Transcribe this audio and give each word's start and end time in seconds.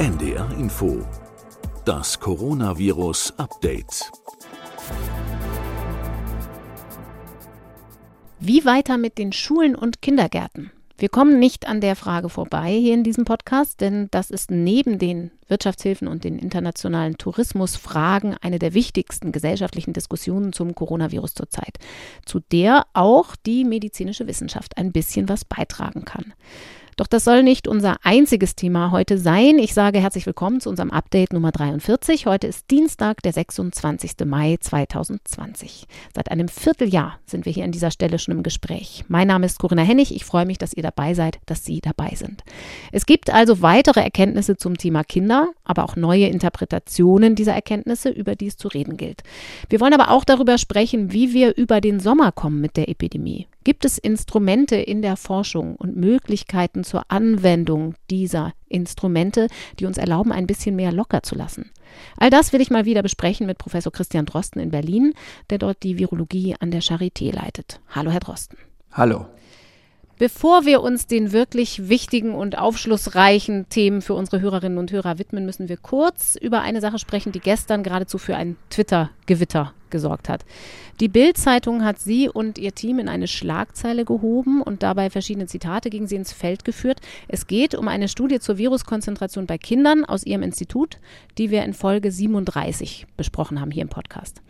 NDR 0.00 0.50
Info. 0.58 1.06
Das 1.84 2.18
Coronavirus 2.18 3.34
Update. 3.36 4.10
Wie 8.38 8.64
weiter 8.64 8.96
mit 8.96 9.18
den 9.18 9.34
Schulen 9.34 9.74
und 9.74 10.00
Kindergärten? 10.00 10.70
Wir 10.96 11.10
kommen 11.10 11.38
nicht 11.38 11.68
an 11.68 11.82
der 11.82 11.96
Frage 11.96 12.30
vorbei 12.30 12.72
hier 12.72 12.94
in 12.94 13.04
diesem 13.04 13.26
Podcast, 13.26 13.82
denn 13.82 14.08
das 14.10 14.30
ist 14.30 14.50
neben 14.50 14.98
den 14.98 15.32
Wirtschaftshilfen 15.48 16.08
und 16.08 16.24
den 16.24 16.38
internationalen 16.38 17.18
Tourismusfragen 17.18 18.38
eine 18.40 18.58
der 18.58 18.72
wichtigsten 18.72 19.32
gesellschaftlichen 19.32 19.92
Diskussionen 19.92 20.54
zum 20.54 20.74
Coronavirus 20.74 21.34
zurzeit, 21.34 21.76
zu 22.24 22.40
der 22.40 22.86
auch 22.94 23.36
die 23.36 23.64
medizinische 23.64 24.26
Wissenschaft 24.26 24.78
ein 24.78 24.92
bisschen 24.92 25.28
was 25.28 25.44
beitragen 25.44 26.06
kann. 26.06 26.32
Doch 27.00 27.06
das 27.06 27.24
soll 27.24 27.42
nicht 27.42 27.66
unser 27.66 27.96
einziges 28.02 28.56
Thema 28.56 28.90
heute 28.90 29.16
sein. 29.16 29.58
Ich 29.58 29.72
sage 29.72 30.00
herzlich 30.00 30.26
willkommen 30.26 30.60
zu 30.60 30.68
unserem 30.68 30.90
Update 30.90 31.32
Nummer 31.32 31.50
43. 31.50 32.26
Heute 32.26 32.46
ist 32.46 32.70
Dienstag, 32.70 33.22
der 33.22 33.32
26. 33.32 34.26
Mai 34.26 34.58
2020. 34.60 35.86
Seit 36.14 36.30
einem 36.30 36.48
Vierteljahr 36.48 37.18
sind 37.24 37.46
wir 37.46 37.54
hier 37.54 37.64
an 37.64 37.72
dieser 37.72 37.90
Stelle 37.90 38.18
schon 38.18 38.34
im 38.36 38.42
Gespräch. 38.42 39.06
Mein 39.08 39.28
Name 39.28 39.46
ist 39.46 39.58
Corinna 39.58 39.80
Hennig. 39.80 40.14
Ich 40.14 40.26
freue 40.26 40.44
mich, 40.44 40.58
dass 40.58 40.74
ihr 40.74 40.82
dabei 40.82 41.14
seid, 41.14 41.38
dass 41.46 41.64
Sie 41.64 41.80
dabei 41.80 42.10
sind. 42.16 42.44
Es 42.92 43.06
gibt 43.06 43.30
also 43.30 43.62
weitere 43.62 44.00
Erkenntnisse 44.00 44.58
zum 44.58 44.76
Thema 44.76 45.02
Kinder, 45.02 45.48
aber 45.64 45.84
auch 45.84 45.96
neue 45.96 46.26
Interpretationen 46.26 47.34
dieser 47.34 47.54
Erkenntnisse, 47.54 48.10
über 48.10 48.34
die 48.34 48.48
es 48.48 48.58
zu 48.58 48.68
reden 48.68 48.98
gilt. 48.98 49.22
Wir 49.70 49.80
wollen 49.80 49.94
aber 49.94 50.10
auch 50.10 50.26
darüber 50.26 50.58
sprechen, 50.58 51.14
wie 51.14 51.32
wir 51.32 51.56
über 51.56 51.80
den 51.80 51.98
Sommer 51.98 52.30
kommen 52.30 52.60
mit 52.60 52.76
der 52.76 52.90
Epidemie. 52.90 53.46
Gibt 53.62 53.84
es 53.84 53.98
Instrumente 53.98 54.76
in 54.76 55.02
der 55.02 55.16
Forschung 55.16 55.76
und 55.76 55.94
Möglichkeiten 55.94 56.82
zur 56.82 57.02
Anwendung 57.08 57.94
dieser 58.08 58.54
Instrumente, 58.68 59.48
die 59.78 59.84
uns 59.84 59.98
erlauben, 59.98 60.32
ein 60.32 60.46
bisschen 60.46 60.76
mehr 60.76 60.92
locker 60.92 61.22
zu 61.22 61.34
lassen? 61.34 61.70
All 62.16 62.30
das 62.30 62.54
will 62.54 62.62
ich 62.62 62.70
mal 62.70 62.86
wieder 62.86 63.02
besprechen 63.02 63.46
mit 63.46 63.58
Professor 63.58 63.92
Christian 63.92 64.24
Drosten 64.24 64.62
in 64.62 64.70
Berlin, 64.70 65.12
der 65.50 65.58
dort 65.58 65.82
die 65.82 65.98
Virologie 65.98 66.56
an 66.58 66.70
der 66.70 66.80
Charité 66.80 67.34
leitet. 67.34 67.80
Hallo, 67.90 68.10
Herr 68.10 68.20
Drosten. 68.20 68.56
Hallo. 68.92 69.26
Bevor 70.16 70.64
wir 70.64 70.82
uns 70.82 71.06
den 71.06 71.32
wirklich 71.32 71.88
wichtigen 71.90 72.34
und 72.34 72.56
aufschlussreichen 72.56 73.68
Themen 73.68 74.00
für 74.00 74.14
unsere 74.14 74.40
Hörerinnen 74.40 74.78
und 74.78 74.90
Hörer 74.92 75.18
widmen, 75.18 75.44
müssen 75.44 75.68
wir 75.68 75.76
kurz 75.76 76.36
über 76.36 76.62
eine 76.62 76.80
Sache 76.80 76.98
sprechen, 76.98 77.32
die 77.32 77.40
gestern 77.40 77.82
geradezu 77.82 78.16
für 78.16 78.36
ein 78.36 78.56
Twitter-Gewitter 78.70 79.74
gesorgt 79.90 80.28
hat. 80.28 80.44
Die 81.00 81.08
Bild-Zeitung 81.08 81.84
hat 81.84 81.98
sie 81.98 82.28
und 82.28 82.58
ihr 82.58 82.74
Team 82.74 82.98
in 82.98 83.08
eine 83.08 83.26
Schlagzeile 83.26 84.04
gehoben 84.04 84.62
und 84.62 84.82
dabei 84.82 85.10
verschiedene 85.10 85.46
Zitate 85.46 85.90
gegen 85.90 86.06
sie 86.06 86.16
ins 86.16 86.32
Feld 86.32 86.64
geführt. 86.64 87.00
Es 87.28 87.46
geht 87.46 87.74
um 87.74 87.88
eine 87.88 88.08
Studie 88.08 88.40
zur 88.40 88.58
Viruskonzentration 88.58 89.46
bei 89.46 89.58
Kindern 89.58 90.04
aus 90.04 90.24
ihrem 90.24 90.42
Institut, 90.42 90.98
die 91.38 91.50
wir 91.50 91.64
in 91.64 91.72
Folge 91.72 92.12
37 92.12 93.06
besprochen 93.16 93.60
haben 93.60 93.70
hier 93.70 93.82
im 93.82 93.88
Podcast. 93.88 94.42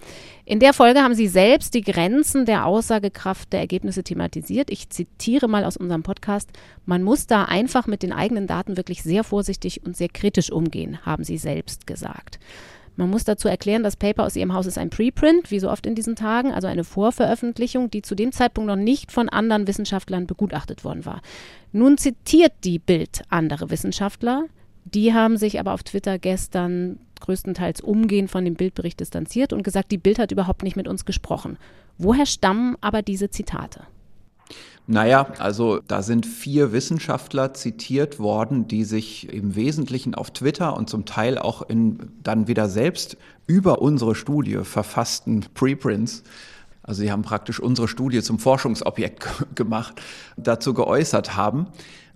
In 0.44 0.58
der 0.58 0.72
Folge 0.72 1.00
haben 1.00 1.14
sie 1.14 1.28
selbst 1.28 1.74
die 1.74 1.82
Grenzen 1.82 2.44
der 2.44 2.66
Aussagekraft 2.66 3.52
der 3.52 3.60
Ergebnisse 3.60 4.02
thematisiert. 4.02 4.70
Ich 4.70 4.90
zitiere 4.90 5.46
mal 5.46 5.64
aus 5.64 5.76
unserem 5.76 6.02
Podcast. 6.02 6.50
Man 6.86 7.04
muss 7.04 7.28
da 7.28 7.44
einfach 7.44 7.86
mit 7.86 8.02
den 8.02 8.12
eigenen 8.12 8.48
Daten 8.48 8.76
wirklich 8.76 9.04
sehr 9.04 9.22
vorsichtig 9.22 9.86
und 9.86 9.96
sehr 9.96 10.08
kritisch 10.08 10.50
umgehen, 10.50 11.06
haben 11.06 11.22
sie 11.22 11.38
selbst 11.38 11.86
gesagt. 11.86 12.40
Man 12.96 13.10
muss 13.10 13.24
dazu 13.24 13.48
erklären, 13.48 13.82
das 13.82 13.96
Paper 13.96 14.24
aus 14.24 14.36
ihrem 14.36 14.52
Haus 14.52 14.66
ist 14.66 14.76
ein 14.76 14.90
Preprint, 14.90 15.50
wie 15.50 15.58
so 15.58 15.70
oft 15.70 15.86
in 15.86 15.94
diesen 15.94 16.16
Tagen, 16.16 16.52
also 16.52 16.66
eine 16.66 16.84
Vorveröffentlichung, 16.84 17.90
die 17.90 18.02
zu 18.02 18.14
dem 18.14 18.32
Zeitpunkt 18.32 18.68
noch 18.68 18.76
nicht 18.76 19.10
von 19.10 19.28
anderen 19.28 19.66
Wissenschaftlern 19.66 20.26
begutachtet 20.26 20.84
worden 20.84 21.06
war. 21.06 21.22
Nun 21.72 21.96
zitiert 21.98 22.52
die 22.64 22.78
Bild 22.78 23.22
andere 23.28 23.70
Wissenschaftler. 23.70 24.44
Die 24.84 25.14
haben 25.14 25.36
sich 25.36 25.60
aber 25.60 25.72
auf 25.72 25.82
Twitter 25.82 26.18
gestern 26.18 26.98
größtenteils 27.20 27.80
umgehend 27.80 28.30
von 28.30 28.44
dem 28.44 28.54
Bildbericht 28.54 28.98
distanziert 28.98 29.52
und 29.52 29.62
gesagt, 29.62 29.92
die 29.92 29.98
Bild 29.98 30.18
hat 30.18 30.32
überhaupt 30.32 30.62
nicht 30.62 30.76
mit 30.76 30.88
uns 30.88 31.04
gesprochen. 31.04 31.58
Woher 31.98 32.26
stammen 32.26 32.76
aber 32.80 33.02
diese 33.02 33.30
Zitate? 33.30 33.82
Naja, 34.90 35.28
also 35.38 35.80
da 35.86 36.02
sind 36.02 36.26
vier 36.26 36.72
Wissenschaftler 36.72 37.54
zitiert 37.54 38.18
worden, 38.18 38.66
die 38.66 38.82
sich 38.82 39.32
im 39.32 39.54
Wesentlichen 39.54 40.16
auf 40.16 40.32
Twitter 40.32 40.76
und 40.76 40.90
zum 40.90 41.04
Teil 41.04 41.38
auch 41.38 41.62
in 41.62 42.10
dann 42.24 42.48
wieder 42.48 42.68
selbst 42.68 43.16
über 43.46 43.82
unsere 43.82 44.14
Studie 44.16 44.58
verfassten 44.64 45.46
Preprints 45.54 46.24
also 46.82 47.02
sie 47.02 47.12
haben 47.12 47.22
praktisch 47.22 47.60
unsere 47.60 47.86
Studie 47.86 48.20
zum 48.20 48.40
Forschungsobjekt 48.40 49.28
gemacht, 49.54 50.00
dazu 50.36 50.74
geäußert 50.74 51.36
haben. 51.36 51.68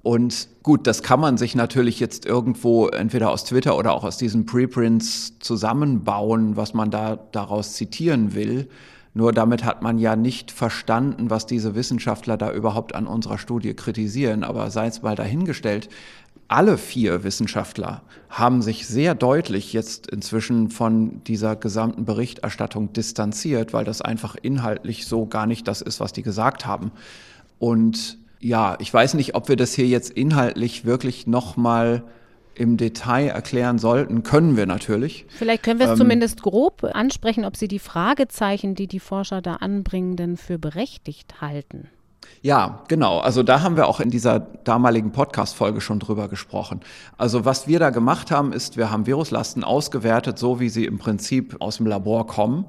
Und 0.02 0.48
gut, 0.64 0.88
das 0.88 1.04
kann 1.04 1.20
man 1.20 1.38
sich 1.38 1.54
natürlich 1.54 2.00
jetzt 2.00 2.26
irgendwo 2.26 2.88
entweder 2.88 3.30
aus 3.30 3.44
Twitter 3.44 3.78
oder 3.78 3.92
auch 3.92 4.02
aus 4.02 4.16
diesen 4.16 4.46
Preprints 4.46 5.38
zusammenbauen, 5.38 6.56
was 6.56 6.74
man 6.74 6.90
da 6.90 7.16
daraus 7.30 7.74
zitieren 7.74 8.34
will. 8.34 8.68
Nur 9.16 9.32
damit 9.32 9.64
hat 9.64 9.80
man 9.80 9.98
ja 9.98 10.16
nicht 10.16 10.50
verstanden, 10.50 11.30
was 11.30 11.46
diese 11.46 11.76
Wissenschaftler 11.76 12.36
da 12.36 12.52
überhaupt 12.52 12.96
an 12.96 13.06
unserer 13.06 13.38
Studie 13.38 13.72
kritisieren. 13.74 14.42
Aber 14.42 14.70
sei 14.70 14.88
es 14.88 15.02
mal 15.02 15.14
dahingestellt, 15.14 15.88
alle 16.48 16.76
vier 16.76 17.22
Wissenschaftler 17.22 18.02
haben 18.28 18.60
sich 18.60 18.86
sehr 18.86 19.14
deutlich 19.14 19.72
jetzt 19.72 20.08
inzwischen 20.08 20.68
von 20.68 21.22
dieser 21.24 21.54
gesamten 21.54 22.04
Berichterstattung 22.04 22.92
distanziert, 22.92 23.72
weil 23.72 23.84
das 23.84 24.02
einfach 24.02 24.34
inhaltlich 24.42 25.06
so 25.06 25.26
gar 25.26 25.46
nicht 25.46 25.68
das 25.68 25.80
ist, 25.80 26.00
was 26.00 26.12
die 26.12 26.22
gesagt 26.22 26.66
haben. 26.66 26.90
Und 27.60 28.18
ja, 28.40 28.76
ich 28.80 28.92
weiß 28.92 29.14
nicht, 29.14 29.36
ob 29.36 29.48
wir 29.48 29.56
das 29.56 29.74
hier 29.74 29.86
jetzt 29.86 30.10
inhaltlich 30.10 30.84
wirklich 30.84 31.26
nochmal 31.26 32.00
mal 32.00 32.04
im 32.54 32.76
Detail 32.76 33.28
erklären 33.28 33.78
sollten, 33.78 34.22
können 34.22 34.56
wir 34.56 34.66
natürlich. 34.66 35.26
Vielleicht 35.28 35.62
können 35.62 35.78
wir 35.78 35.86
es 35.86 35.92
ähm, 35.92 35.98
zumindest 35.98 36.42
grob 36.42 36.84
ansprechen, 36.84 37.44
ob 37.44 37.56
Sie 37.56 37.68
die 37.68 37.78
Fragezeichen, 37.78 38.74
die 38.74 38.86
die 38.86 39.00
Forscher 39.00 39.42
da 39.42 39.54
anbringen, 39.54 40.16
denn 40.16 40.36
für 40.36 40.58
berechtigt 40.58 41.40
halten. 41.40 41.88
Ja, 42.42 42.82
genau. 42.88 43.18
Also 43.20 43.42
da 43.42 43.62
haben 43.62 43.76
wir 43.76 43.88
auch 43.88 44.00
in 44.00 44.10
dieser 44.10 44.38
damaligen 44.38 45.12
Podcast-Folge 45.12 45.80
schon 45.80 45.98
drüber 45.98 46.28
gesprochen. 46.28 46.80
Also 47.16 47.44
was 47.44 47.68
wir 47.68 47.78
da 47.78 47.90
gemacht 47.90 48.30
haben, 48.30 48.52
ist, 48.52 48.76
wir 48.76 48.90
haben 48.90 49.06
Viruslasten 49.06 49.64
ausgewertet, 49.64 50.38
so 50.38 50.60
wie 50.60 50.68
sie 50.68 50.84
im 50.84 50.98
Prinzip 50.98 51.56
aus 51.60 51.78
dem 51.78 51.86
Labor 51.86 52.26
kommen 52.26 52.66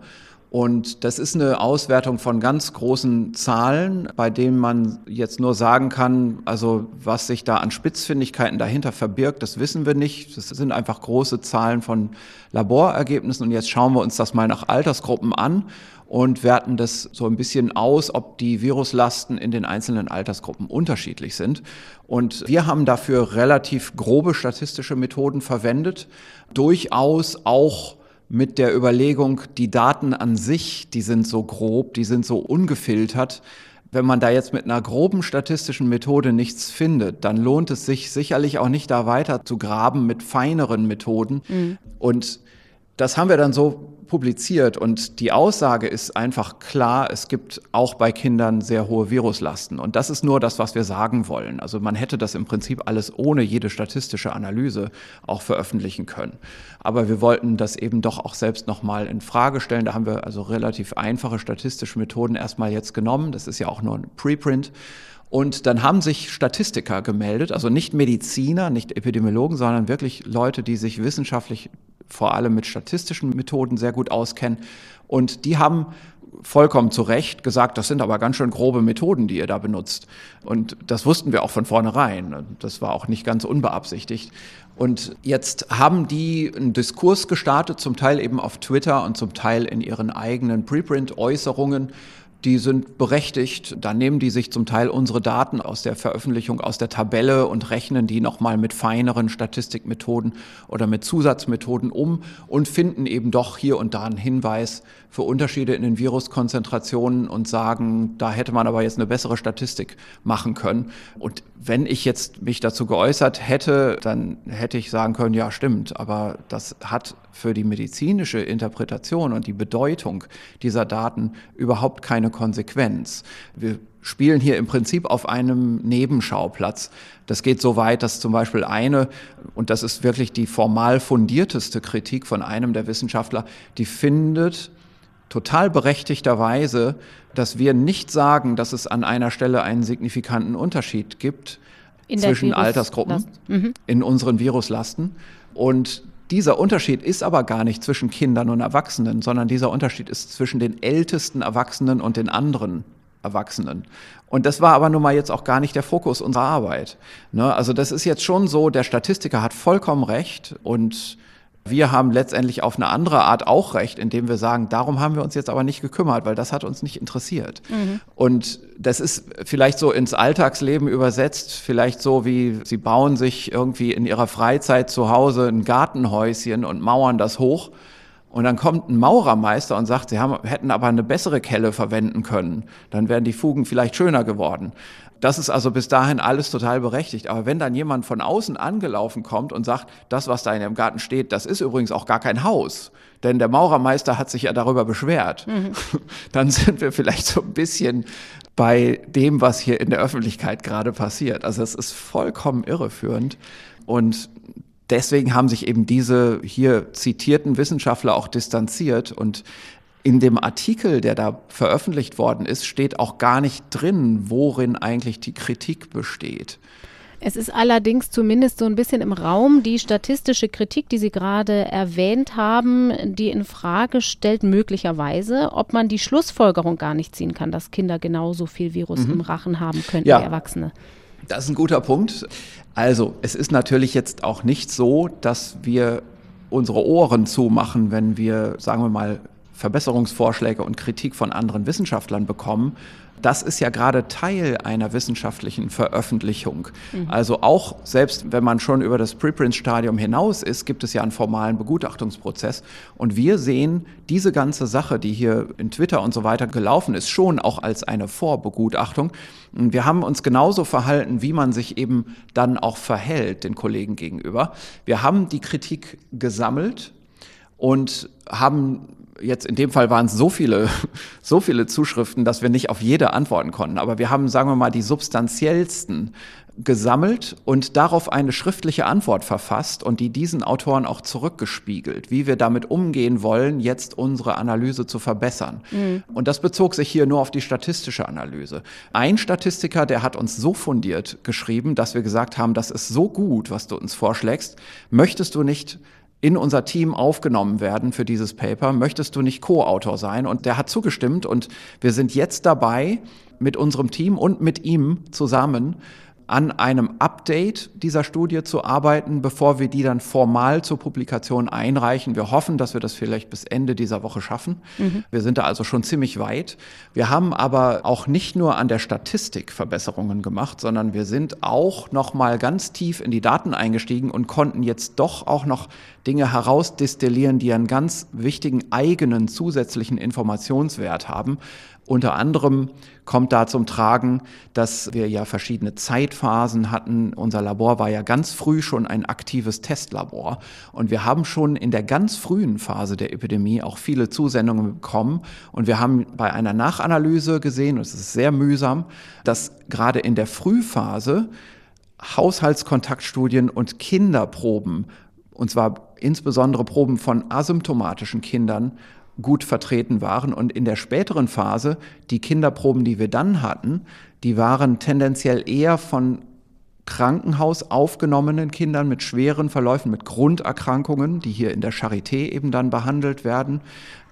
und 0.55 1.03
das 1.03 1.19
ist 1.19 1.35
eine 1.35 1.59
Auswertung 1.59 2.17
von 2.17 2.39
ganz 2.39 2.71
großen 2.71 3.33
Zahlen, 3.33 4.07
bei 4.15 4.29
denen 4.29 4.57
man 4.57 4.99
jetzt 5.05 5.37
nur 5.41 5.53
sagen 5.53 5.89
kann, 5.89 6.43
also 6.45 6.87
was 6.97 7.27
sich 7.27 7.43
da 7.43 7.57
an 7.57 7.71
Spitzfindigkeiten 7.71 8.57
dahinter 8.57 8.93
verbirgt, 8.93 9.43
das 9.43 9.59
wissen 9.59 9.85
wir 9.85 9.95
nicht. 9.95 10.37
Das 10.37 10.47
sind 10.47 10.71
einfach 10.71 11.01
große 11.01 11.41
Zahlen 11.41 11.81
von 11.81 12.11
Laborergebnissen. 12.53 13.45
Und 13.45 13.51
jetzt 13.51 13.69
schauen 13.69 13.95
wir 13.95 13.99
uns 13.99 14.15
das 14.15 14.33
mal 14.33 14.47
nach 14.47 14.69
Altersgruppen 14.69 15.33
an 15.33 15.65
und 16.07 16.45
werten 16.45 16.77
das 16.77 17.09
so 17.11 17.27
ein 17.27 17.35
bisschen 17.35 17.75
aus, 17.75 18.15
ob 18.15 18.37
die 18.37 18.61
Viruslasten 18.61 19.37
in 19.37 19.51
den 19.51 19.65
einzelnen 19.65 20.07
Altersgruppen 20.07 20.67
unterschiedlich 20.67 21.35
sind. 21.35 21.63
Und 22.07 22.47
wir 22.47 22.65
haben 22.65 22.85
dafür 22.85 23.35
relativ 23.35 23.97
grobe 23.97 24.33
statistische 24.33 24.95
Methoden 24.95 25.41
verwendet, 25.41 26.07
durchaus 26.53 27.41
auch 27.43 27.97
mit 28.29 28.57
der 28.57 28.75
Überlegung, 28.75 29.41
die 29.57 29.69
Daten 29.69 30.13
an 30.13 30.35
sich, 30.35 30.89
die 30.89 31.01
sind 31.01 31.27
so 31.27 31.43
grob, 31.43 31.93
die 31.93 32.03
sind 32.03 32.25
so 32.25 32.37
ungefiltert. 32.37 33.41
Wenn 33.91 34.05
man 34.05 34.19
da 34.19 34.29
jetzt 34.29 34.51
mit 34.51 34.65
einer 34.65 34.81
groben 34.81 35.23
statistischen 35.23 35.87
Methode 35.87 36.33
nichts 36.33 36.71
findet, 36.71 37.23
dann 37.23 37.37
lohnt 37.37 37.71
es 37.71 37.85
sich 37.85 38.11
sicherlich 38.11 38.57
auch 38.57 38.67
nicht 38.67 38.91
da 38.91 39.05
weiter 39.05 39.45
zu 39.45 39.57
graben 39.57 40.05
mit 40.05 40.23
feineren 40.23 40.87
Methoden. 40.87 41.41
Mhm. 41.47 41.77
Und 41.99 42.39
das 42.97 43.17
haben 43.17 43.29
wir 43.29 43.37
dann 43.37 43.53
so 43.53 43.94
publiziert 44.07 44.77
und 44.77 45.19
die 45.19 45.31
Aussage 45.31 45.87
ist 45.87 46.15
einfach 46.15 46.59
klar, 46.59 47.09
es 47.11 47.27
gibt 47.27 47.61
auch 47.71 47.95
bei 47.95 48.11
Kindern 48.11 48.61
sehr 48.61 48.87
hohe 48.87 49.09
Viruslasten. 49.09 49.79
Und 49.79 49.95
das 49.95 50.09
ist 50.09 50.23
nur 50.23 50.39
das, 50.39 50.59
was 50.59 50.75
wir 50.75 50.83
sagen 50.83 51.27
wollen. 51.27 51.59
Also 51.59 51.79
man 51.79 51.95
hätte 51.95 52.17
das 52.17 52.35
im 52.35 52.45
Prinzip 52.45 52.83
alles 52.85 53.11
ohne 53.17 53.41
jede 53.41 53.69
statistische 53.69 54.33
Analyse 54.33 54.91
auch 55.25 55.41
veröffentlichen 55.41 56.05
können. 56.05 56.37
Aber 56.79 57.09
wir 57.09 57.21
wollten 57.21 57.57
das 57.57 57.75
eben 57.75 58.01
doch 58.01 58.19
auch 58.19 58.33
selbst 58.33 58.67
nochmal 58.67 59.07
in 59.07 59.21
Frage 59.21 59.59
stellen. 59.59 59.85
Da 59.85 59.93
haben 59.93 60.05
wir 60.05 60.25
also 60.25 60.41
relativ 60.41 60.93
einfache 60.93 61.39
statistische 61.39 61.99
Methoden 61.99 62.35
erstmal 62.35 62.71
jetzt 62.71 62.93
genommen. 62.93 63.31
Das 63.31 63.47
ist 63.47 63.59
ja 63.59 63.67
auch 63.67 63.81
nur 63.81 63.95
ein 63.95 64.07
Preprint. 64.15 64.71
Und 65.29 65.65
dann 65.65 65.83
haben 65.83 66.01
sich 66.01 66.31
Statistiker 66.31 67.01
gemeldet, 67.01 67.51
also 67.51 67.69
nicht 67.69 67.93
Mediziner, 67.93 68.69
nicht 68.69 68.95
Epidemiologen, 68.95 69.57
sondern 69.57 69.87
wirklich 69.87 70.25
Leute, 70.25 70.63
die 70.63 70.77
sich 70.77 71.03
wissenschaftlich 71.03 71.69
vor 72.07 72.33
allem 72.33 72.55
mit 72.55 72.65
statistischen 72.65 73.35
Methoden 73.35 73.77
sehr 73.77 73.91
gut 73.91 74.11
auskennen. 74.11 74.59
Und 75.07 75.45
die 75.45 75.57
haben 75.57 75.87
vollkommen 76.41 76.91
zu 76.91 77.01
Recht 77.01 77.43
gesagt, 77.43 77.77
das 77.77 77.87
sind 77.87 78.01
aber 78.01 78.19
ganz 78.19 78.35
schön 78.35 78.49
grobe 78.49 78.81
Methoden, 78.81 79.27
die 79.27 79.37
ihr 79.37 79.47
da 79.47 79.57
benutzt. 79.57 80.07
Und 80.43 80.77
das 80.85 81.05
wussten 81.05 81.31
wir 81.31 81.43
auch 81.43 81.49
von 81.49 81.65
vornherein. 81.65 82.45
Das 82.59 82.81
war 82.81 82.93
auch 82.93 83.07
nicht 83.07 83.25
ganz 83.25 83.43
unbeabsichtigt. 83.43 84.31
Und 84.75 85.15
jetzt 85.21 85.67
haben 85.69 86.07
die 86.07 86.51
einen 86.53 86.73
Diskurs 86.73 87.27
gestartet, 87.27 87.79
zum 87.79 87.95
Teil 87.95 88.19
eben 88.19 88.39
auf 88.39 88.57
Twitter 88.57 89.03
und 89.03 89.15
zum 89.15 89.33
Teil 89.33 89.65
in 89.65 89.81
ihren 89.81 90.09
eigenen 90.09 90.65
Preprint-Äußerungen, 90.65 91.93
die 92.45 92.59
sind 92.59 92.97
berechtigt. 92.97 93.75
Dann 93.81 93.97
nehmen 93.97 94.19
die 94.19 94.29
sich 94.29 94.51
zum 94.51 94.65
Teil 94.65 94.87
unsere 94.87 95.19
Daten 95.19 95.59
aus 95.61 95.81
der 95.81 95.95
Veröffentlichung, 95.95 96.61
aus 96.61 96.77
der 96.77 96.89
Tabelle 96.89 97.47
und 97.47 97.71
rechnen 97.71 98.05
die 98.05 98.21
nochmal 98.21 98.57
mit 98.57 98.71
feineren 98.71 99.29
Statistikmethoden 99.29 100.33
oder 100.67 100.85
mit 100.85 101.03
Zusatzmethoden 101.03 101.91
um 101.91 102.21
und 102.47 102.67
finden 102.67 103.07
eben 103.07 103.31
doch 103.31 103.57
hier 103.57 103.77
und 103.77 103.95
da 103.95 104.03
einen 104.03 104.17
Hinweis 104.17 104.83
für 105.09 105.23
Unterschiede 105.23 105.73
in 105.73 105.81
den 105.81 105.97
Viruskonzentrationen 105.97 107.27
und 107.27 107.47
sagen, 107.47 108.15
da 108.17 108.31
hätte 108.31 108.51
man 108.51 108.67
aber 108.67 108.83
jetzt 108.83 108.97
eine 108.97 109.07
bessere 109.07 109.37
Statistik 109.37 109.97
machen 110.23 110.53
können. 110.53 110.91
Und 111.17 111.43
wenn 111.55 111.85
ich 111.85 112.05
jetzt 112.05 112.41
mich 112.41 112.59
dazu 112.59 112.85
geäußert 112.85 113.47
hätte, 113.47 113.97
dann 114.01 114.37
hätte 114.47 114.77
ich 114.77 114.91
sagen 114.91 115.13
können, 115.13 115.33
ja 115.33 115.51
stimmt, 115.51 115.97
aber 115.97 116.39
das 116.49 116.75
hat 116.83 117.15
für 117.31 117.53
die 117.53 117.63
medizinische 117.63 118.39
Interpretation 118.39 119.33
und 119.33 119.47
die 119.47 119.53
Bedeutung 119.53 120.25
dieser 120.61 120.85
Daten 120.85 121.33
überhaupt 121.55 122.01
keine 122.01 122.29
Konsequenz. 122.35 123.23
Wir 123.55 123.79
spielen 124.01 124.39
hier 124.39 124.57
im 124.57 124.67
Prinzip 124.67 125.05
auf 125.05 125.27
einem 125.27 125.77
Nebenschauplatz. 125.77 126.91
Das 127.25 127.41
geht 127.41 127.59
so 127.59 127.75
weit, 127.75 128.03
dass 128.03 128.19
zum 128.19 128.31
Beispiel 128.31 128.63
eine, 128.63 129.07
und 129.55 129.71
das 129.71 129.81
ist 129.81 130.03
wirklich 130.03 130.31
die 130.31 130.45
formal 130.45 130.99
fundierteste 130.99 131.81
Kritik 131.81 132.27
von 132.27 132.43
einem 132.43 132.73
der 132.73 132.85
Wissenschaftler, 132.85 133.45
die 133.79 133.85
findet 133.85 134.69
total 135.29 135.71
berechtigterweise, 135.71 136.95
dass 137.33 137.57
wir 137.57 137.73
nicht 137.73 138.11
sagen, 138.11 138.55
dass 138.55 138.73
es 138.73 138.85
an 138.85 139.03
einer 139.03 139.31
Stelle 139.31 139.63
einen 139.63 139.81
signifikanten 139.81 140.55
Unterschied 140.55 141.19
gibt 141.19 141.59
zwischen 142.15 142.53
Altersgruppen 142.53 143.25
mhm. 143.47 143.73
in 143.87 144.03
unseren 144.03 144.37
Viruslasten. 144.39 145.15
Und 145.53 146.03
dieser 146.31 146.59
Unterschied 146.59 147.03
ist 147.03 147.23
aber 147.23 147.43
gar 147.43 147.63
nicht 147.63 147.83
zwischen 147.83 148.09
Kindern 148.09 148.49
und 148.49 148.59
Erwachsenen, 148.61 149.21
sondern 149.21 149.47
dieser 149.47 149.69
Unterschied 149.69 150.09
ist 150.09 150.33
zwischen 150.33 150.59
den 150.59 150.81
ältesten 150.81 151.41
Erwachsenen 151.41 152.01
und 152.01 152.17
den 152.17 152.29
anderen 152.29 152.83
Erwachsenen. 153.21 153.85
Und 154.27 154.45
das 154.45 154.61
war 154.61 154.73
aber 154.73 154.89
nun 154.89 155.01
mal 155.01 155.13
jetzt 155.13 155.31
auch 155.31 155.43
gar 155.43 155.59
nicht 155.59 155.75
der 155.75 155.83
Fokus 155.83 156.21
unserer 156.21 156.43
Arbeit. 156.43 156.97
Ne? 157.31 157.53
Also 157.53 157.73
das 157.73 157.91
ist 157.91 158.05
jetzt 158.05 158.23
schon 158.23 158.47
so, 158.47 158.69
der 158.69 158.83
Statistiker 158.83 159.41
hat 159.41 159.53
vollkommen 159.53 160.03
recht 160.03 160.55
und 160.63 161.17
wir 161.67 161.91
haben 161.91 162.11
letztendlich 162.11 162.61
auf 162.61 162.75
eine 162.75 162.87
andere 162.87 163.23
Art 163.23 163.47
auch 163.47 163.73
recht, 163.73 163.97
indem 163.97 164.27
wir 164.27 164.37
sagen, 164.37 164.69
darum 164.69 164.99
haben 164.99 165.15
wir 165.15 165.23
uns 165.23 165.33
jetzt 165.33 165.49
aber 165.49 165.63
nicht 165.63 165.81
gekümmert, 165.81 166.23
weil 166.23 166.35
das 166.35 166.53
hat 166.53 166.63
uns 166.63 166.83
nicht 166.83 166.97
interessiert. 166.97 167.63
Mhm. 167.69 168.01
Und 168.13 168.59
das 168.77 168.99
ist 168.99 169.25
vielleicht 169.45 169.79
so 169.79 169.91
ins 169.91 170.13
Alltagsleben 170.13 170.87
übersetzt, 170.87 171.53
vielleicht 171.53 172.01
so 172.01 172.23
wie 172.23 172.59
sie 172.63 172.77
bauen 172.77 173.17
sich 173.17 173.51
irgendwie 173.51 173.93
in 173.93 174.05
ihrer 174.05 174.27
Freizeit 174.27 174.91
zu 174.91 175.09
Hause 175.09 175.47
ein 175.47 175.63
Gartenhäuschen 175.63 176.65
und 176.65 176.81
mauern 176.81 177.17
das 177.17 177.39
hoch. 177.39 177.71
Und 178.35 178.43
dann 178.43 178.57
kommt 178.57 178.89
ein 178.89 178.97
Maurermeister 178.97 179.77
und 179.77 179.85
sagt, 179.85 180.09
sie 180.09 180.19
haben, 180.19 180.45
hätten 180.45 180.69
aber 180.69 180.87
eine 180.87 181.03
bessere 181.03 181.39
Kelle 181.39 181.71
verwenden 181.71 182.21
können. 182.21 182.65
Dann 182.89 183.07
wären 183.07 183.23
die 183.23 183.31
Fugen 183.31 183.63
vielleicht 183.63 183.95
schöner 183.95 184.25
geworden. 184.25 184.73
Das 185.21 185.39
ist 185.39 185.49
also 185.49 185.71
bis 185.71 185.87
dahin 185.87 186.19
alles 186.19 186.51
total 186.51 186.81
berechtigt. 186.81 187.27
Aber 187.29 187.45
wenn 187.45 187.59
dann 187.59 187.75
jemand 187.75 188.05
von 188.05 188.19
außen 188.19 188.57
angelaufen 188.57 189.23
kommt 189.23 189.53
und 189.53 189.65
sagt, 189.65 189.87
das, 190.09 190.27
was 190.27 190.43
da 190.43 190.53
in 190.53 190.59
dem 190.59 190.73
Garten 190.73 190.99
steht, 190.99 191.31
das 191.31 191.45
ist 191.45 191.61
übrigens 191.61 191.93
auch 191.93 192.05
gar 192.05 192.19
kein 192.19 192.43
Haus, 192.43 192.91
denn 193.23 193.39
der 193.39 193.47
Maurermeister 193.47 194.17
hat 194.17 194.29
sich 194.29 194.41
ja 194.41 194.51
darüber 194.51 194.83
beschwert, 194.83 195.47
mhm. 195.47 195.71
dann 196.33 196.51
sind 196.51 196.81
wir 196.81 196.91
vielleicht 196.91 197.27
so 197.27 197.41
ein 197.41 197.53
bisschen 197.53 198.03
bei 198.57 198.99
dem, 199.07 199.39
was 199.39 199.59
hier 199.59 199.79
in 199.79 199.91
der 199.91 199.99
Öffentlichkeit 199.99 200.61
gerade 200.61 200.91
passiert. 200.91 201.45
Also 201.45 201.63
es 201.63 201.73
ist 201.73 201.93
vollkommen 201.93 202.65
irreführend. 202.65 203.37
Und 203.85 204.29
deswegen 204.89 205.33
haben 205.33 205.49
sich 205.49 205.67
eben 205.67 205.85
diese 205.85 206.41
hier 206.43 206.93
zitierten 206.93 207.57
Wissenschaftler 207.57 208.15
auch 208.15 208.27
distanziert 208.27 209.11
und 209.11 209.43
in 210.03 210.19
dem 210.19 210.37
Artikel, 210.37 211.01
der 211.01 211.15
da 211.15 211.41
veröffentlicht 211.47 212.19
worden 212.19 212.45
ist, 212.45 212.65
steht 212.65 212.99
auch 212.99 213.17
gar 213.17 213.41
nicht 213.41 213.63
drin, 213.71 214.29
worin 214.29 214.75
eigentlich 214.75 215.19
die 215.19 215.33
Kritik 215.33 215.89
besteht. 215.89 216.59
Es 217.19 217.35
ist 217.35 217.51
allerdings 217.51 218.11
zumindest 218.11 218.59
so 218.59 218.65
ein 218.65 218.75
bisschen 218.75 219.01
im 219.01 219.13
Raum 219.13 219.63
die 219.63 219.79
statistische 219.79 220.47
Kritik, 220.47 220.89
die 220.89 220.99
Sie 220.99 221.09
gerade 221.09 221.65
erwähnt 221.65 222.35
haben, 222.35 222.93
die 223.15 223.29
in 223.29 223.45
Frage 223.45 224.01
stellt 224.01 224.43
möglicherweise, 224.43 225.49
ob 225.53 225.73
man 225.73 225.87
die 225.87 225.97
Schlussfolgerung 225.97 226.77
gar 226.77 226.93
nicht 226.93 227.15
ziehen 227.15 227.33
kann, 227.33 227.51
dass 227.51 227.71
Kinder 227.71 227.97
genauso 227.97 228.45
viel 228.45 228.75
Virus 228.75 229.07
mhm. 229.07 229.13
im 229.13 229.21
Rachen 229.21 229.59
haben 229.59 229.83
könnten 229.87 230.07
ja. 230.07 230.19
wie 230.19 230.23
Erwachsene. 230.23 230.71
Das 231.27 231.45
ist 231.45 231.49
ein 231.49 231.55
guter 231.55 231.81
Punkt. 231.81 232.27
Also, 232.75 233.15
es 233.21 233.35
ist 233.35 233.51
natürlich 233.51 233.93
jetzt 233.93 234.23
auch 234.23 234.43
nicht 234.43 234.69
so, 234.69 235.09
dass 235.21 235.57
wir 235.63 236.03
unsere 236.49 236.85
Ohren 236.85 237.25
zumachen, 237.25 237.91
wenn 237.91 238.17
wir, 238.17 238.55
sagen 238.59 238.81
wir 238.81 238.89
mal, 238.89 239.19
Verbesserungsvorschläge 239.53 240.63
und 240.63 240.75
Kritik 240.75 241.15
von 241.15 241.31
anderen 241.31 241.65
Wissenschaftlern 241.65 242.25
bekommen. 242.25 242.75
Das 243.25 243.41
ist 243.41 243.59
ja 243.59 243.71
gerade 243.71 244.07
Teil 244.07 244.59
einer 244.63 244.93
wissenschaftlichen 244.93 245.71
Veröffentlichung. 245.71 246.67
Mhm. 246.93 247.09
Also 247.09 247.41
auch 247.41 247.77
selbst 247.83 248.31
wenn 248.31 248.43
man 248.43 248.59
schon 248.59 248.83
über 248.83 248.99
das 248.99 249.15
Preprint-Stadium 249.15 249.97
hinaus 249.97 250.43
ist, 250.43 250.65
gibt 250.65 250.83
es 250.83 250.93
ja 250.93 251.01
einen 251.01 251.09
formalen 251.09 251.57
Begutachtungsprozess. 251.57 252.61
Und 252.97 253.15
wir 253.15 253.39
sehen 253.39 253.87
diese 254.09 254.31
ganze 254.31 254.67
Sache, 254.67 254.99
die 254.99 255.11
hier 255.11 255.47
in 255.57 255.71
Twitter 255.71 256.03
und 256.03 256.13
so 256.13 256.23
weiter 256.23 256.45
gelaufen 256.45 256.93
ist, 256.93 257.09
schon 257.09 257.39
auch 257.39 257.63
als 257.63 257.83
eine 257.83 258.07
Vorbegutachtung. 258.07 259.11
Und 259.53 259.73
wir 259.73 259.85
haben 259.85 260.03
uns 260.03 260.21
genauso 260.21 260.63
verhalten, 260.63 261.23
wie 261.23 261.33
man 261.33 261.51
sich 261.51 261.79
eben 261.79 262.15
dann 262.35 262.59
auch 262.59 262.77
verhält 262.77 263.43
den 263.43 263.55
Kollegen 263.55 263.95
gegenüber. 263.95 264.51
Wir 264.85 265.01
haben 265.01 265.29
die 265.29 265.39
Kritik 265.39 265.97
gesammelt 266.11 266.93
und 267.57 268.07
haben 268.29 268.81
jetzt 269.21 269.45
in 269.45 269.55
dem 269.55 269.71
Fall 269.71 269.89
waren 269.89 270.07
es 270.07 270.13
so 270.13 270.29
viele, 270.29 270.69
so 271.21 271.39
viele 271.39 271.65
Zuschriften, 271.65 272.25
dass 272.25 272.41
wir 272.41 272.49
nicht 272.49 272.69
auf 272.69 272.81
jede 272.81 273.13
antworten 273.13 273.51
konnten. 273.51 273.77
Aber 273.77 273.97
wir 273.97 274.09
haben, 274.09 274.27
sagen 274.27 274.49
wir 274.49 274.55
mal, 274.55 274.71
die 274.71 274.81
substanziellsten 274.81 276.13
gesammelt 276.57 277.35
und 277.43 277.75
darauf 277.75 278.11
eine 278.11 278.31
schriftliche 278.31 278.85
Antwort 278.85 279.25
verfasst 279.25 279.83
und 279.83 279.99
die 279.99 280.09
diesen 280.09 280.41
Autoren 280.41 280.85
auch 280.85 281.01
zurückgespiegelt, 281.01 282.11
wie 282.11 282.27
wir 282.27 282.37
damit 282.37 282.71
umgehen 282.71 283.21
wollen, 283.21 283.59
jetzt 283.59 283.97
unsere 283.97 284.37
Analyse 284.37 284.85
zu 284.85 284.99
verbessern. 284.99 285.61
Mhm. 285.71 286.03
Und 286.13 286.29
das 286.29 286.39
bezog 286.39 286.73
sich 286.73 286.89
hier 286.89 287.07
nur 287.07 287.19
auf 287.19 287.29
die 287.29 287.41
statistische 287.41 288.07
Analyse. 288.07 288.63
Ein 288.93 289.17
Statistiker, 289.17 289.85
der 289.85 290.01
hat 290.01 290.15
uns 290.15 290.37
so 290.37 290.53
fundiert 290.53 291.17
geschrieben, 291.23 291.75
dass 291.75 291.93
wir 291.93 292.01
gesagt 292.01 292.37
haben, 292.37 292.53
das 292.53 292.71
ist 292.71 292.87
so 292.87 293.09
gut, 293.09 293.51
was 293.51 293.67
du 293.67 293.75
uns 293.75 293.93
vorschlägst. 293.93 294.55
Möchtest 294.89 295.35
du 295.35 295.43
nicht 295.43 295.79
in 296.21 296.37
unser 296.37 296.65
Team 296.65 296.95
aufgenommen 296.95 297.59
werden 297.59 297.91
für 297.91 298.05
dieses 298.05 298.33
Paper. 298.33 298.73
Möchtest 298.73 299.15
du 299.15 299.21
nicht 299.21 299.41
Co-Autor 299.41 299.97
sein? 299.97 300.25
Und 300.25 300.45
der 300.45 300.57
hat 300.57 300.69
zugestimmt 300.69 301.25
und 301.25 301.49
wir 301.81 301.91
sind 301.91 302.15
jetzt 302.15 302.45
dabei, 302.45 302.99
mit 303.39 303.57
unserem 303.57 303.91
Team 303.91 304.17
und 304.17 304.41
mit 304.41 304.63
ihm 304.65 304.99
zusammen 305.11 305.75
an 306.27 306.51
einem 306.51 306.95
Update 306.99 307.69
dieser 307.75 308.03
Studie 308.03 308.43
zu 308.43 308.63
arbeiten, 308.63 309.21
bevor 309.21 309.59
wir 309.59 309.67
die 309.67 309.83
dann 309.83 309.99
formal 309.99 310.63
zur 310.63 310.79
Publikation 310.79 311.49
einreichen. 311.49 312.15
Wir 312.15 312.31
hoffen, 312.31 312.57
dass 312.57 312.73
wir 312.73 312.81
das 312.81 312.93
vielleicht 312.93 313.29
bis 313.29 313.43
Ende 313.43 313.75
dieser 313.75 314.03
Woche 314.03 314.21
schaffen. 314.21 314.61
Mhm. 314.77 315.03
Wir 315.11 315.21
sind 315.21 315.37
da 315.37 315.43
also 315.43 315.63
schon 315.63 315.83
ziemlich 315.83 316.19
weit. 316.19 316.57
Wir 316.93 317.09
haben 317.09 317.33
aber 317.33 317.81
auch 317.83 318.07
nicht 318.07 318.35
nur 318.35 318.57
an 318.57 318.67
der 318.67 318.79
Statistik 318.79 319.51
Verbesserungen 319.51 320.21
gemacht, 320.21 320.59
sondern 320.59 320.93
wir 320.93 321.05
sind 321.05 321.43
auch 321.43 321.91
noch 321.91 322.13
mal 322.13 322.37
ganz 322.37 322.71
tief 322.71 323.01
in 323.01 323.11
die 323.11 323.21
Daten 323.21 323.53
eingestiegen 323.53 324.09
und 324.11 324.27
konnten 324.27 324.63
jetzt 324.63 324.93
doch 324.99 325.27
auch 325.27 325.45
noch 325.45 325.69
Dinge 326.07 326.31
herausdestillieren, 326.31 327.39
die 327.39 327.51
einen 327.53 327.67
ganz 327.67 328.07
wichtigen 328.11 328.63
eigenen 328.71 329.27
zusätzlichen 329.27 329.97
Informationswert 329.97 331.09
haben. 331.09 331.39
Unter 331.87 332.15
anderem 332.15 332.69
kommt 333.05 333.31
da 333.31 333.45
zum 333.45 333.67
Tragen, 333.67 334.21
dass 334.53 334.91
wir 334.93 335.07
ja 335.07 335.23
verschiedene 335.25 335.75
Zeitphasen 335.75 336.71
hatten. 336.71 337.13
Unser 337.13 337.43
Labor 337.43 337.77
war 337.77 337.89
ja 337.89 338.01
ganz 338.01 338.33
früh 338.33 338.63
schon 338.63 338.87
ein 338.87 339.05
aktives 339.05 339.61
Testlabor. 339.61 340.39
Und 340.71 340.89
wir 340.89 341.05
haben 341.05 341.25
schon 341.25 341.55
in 341.55 341.69
der 341.69 341.83
ganz 341.83 342.15
frühen 342.15 342.57
Phase 342.57 342.97
der 342.97 343.13
Epidemie 343.13 343.61
auch 343.61 343.77
viele 343.77 344.09
Zusendungen 344.09 344.75
bekommen. 344.75 345.21
Und 345.51 345.67
wir 345.67 345.79
haben 345.79 346.07
bei 346.17 346.33
einer 346.33 346.53
Nachanalyse 346.53 347.39
gesehen, 347.39 347.75
und 347.77 347.81
es 347.81 347.93
ist 347.93 348.13
sehr 348.13 348.31
mühsam, 348.31 348.85
dass 349.23 349.51
gerade 349.69 349.99
in 349.99 350.15
der 350.15 350.27
Frühphase 350.27 351.29
Haushaltskontaktstudien 352.17 353.49
und 353.49 353.77
Kinderproben, 353.77 354.87
und 355.31 355.51
zwar 355.51 355.93
insbesondere 355.99 356.65
Proben 356.65 356.97
von 356.97 357.25
asymptomatischen 357.29 358.21
Kindern, 358.21 358.77
gut 359.21 359.43
vertreten 359.43 360.01
waren. 360.01 360.33
Und 360.33 360.51
in 360.51 360.65
der 360.65 360.75
späteren 360.75 361.27
Phase, 361.27 361.77
die 362.09 362.19
Kinderproben, 362.19 362.83
die 362.83 362.99
wir 362.99 363.07
dann 363.07 363.41
hatten, 363.41 363.81
die 364.23 364.37
waren 364.37 364.79
tendenziell 364.79 365.47
eher 365.49 365.77
von 365.77 366.19
Krankenhaus 366.85 367.71
aufgenommenen 367.71 368.51
Kindern 368.51 368.87
mit 368.87 369.01
schweren 369.01 369.49
Verläufen, 369.49 369.91
mit 369.91 370.05
Grunderkrankungen, 370.05 371.19
die 371.19 371.31
hier 371.31 371.51
in 371.51 371.61
der 371.61 371.73
Charité 371.73 372.31
eben 372.31 372.51
dann 372.51 372.69
behandelt 372.69 373.23
werden. 373.23 373.61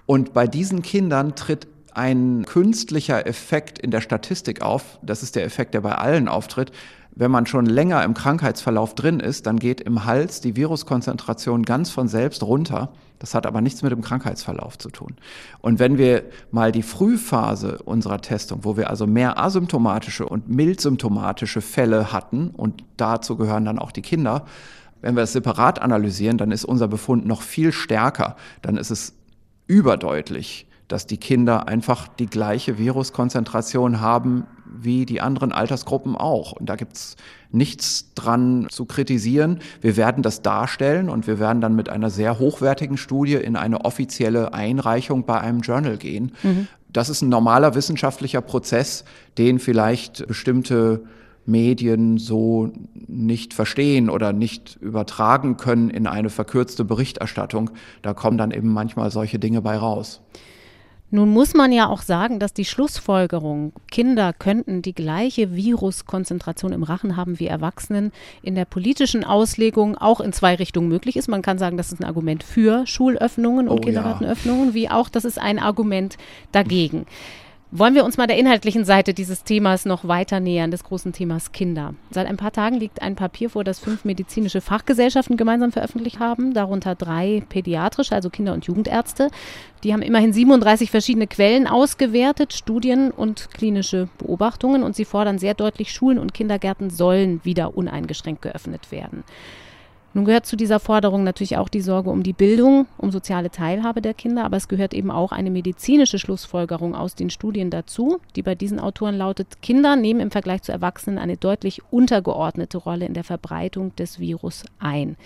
Und 0.06 0.32
bei 0.32 0.46
diesen 0.46 0.82
Kindern 0.82 1.34
tritt 1.36 1.68
ein 1.94 2.44
künstlicher 2.44 3.26
Effekt 3.26 3.78
in 3.78 3.92
der 3.92 4.00
Statistik 4.00 4.62
auf. 4.62 4.98
Das 5.02 5.22
ist 5.22 5.36
der 5.36 5.44
Effekt, 5.44 5.74
der 5.74 5.80
bei 5.80 5.94
allen 5.94 6.26
auftritt, 6.26 6.72
wenn 7.16 7.30
man 7.30 7.46
schon 7.46 7.66
länger 7.66 8.02
im 8.02 8.14
Krankheitsverlauf 8.14 8.94
drin 8.94 9.20
ist, 9.20 9.46
dann 9.46 9.58
geht 9.58 9.80
im 9.80 10.04
Hals 10.04 10.40
die 10.40 10.56
Viruskonzentration 10.56 11.62
ganz 11.62 11.90
von 11.90 12.08
selbst 12.08 12.42
runter. 12.42 12.92
Das 13.18 13.34
hat 13.34 13.46
aber 13.46 13.60
nichts 13.60 13.82
mit 13.82 13.92
dem 13.92 14.02
Krankheitsverlauf 14.02 14.76
zu 14.76 14.90
tun. 14.90 15.14
Und 15.60 15.78
wenn 15.78 15.98
wir 15.98 16.24
mal 16.50 16.72
die 16.72 16.82
Frühphase 16.82 17.78
unserer 17.84 18.20
Testung, 18.20 18.60
wo 18.64 18.76
wir 18.76 18.90
also 18.90 19.06
mehr 19.06 19.38
asymptomatische 19.38 20.26
und 20.26 20.48
mildsymptomatische 20.48 21.60
Fälle 21.60 22.12
hatten, 22.12 22.50
und 22.50 22.84
dazu 22.96 23.36
gehören 23.36 23.64
dann 23.64 23.78
auch 23.78 23.92
die 23.92 24.02
Kinder, 24.02 24.44
wenn 25.00 25.16
wir 25.16 25.22
es 25.22 25.32
separat 25.32 25.82
analysieren, 25.82 26.38
dann 26.38 26.50
ist 26.50 26.64
unser 26.64 26.88
Befund 26.88 27.26
noch 27.26 27.42
viel 27.42 27.72
stärker. 27.72 28.36
Dann 28.62 28.76
ist 28.76 28.90
es 28.90 29.14
überdeutlich, 29.66 30.66
dass 30.88 31.06
die 31.06 31.18
Kinder 31.18 31.68
einfach 31.68 32.08
die 32.08 32.26
gleiche 32.26 32.78
Viruskonzentration 32.78 34.00
haben 34.00 34.46
wie 34.82 35.06
die 35.06 35.20
anderen 35.20 35.52
Altersgruppen 35.52 36.16
auch. 36.16 36.52
Und 36.52 36.68
da 36.68 36.76
gibt's 36.76 37.16
nichts 37.50 38.12
dran 38.14 38.66
zu 38.70 38.84
kritisieren. 38.84 39.60
Wir 39.80 39.96
werden 39.96 40.22
das 40.22 40.42
darstellen 40.42 41.08
und 41.08 41.26
wir 41.26 41.38
werden 41.38 41.60
dann 41.60 41.76
mit 41.76 41.88
einer 41.88 42.10
sehr 42.10 42.38
hochwertigen 42.38 42.96
Studie 42.96 43.34
in 43.34 43.56
eine 43.56 43.84
offizielle 43.84 44.52
Einreichung 44.52 45.24
bei 45.24 45.40
einem 45.40 45.60
Journal 45.60 45.96
gehen. 45.96 46.32
Mhm. 46.42 46.68
Das 46.92 47.08
ist 47.08 47.22
ein 47.22 47.28
normaler 47.28 47.74
wissenschaftlicher 47.74 48.40
Prozess, 48.40 49.04
den 49.38 49.58
vielleicht 49.58 50.26
bestimmte 50.26 51.02
Medien 51.46 52.18
so 52.18 52.72
nicht 53.06 53.52
verstehen 53.52 54.08
oder 54.08 54.32
nicht 54.32 54.78
übertragen 54.80 55.56
können 55.56 55.90
in 55.90 56.06
eine 56.06 56.30
verkürzte 56.30 56.84
Berichterstattung. 56.84 57.70
Da 58.02 58.14
kommen 58.14 58.38
dann 58.38 58.50
eben 58.50 58.72
manchmal 58.72 59.10
solche 59.10 59.38
Dinge 59.38 59.60
bei 59.60 59.76
raus. 59.76 60.22
Nun 61.14 61.28
muss 61.28 61.54
man 61.54 61.70
ja 61.70 61.86
auch 61.86 62.02
sagen, 62.02 62.40
dass 62.40 62.54
die 62.54 62.64
Schlussfolgerung, 62.64 63.72
Kinder 63.88 64.32
könnten 64.32 64.82
die 64.82 64.96
gleiche 64.96 65.54
Viruskonzentration 65.54 66.72
im 66.72 66.82
Rachen 66.82 67.16
haben 67.16 67.38
wie 67.38 67.46
Erwachsenen, 67.46 68.10
in 68.42 68.56
der 68.56 68.64
politischen 68.64 69.22
Auslegung 69.22 69.96
auch 69.96 70.18
in 70.20 70.32
zwei 70.32 70.56
Richtungen 70.56 70.88
möglich 70.88 71.14
ist. 71.14 71.28
Man 71.28 71.40
kann 71.40 71.56
sagen, 71.56 71.76
das 71.76 71.92
ist 71.92 72.00
ein 72.00 72.04
Argument 72.04 72.42
für 72.42 72.84
Schulöffnungen 72.88 73.68
und 73.68 73.78
oh, 73.78 73.80
Kindergartenöffnungen, 73.82 74.70
ja. 74.70 74.74
wie 74.74 74.90
auch 74.90 75.08
das 75.08 75.24
ist 75.24 75.40
ein 75.40 75.60
Argument 75.60 76.16
dagegen. 76.50 77.06
Wollen 77.76 77.96
wir 77.96 78.04
uns 78.04 78.16
mal 78.16 78.28
der 78.28 78.38
inhaltlichen 78.38 78.84
Seite 78.84 79.14
dieses 79.14 79.42
Themas 79.42 79.84
noch 79.84 80.06
weiter 80.06 80.38
nähern, 80.38 80.70
des 80.70 80.84
großen 80.84 81.12
Themas 81.12 81.50
Kinder. 81.50 81.94
Seit 82.12 82.28
ein 82.28 82.36
paar 82.36 82.52
Tagen 82.52 82.76
liegt 82.76 83.02
ein 83.02 83.16
Papier 83.16 83.50
vor, 83.50 83.64
das 83.64 83.80
fünf 83.80 84.04
medizinische 84.04 84.60
Fachgesellschaften 84.60 85.36
gemeinsam 85.36 85.72
veröffentlicht 85.72 86.20
haben, 86.20 86.54
darunter 86.54 86.94
drei 86.94 87.42
pädiatrische, 87.48 88.14
also 88.14 88.30
Kinder- 88.30 88.52
und 88.52 88.64
Jugendärzte. 88.64 89.28
Die 89.82 89.92
haben 89.92 90.02
immerhin 90.02 90.32
37 90.32 90.88
verschiedene 90.88 91.26
Quellen 91.26 91.66
ausgewertet, 91.66 92.52
Studien 92.52 93.10
und 93.10 93.50
klinische 93.50 94.08
Beobachtungen 94.18 94.84
und 94.84 94.94
sie 94.94 95.04
fordern 95.04 95.40
sehr 95.40 95.54
deutlich, 95.54 95.92
Schulen 95.92 96.20
und 96.20 96.32
Kindergärten 96.32 96.90
sollen 96.90 97.40
wieder 97.42 97.76
uneingeschränkt 97.76 98.42
geöffnet 98.42 98.92
werden. 98.92 99.24
Nun 100.14 100.24
gehört 100.24 100.46
zu 100.46 100.54
dieser 100.54 100.78
Forderung 100.78 101.24
natürlich 101.24 101.56
auch 101.56 101.68
die 101.68 101.80
Sorge 101.80 102.08
um 102.08 102.22
die 102.22 102.32
Bildung, 102.32 102.86
um 102.98 103.10
soziale 103.10 103.50
Teilhabe 103.50 104.00
der 104.00 104.14
Kinder, 104.14 104.44
aber 104.44 104.56
es 104.56 104.68
gehört 104.68 104.94
eben 104.94 105.10
auch 105.10 105.32
eine 105.32 105.50
medizinische 105.50 106.20
Schlussfolgerung 106.20 106.94
aus 106.94 107.16
den 107.16 107.30
Studien 107.30 107.68
dazu, 107.68 108.20
die 108.36 108.42
bei 108.42 108.54
diesen 108.54 108.78
Autoren 108.78 109.16
lautet, 109.16 109.60
Kinder 109.60 109.96
nehmen 109.96 110.20
im 110.20 110.30
Vergleich 110.30 110.62
zu 110.62 110.70
Erwachsenen 110.70 111.18
eine 111.18 111.36
deutlich 111.36 111.82
untergeordnete 111.90 112.78
Rolle 112.78 113.06
in 113.06 113.14
der 113.14 113.24
Verbreitung 113.24 113.94
des 113.96 114.20
Virus 114.20 114.64
ein. 114.78 115.16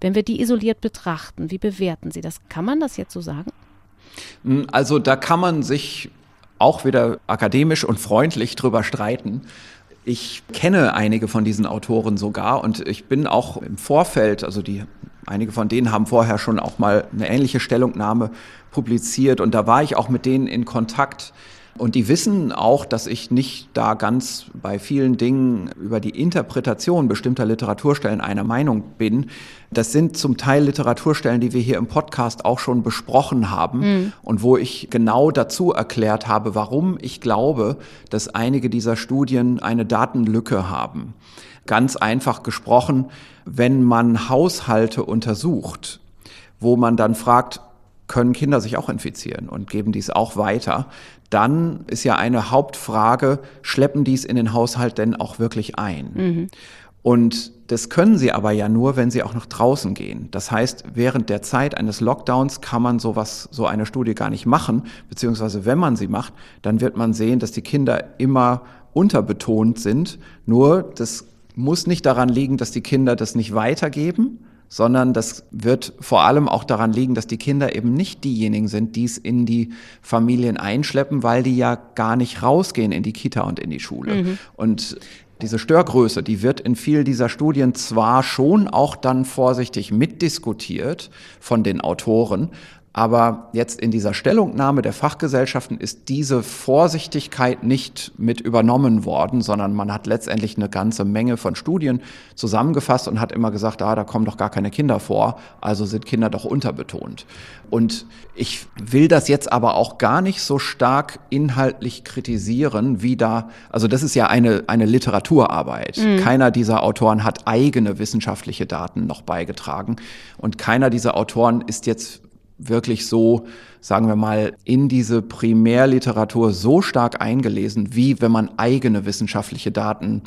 Wenn 0.00 0.16
wir 0.16 0.24
die 0.24 0.40
isoliert 0.40 0.80
betrachten, 0.80 1.52
wie 1.52 1.58
bewerten 1.58 2.10
Sie 2.10 2.20
das? 2.20 2.40
Kann 2.48 2.64
man 2.64 2.80
das 2.80 2.96
jetzt 2.96 3.12
so 3.12 3.20
sagen? 3.20 3.52
Hm, 4.42 4.66
also 4.72 4.98
da 4.98 5.14
kann 5.14 5.38
man 5.38 5.62
sich 5.62 6.10
auch 6.58 6.84
wieder 6.84 7.20
akademisch 7.28 7.84
und 7.84 8.00
freundlich 8.00 8.56
drüber 8.56 8.82
streiten. 8.82 9.42
Ich 10.04 10.42
kenne 10.52 10.94
einige 10.94 11.28
von 11.28 11.44
diesen 11.44 11.64
Autoren 11.64 12.16
sogar 12.16 12.64
und 12.64 12.86
ich 12.88 13.04
bin 13.04 13.28
auch 13.28 13.58
im 13.58 13.76
Vorfeld, 13.76 14.42
also 14.42 14.60
die 14.60 14.84
einige 15.26 15.52
von 15.52 15.68
denen 15.68 15.92
haben 15.92 16.06
vorher 16.06 16.38
schon 16.38 16.58
auch 16.58 16.80
mal 16.80 17.04
eine 17.12 17.28
ähnliche 17.28 17.60
Stellungnahme 17.60 18.32
publiziert 18.72 19.40
und 19.40 19.54
da 19.54 19.68
war 19.68 19.82
ich 19.82 19.94
auch 19.94 20.08
mit 20.08 20.26
denen 20.26 20.48
in 20.48 20.64
Kontakt. 20.64 21.32
Und 21.78 21.94
die 21.94 22.06
wissen 22.06 22.52
auch, 22.52 22.84
dass 22.84 23.06
ich 23.06 23.30
nicht 23.30 23.68
da 23.72 23.94
ganz 23.94 24.46
bei 24.52 24.78
vielen 24.78 25.16
Dingen 25.16 25.70
über 25.80 26.00
die 26.00 26.10
Interpretation 26.10 27.08
bestimmter 27.08 27.46
Literaturstellen 27.46 28.20
einer 28.20 28.44
Meinung 28.44 28.82
bin. 28.98 29.30
Das 29.70 29.90
sind 29.90 30.16
zum 30.16 30.36
Teil 30.36 30.64
Literaturstellen, 30.64 31.40
die 31.40 31.54
wir 31.54 31.62
hier 31.62 31.78
im 31.78 31.86
Podcast 31.86 32.44
auch 32.44 32.58
schon 32.58 32.82
besprochen 32.82 33.50
haben 33.50 33.80
mhm. 33.80 34.12
und 34.22 34.42
wo 34.42 34.58
ich 34.58 34.88
genau 34.90 35.30
dazu 35.30 35.72
erklärt 35.72 36.28
habe, 36.28 36.54
warum 36.54 36.98
ich 37.00 37.22
glaube, 37.22 37.78
dass 38.10 38.28
einige 38.28 38.68
dieser 38.68 38.96
Studien 38.96 39.58
eine 39.60 39.86
Datenlücke 39.86 40.68
haben. 40.68 41.14
Ganz 41.66 41.96
einfach 41.96 42.42
gesprochen, 42.42 43.06
wenn 43.46 43.82
man 43.82 44.28
Haushalte 44.28 45.04
untersucht, 45.04 46.00
wo 46.60 46.76
man 46.76 46.96
dann 46.96 47.14
fragt, 47.14 47.60
können 48.08 48.32
Kinder 48.32 48.60
sich 48.60 48.76
auch 48.76 48.88
infizieren 48.88 49.48
und 49.48 49.70
geben 49.70 49.92
dies 49.92 50.10
auch 50.10 50.36
weiter, 50.36 50.86
dann 51.30 51.84
ist 51.86 52.04
ja 52.04 52.16
eine 52.16 52.50
Hauptfrage, 52.50 53.38
schleppen 53.62 54.04
dies 54.04 54.24
in 54.24 54.36
den 54.36 54.52
Haushalt 54.52 54.98
denn 54.98 55.16
auch 55.16 55.38
wirklich 55.38 55.78
ein? 55.78 56.10
Mhm. 56.14 56.46
Und 57.02 57.52
das 57.66 57.88
können 57.88 58.16
sie 58.16 58.30
aber 58.32 58.52
ja 58.52 58.68
nur, 58.68 58.96
wenn 58.96 59.10
sie 59.10 59.22
auch 59.22 59.34
nach 59.34 59.46
draußen 59.46 59.94
gehen. 59.94 60.28
Das 60.30 60.52
heißt, 60.52 60.84
während 60.94 61.30
der 61.30 61.42
Zeit 61.42 61.76
eines 61.76 62.00
Lockdowns 62.00 62.60
kann 62.60 62.82
man 62.82 62.98
sowas, 63.00 63.48
so 63.50 63.66
eine 63.66 63.86
Studie 63.86 64.14
gar 64.14 64.30
nicht 64.30 64.46
machen, 64.46 64.84
beziehungsweise 65.08 65.64
wenn 65.64 65.78
man 65.78 65.96
sie 65.96 66.06
macht, 66.06 66.32
dann 66.60 66.80
wird 66.80 66.96
man 66.96 67.12
sehen, 67.12 67.40
dass 67.40 67.50
die 67.50 67.62
Kinder 67.62 68.18
immer 68.18 68.62
unterbetont 68.92 69.80
sind. 69.80 70.18
Nur, 70.46 70.92
das 70.94 71.26
muss 71.56 71.86
nicht 71.86 72.06
daran 72.06 72.28
liegen, 72.28 72.56
dass 72.56 72.70
die 72.70 72.82
Kinder 72.82 73.16
das 73.16 73.34
nicht 73.34 73.54
weitergeben, 73.54 74.38
sondern 74.72 75.12
das 75.12 75.44
wird 75.50 75.92
vor 76.00 76.22
allem 76.22 76.48
auch 76.48 76.64
daran 76.64 76.94
liegen, 76.94 77.14
dass 77.14 77.26
die 77.26 77.36
Kinder 77.36 77.76
eben 77.76 77.92
nicht 77.92 78.24
diejenigen 78.24 78.68
sind, 78.68 78.96
die 78.96 79.04
es 79.04 79.18
in 79.18 79.44
die 79.44 79.74
Familien 80.00 80.56
einschleppen, 80.56 81.22
weil 81.22 81.42
die 81.42 81.58
ja 81.58 81.74
gar 81.94 82.16
nicht 82.16 82.42
rausgehen 82.42 82.90
in 82.90 83.02
die 83.02 83.12
Kita 83.12 83.42
und 83.42 83.60
in 83.60 83.68
die 83.68 83.80
Schule. 83.80 84.14
Mhm. 84.14 84.38
Und 84.56 84.96
diese 85.42 85.58
Störgröße, 85.58 86.22
die 86.22 86.40
wird 86.40 86.60
in 86.60 86.74
vielen 86.74 87.04
dieser 87.04 87.28
Studien 87.28 87.74
zwar 87.74 88.22
schon 88.22 88.66
auch 88.66 88.96
dann 88.96 89.26
vorsichtig 89.26 89.92
mitdiskutiert 89.92 91.10
von 91.38 91.62
den 91.62 91.82
Autoren, 91.82 92.48
aber 92.94 93.48
jetzt 93.52 93.80
in 93.80 93.90
dieser 93.90 94.12
Stellungnahme 94.12 94.82
der 94.82 94.92
Fachgesellschaften 94.92 95.78
ist 95.78 96.10
diese 96.10 96.42
Vorsichtigkeit 96.42 97.62
nicht 97.62 98.12
mit 98.18 98.42
übernommen 98.42 99.06
worden, 99.06 99.40
sondern 99.40 99.72
man 99.72 99.90
hat 99.90 100.06
letztendlich 100.06 100.58
eine 100.58 100.68
ganze 100.68 101.06
Menge 101.06 101.38
von 101.38 101.54
Studien 101.54 102.02
zusammengefasst 102.34 103.08
und 103.08 103.18
hat 103.18 103.32
immer 103.32 103.50
gesagt, 103.50 103.80
ah, 103.80 103.94
da 103.94 104.04
kommen 104.04 104.26
doch 104.26 104.36
gar 104.36 104.50
keine 104.50 104.70
Kinder 104.70 105.00
vor, 105.00 105.38
also 105.62 105.86
sind 105.86 106.04
Kinder 106.04 106.28
doch 106.28 106.44
unterbetont. 106.44 107.24
Und 107.70 108.04
ich 108.34 108.66
will 108.78 109.08
das 109.08 109.28
jetzt 109.28 109.50
aber 109.50 109.76
auch 109.76 109.96
gar 109.96 110.20
nicht 110.20 110.42
so 110.42 110.58
stark 110.58 111.18
inhaltlich 111.30 112.04
kritisieren, 112.04 113.00
wie 113.00 113.16
da, 113.16 113.48
also 113.70 113.88
das 113.88 114.02
ist 114.02 114.14
ja 114.14 114.26
eine, 114.26 114.64
eine 114.66 114.84
Literaturarbeit. 114.84 115.96
Mhm. 115.96 116.18
Keiner 116.18 116.50
dieser 116.50 116.82
Autoren 116.82 117.24
hat 117.24 117.46
eigene 117.46 117.98
wissenschaftliche 117.98 118.66
Daten 118.66 119.06
noch 119.06 119.22
beigetragen 119.22 119.96
und 120.36 120.58
keiner 120.58 120.90
dieser 120.90 121.16
Autoren 121.16 121.62
ist 121.66 121.86
jetzt 121.86 122.21
wirklich 122.68 123.06
so, 123.06 123.46
sagen 123.80 124.08
wir 124.08 124.16
mal, 124.16 124.54
in 124.64 124.88
diese 124.88 125.22
Primärliteratur 125.22 126.52
so 126.52 126.82
stark 126.82 127.20
eingelesen, 127.20 127.94
wie 127.94 128.20
wenn 128.20 128.32
man 128.32 128.50
eigene 128.58 129.06
wissenschaftliche 129.06 129.72
Daten 129.72 130.22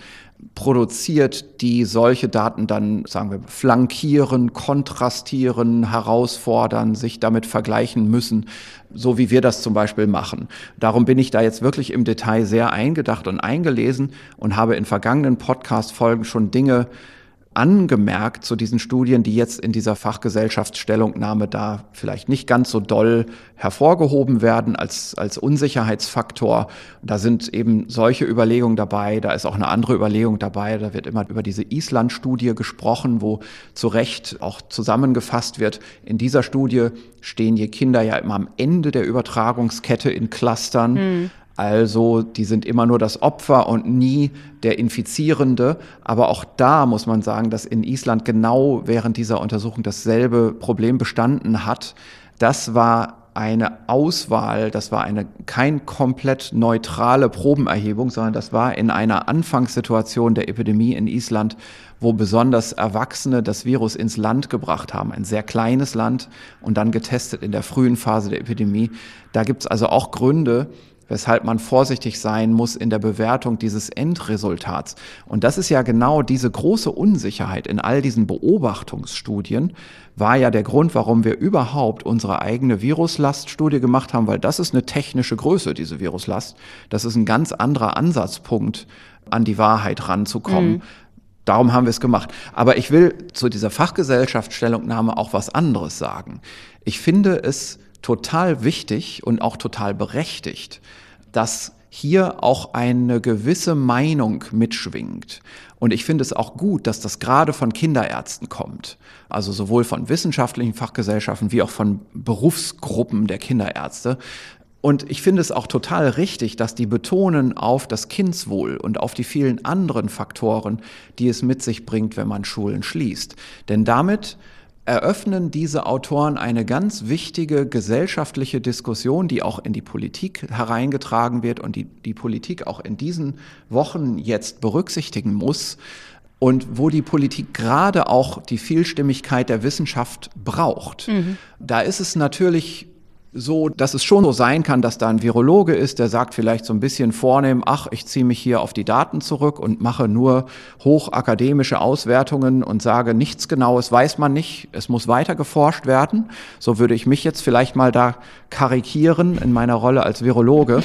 produziert, 0.53 1.61
die 1.61 1.85
solche 1.85 2.27
Daten 2.27 2.67
dann, 2.67 3.05
sagen 3.05 3.31
wir, 3.31 3.39
flankieren, 3.47 4.53
kontrastieren, 4.53 5.89
herausfordern, 5.89 6.95
sich 6.95 7.19
damit 7.19 7.45
vergleichen 7.45 8.09
müssen, 8.09 8.47
so 8.93 9.17
wie 9.17 9.29
wir 9.29 9.41
das 9.41 9.61
zum 9.61 9.73
Beispiel 9.73 10.07
machen. 10.07 10.47
Darum 10.77 11.05
bin 11.05 11.17
ich 11.17 11.31
da 11.31 11.41
jetzt 11.41 11.61
wirklich 11.61 11.91
im 11.91 12.03
Detail 12.03 12.45
sehr 12.45 12.71
eingedacht 12.71 13.27
und 13.27 13.39
eingelesen 13.39 14.11
und 14.37 14.55
habe 14.55 14.75
in 14.75 14.85
vergangenen 14.85 15.37
Podcast-Folgen 15.37 16.25
schon 16.25 16.51
Dinge 16.51 16.87
angemerkt 17.55 18.43
zu 18.43 18.55
diesen 18.55 18.79
Studien, 18.79 19.23
die 19.23 19.35
jetzt 19.35 19.59
in 19.59 19.71
dieser 19.71 19.95
Fachgesellschaftsstellungnahme 19.95 21.47
da 21.47 21.85
vielleicht 21.93 22.29
nicht 22.29 22.47
ganz 22.47 22.69
so 22.69 22.79
doll 22.79 23.25
hervorgehoben 23.55 24.41
werden 24.41 24.75
als, 24.75 25.15
als 25.15 25.37
Unsicherheitsfaktor. 25.37 26.67
Da 27.01 27.17
sind 27.17 27.53
eben 27.53 27.85
solche 27.87 28.25
Überlegungen 28.25 28.75
dabei. 28.75 29.21
Da 29.21 29.31
ist 29.31 29.45
auch 29.45 29.55
eine 29.55 29.69
andere 29.69 29.93
Überlegung 29.93 30.37
dabei. 30.37 30.77
Da 30.77 30.93
wird 30.93 31.07
immer 31.07 31.27
über 31.29 31.43
diese 31.43 31.63
Island-Studie 31.63 32.53
gesprochen, 32.53 33.21
wo 33.21 33.39
zu 33.73 33.87
Recht 33.87 34.37
auch 34.41 34.61
zusammengefasst 34.61 35.59
wird. 35.59 35.79
In 36.03 36.17
dieser 36.17 36.43
Studie 36.43 36.89
stehen 37.21 37.55
die 37.55 37.69
Kinder 37.69 38.01
ja 38.01 38.17
immer 38.17 38.35
am 38.35 38.49
Ende 38.57 38.91
der 38.91 39.05
Übertragungskette 39.05 40.11
in 40.11 40.29
Clustern. 40.29 40.93
Mhm. 40.93 41.31
Also 41.55 42.21
die 42.21 42.43
sind 42.43 42.65
immer 42.65 42.85
nur 42.85 42.99
das 42.99 43.21
Opfer 43.21 43.69
und 43.69 43.87
nie 43.87 44.31
der 44.63 44.77
Infizierende. 44.77 45.77
Aber 46.03 46.29
auch 46.29 46.43
da 46.43 46.85
muss 46.85 47.05
man 47.05 47.21
sagen, 47.21 47.49
dass 47.49 47.65
in 47.65 47.83
Island 47.83 48.25
genau 48.25 48.81
während 48.85 49.17
dieser 49.17 49.39
Untersuchung 49.39 49.83
dasselbe 49.83 50.53
Problem 50.53 50.97
bestanden 50.97 51.65
hat. 51.65 51.95
Das 52.39 52.73
war 52.73 53.25
eine 53.35 53.89
Auswahl, 53.89 54.71
das 54.71 54.93
war 54.93 55.03
eine 55.03 55.25
kein 55.45 55.85
komplett 55.85 56.51
neutrale 56.53 57.27
Probenerhebung, 57.27 58.09
sondern 58.09 58.31
das 58.31 58.53
war 58.53 58.77
in 58.77 58.89
einer 58.89 59.27
Anfangssituation 59.27 60.35
der 60.35 60.47
Epidemie 60.47 60.93
in 60.93 61.07
Island, 61.07 61.57
wo 61.99 62.13
besonders 62.13 62.71
Erwachsene 62.71 63.43
das 63.43 63.65
Virus 63.65 63.97
ins 63.97 64.15
Land 64.15 64.49
gebracht 64.49 64.93
haben. 64.93 65.11
Ein 65.11 65.25
sehr 65.25 65.43
kleines 65.43 65.95
Land 65.95 66.29
und 66.61 66.77
dann 66.77 66.91
getestet 66.91 67.43
in 67.43 67.51
der 67.51 67.63
frühen 67.63 67.97
Phase 67.97 68.29
der 68.29 68.39
Epidemie. 68.39 68.89
Da 69.33 69.43
gibt 69.43 69.63
es 69.63 69.67
also 69.67 69.87
auch 69.87 70.11
Gründe, 70.11 70.67
weshalb 71.07 71.43
man 71.43 71.59
vorsichtig 71.59 72.19
sein 72.19 72.53
muss 72.53 72.75
in 72.75 72.89
der 72.89 72.99
Bewertung 72.99 73.57
dieses 73.57 73.89
Endresultats. 73.89 74.95
Und 75.25 75.43
das 75.43 75.57
ist 75.57 75.69
ja 75.69 75.81
genau 75.81 76.21
diese 76.21 76.49
große 76.49 76.91
Unsicherheit 76.91 77.67
in 77.67 77.79
all 77.79 78.01
diesen 78.01 78.27
Beobachtungsstudien, 78.27 79.73
war 80.15 80.37
ja 80.37 80.49
der 80.49 80.63
Grund, 80.63 80.95
warum 80.95 81.23
wir 81.23 81.37
überhaupt 81.37 82.03
unsere 82.03 82.41
eigene 82.41 82.81
Viruslaststudie 82.81 83.79
gemacht 83.79 84.13
haben, 84.13 84.27
weil 84.27 84.39
das 84.39 84.59
ist 84.59 84.73
eine 84.73 84.85
technische 84.85 85.35
Größe, 85.35 85.73
diese 85.73 85.99
Viruslast. 85.99 86.55
Das 86.89 87.05
ist 87.05 87.15
ein 87.15 87.25
ganz 87.25 87.51
anderer 87.51 87.97
Ansatzpunkt, 87.97 88.87
an 89.29 89.43
die 89.43 89.57
Wahrheit 89.57 90.07
ranzukommen. 90.07 90.71
Mhm. 90.71 90.81
Darum 91.45 91.73
haben 91.73 91.85
wir 91.85 91.91
es 91.91 91.99
gemacht. 91.99 92.31
Aber 92.53 92.77
ich 92.77 92.91
will 92.91 93.15
zu 93.33 93.49
dieser 93.49 93.69
Fachgesellschaftsstellungnahme 93.69 95.17
auch 95.17 95.33
was 95.33 95.49
anderes 95.49 95.97
sagen. 95.97 96.41
Ich 96.83 96.99
finde 96.99 97.43
es 97.43 97.79
total 98.05 98.63
wichtig 98.63 99.23
und 99.23 99.41
auch 99.41 99.57
total 99.57 99.95
berechtigt, 99.95 100.79
dass 101.31 101.71
hier 101.89 102.43
auch 102.43 102.75
eine 102.75 103.19
gewisse 103.19 103.73
Meinung 103.73 104.43
mitschwingt. 104.51 105.39
Und 105.79 105.91
ich 105.91 106.05
finde 106.05 106.21
es 106.21 106.31
auch 106.31 106.55
gut, 106.55 106.85
dass 106.85 106.99
das 106.99 107.17
gerade 107.17 107.51
von 107.51 107.73
Kinderärzten 107.73 108.47
kommt. 108.47 108.99
Also 109.27 109.51
sowohl 109.51 109.83
von 109.83 110.07
wissenschaftlichen 110.07 110.75
Fachgesellschaften 110.75 111.51
wie 111.51 111.63
auch 111.63 111.71
von 111.71 112.01
Berufsgruppen 112.13 113.25
der 113.25 113.39
Kinderärzte. 113.39 114.19
Und 114.81 115.09
ich 115.09 115.23
finde 115.23 115.41
es 115.41 115.51
auch 115.51 115.65
total 115.65 116.09
richtig, 116.09 116.57
dass 116.57 116.75
die 116.75 116.85
betonen 116.85 117.57
auf 117.57 117.87
das 117.87 118.07
Kindswohl 118.07 118.77
und 118.77 118.99
auf 118.99 119.15
die 119.15 119.23
vielen 119.23 119.65
anderen 119.65 120.09
Faktoren, 120.09 120.79
die 121.17 121.27
es 121.27 121.41
mit 121.41 121.63
sich 121.63 121.87
bringt, 121.87 122.17
wenn 122.17 122.27
man 122.27 122.45
Schulen 122.45 122.83
schließt. 122.83 123.35
Denn 123.67 123.83
damit 123.83 124.37
eröffnen 124.85 125.49
diese 125.49 125.87
Autoren 125.87 126.37
eine 126.37 126.63
ganz 126.63 127.07
wichtige 127.07 127.67
gesellschaftliche 127.67 128.61
Diskussion, 128.61 129.27
die 129.27 129.41
auch 129.41 129.59
in 129.59 129.73
die 129.73 129.81
Politik 129.81 130.45
hereingetragen 130.49 131.41
wird 131.41 131.59
und 131.59 131.75
die 131.75 131.85
die 131.85 132.13
Politik 132.13 132.67
auch 132.67 132.79
in 132.79 132.95
diesen 132.95 133.39
Wochen 133.69 134.19
jetzt 134.19 134.61
berücksichtigen 134.61 135.33
muss 135.33 135.77
und 136.37 136.77
wo 136.77 136.89
die 136.89 137.01
Politik 137.01 137.53
gerade 137.53 138.07
auch 138.07 138.43
die 138.43 138.59
Vielstimmigkeit 138.59 139.49
der 139.49 139.63
Wissenschaft 139.63 140.29
braucht. 140.35 141.07
Mhm. 141.07 141.37
Da 141.59 141.81
ist 141.81 141.99
es 141.99 142.15
natürlich 142.15 142.87
so, 143.37 143.67
dass 143.67 143.93
es 143.93 144.03
schon 144.03 144.23
so 144.23 144.31
sein 144.31 144.63
kann, 144.63 144.81
dass 144.81 144.97
da 144.97 145.09
ein 145.09 145.21
Virologe 145.21 145.75
ist, 145.75 145.99
der 145.99 146.07
sagt 146.07 146.33
vielleicht 146.33 146.63
so 146.63 146.73
ein 146.73 146.79
bisschen 146.79 147.11
vornehm, 147.11 147.63
ach, 147.65 147.87
ich 147.91 148.05
ziehe 148.05 148.23
mich 148.23 148.39
hier 148.39 148.61
auf 148.61 148.71
die 148.71 148.85
Daten 148.85 149.19
zurück 149.19 149.59
und 149.59 149.81
mache 149.81 150.07
nur 150.07 150.45
hochakademische 150.85 151.81
Auswertungen 151.81 152.63
und 152.63 152.81
sage, 152.81 153.13
nichts 153.13 153.49
Genaues 153.49 153.91
weiß 153.91 154.19
man 154.19 154.31
nicht, 154.31 154.69
es 154.71 154.87
muss 154.87 155.09
weiter 155.09 155.35
geforscht 155.35 155.85
werden. 155.85 156.29
So 156.59 156.79
würde 156.79 156.95
ich 156.95 157.05
mich 157.05 157.25
jetzt 157.25 157.41
vielleicht 157.41 157.75
mal 157.75 157.91
da 157.91 158.15
karikieren 158.49 159.37
in 159.37 159.51
meiner 159.51 159.75
Rolle 159.75 160.03
als 160.03 160.23
Virologe. 160.23 160.81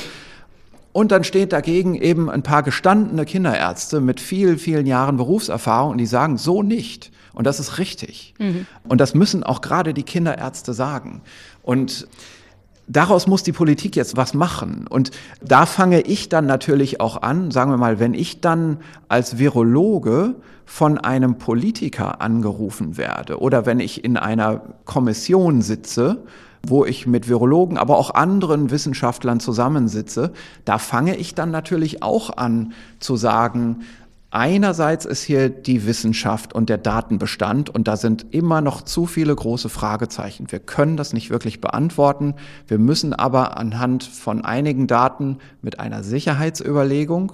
Und 0.93 1.13
dann 1.13 1.23
steht 1.23 1.53
dagegen 1.53 1.95
eben 1.95 2.29
ein 2.29 2.43
paar 2.43 2.65
gestandene 2.65 3.27
Kinderärzte 3.27 4.01
mit 4.01 4.19
vielen, 4.19 4.59
vielen 4.59 4.87
Jahren 4.87 5.17
Berufserfahrung 5.17 5.93
und 5.93 5.99
die 5.99 6.07
sagen 6.07 6.37
so 6.37 6.65
nicht. 6.65 7.13
Und 7.33 7.47
das 7.47 7.61
ist 7.61 7.79
richtig. 7.79 8.35
Mhm. 8.39 8.67
Und 8.89 9.01
das 9.01 9.15
müssen 9.15 9.45
auch 9.45 9.61
gerade 9.61 9.95
die 9.95 10.03
Kinderärzte 10.03 10.75
sagen. 10.75 11.23
Und 11.63 12.09
daraus 12.91 13.27
muss 13.27 13.43
die 13.43 13.53
Politik 13.53 13.97
jetzt 13.97 14.17
was 14.17 14.35
machen. 14.35 14.87
Und 14.89 15.11
da 15.41 15.65
fange 15.65 16.03
ich 16.03 16.29
dann 16.29 16.47
natürlich 16.47 17.01
auch 17.01 17.23
an, 17.23 17.51
sagen 17.51 17.71
wir 17.71 17.79
mal, 17.79 18.01
wenn 18.01 18.15
ich 18.15 18.41
dann 18.41 18.79
als 19.09 19.39
Virologe 19.39 20.35
von 20.67 20.99
einem 20.99 21.39
Politiker 21.39 22.21
angerufen 22.21 22.97
werde 22.97 23.41
oder 23.41 23.67
wenn 23.67 23.81
ich 23.81 24.05
in 24.05 24.17
einer 24.17 24.61
Kommission 24.85 25.63
sitze, 25.63 26.25
wo 26.67 26.85
ich 26.85 27.07
mit 27.07 27.29
Virologen, 27.29 27.79
aber 27.79 27.97
auch 27.97 28.15
anderen 28.15 28.71
Wissenschaftlern 28.71 29.41
zusammensitze, 29.41 30.33
da 30.65 30.79
fange 30.79 31.17
ich 31.17 31.35
dann 31.35 31.51
natürlich 31.51 32.03
auch 32.03 32.37
an 32.37 32.73
zu 32.99 33.17
sagen, 33.17 33.81
Einerseits 34.33 35.07
ist 35.07 35.25
hier 35.25 35.49
die 35.49 35.87
Wissenschaft 35.87 36.55
und 36.55 36.69
der 36.69 36.79
Datenbestand 36.79 37.69
und 37.69 37.89
da 37.89 37.97
sind 37.97 38.27
immer 38.31 38.61
noch 38.61 38.83
zu 38.83 39.07
viele 39.07 39.35
große 39.35 39.69
Fragezeichen. 39.69 40.53
Wir 40.53 40.61
können 40.61 40.97
das 40.97 41.13
nicht 41.13 41.31
wirklich 41.31 41.61
beantworten. 41.61 42.35
Wir 42.69 42.79
müssen 42.79 43.13
aber 43.13 43.57
anhand 43.57 44.05
von 44.05 44.45
einigen 44.45 44.87
Daten 44.87 45.39
mit 45.63 45.81
einer 45.81 46.05
Sicherheitsüberlegung 46.05 47.33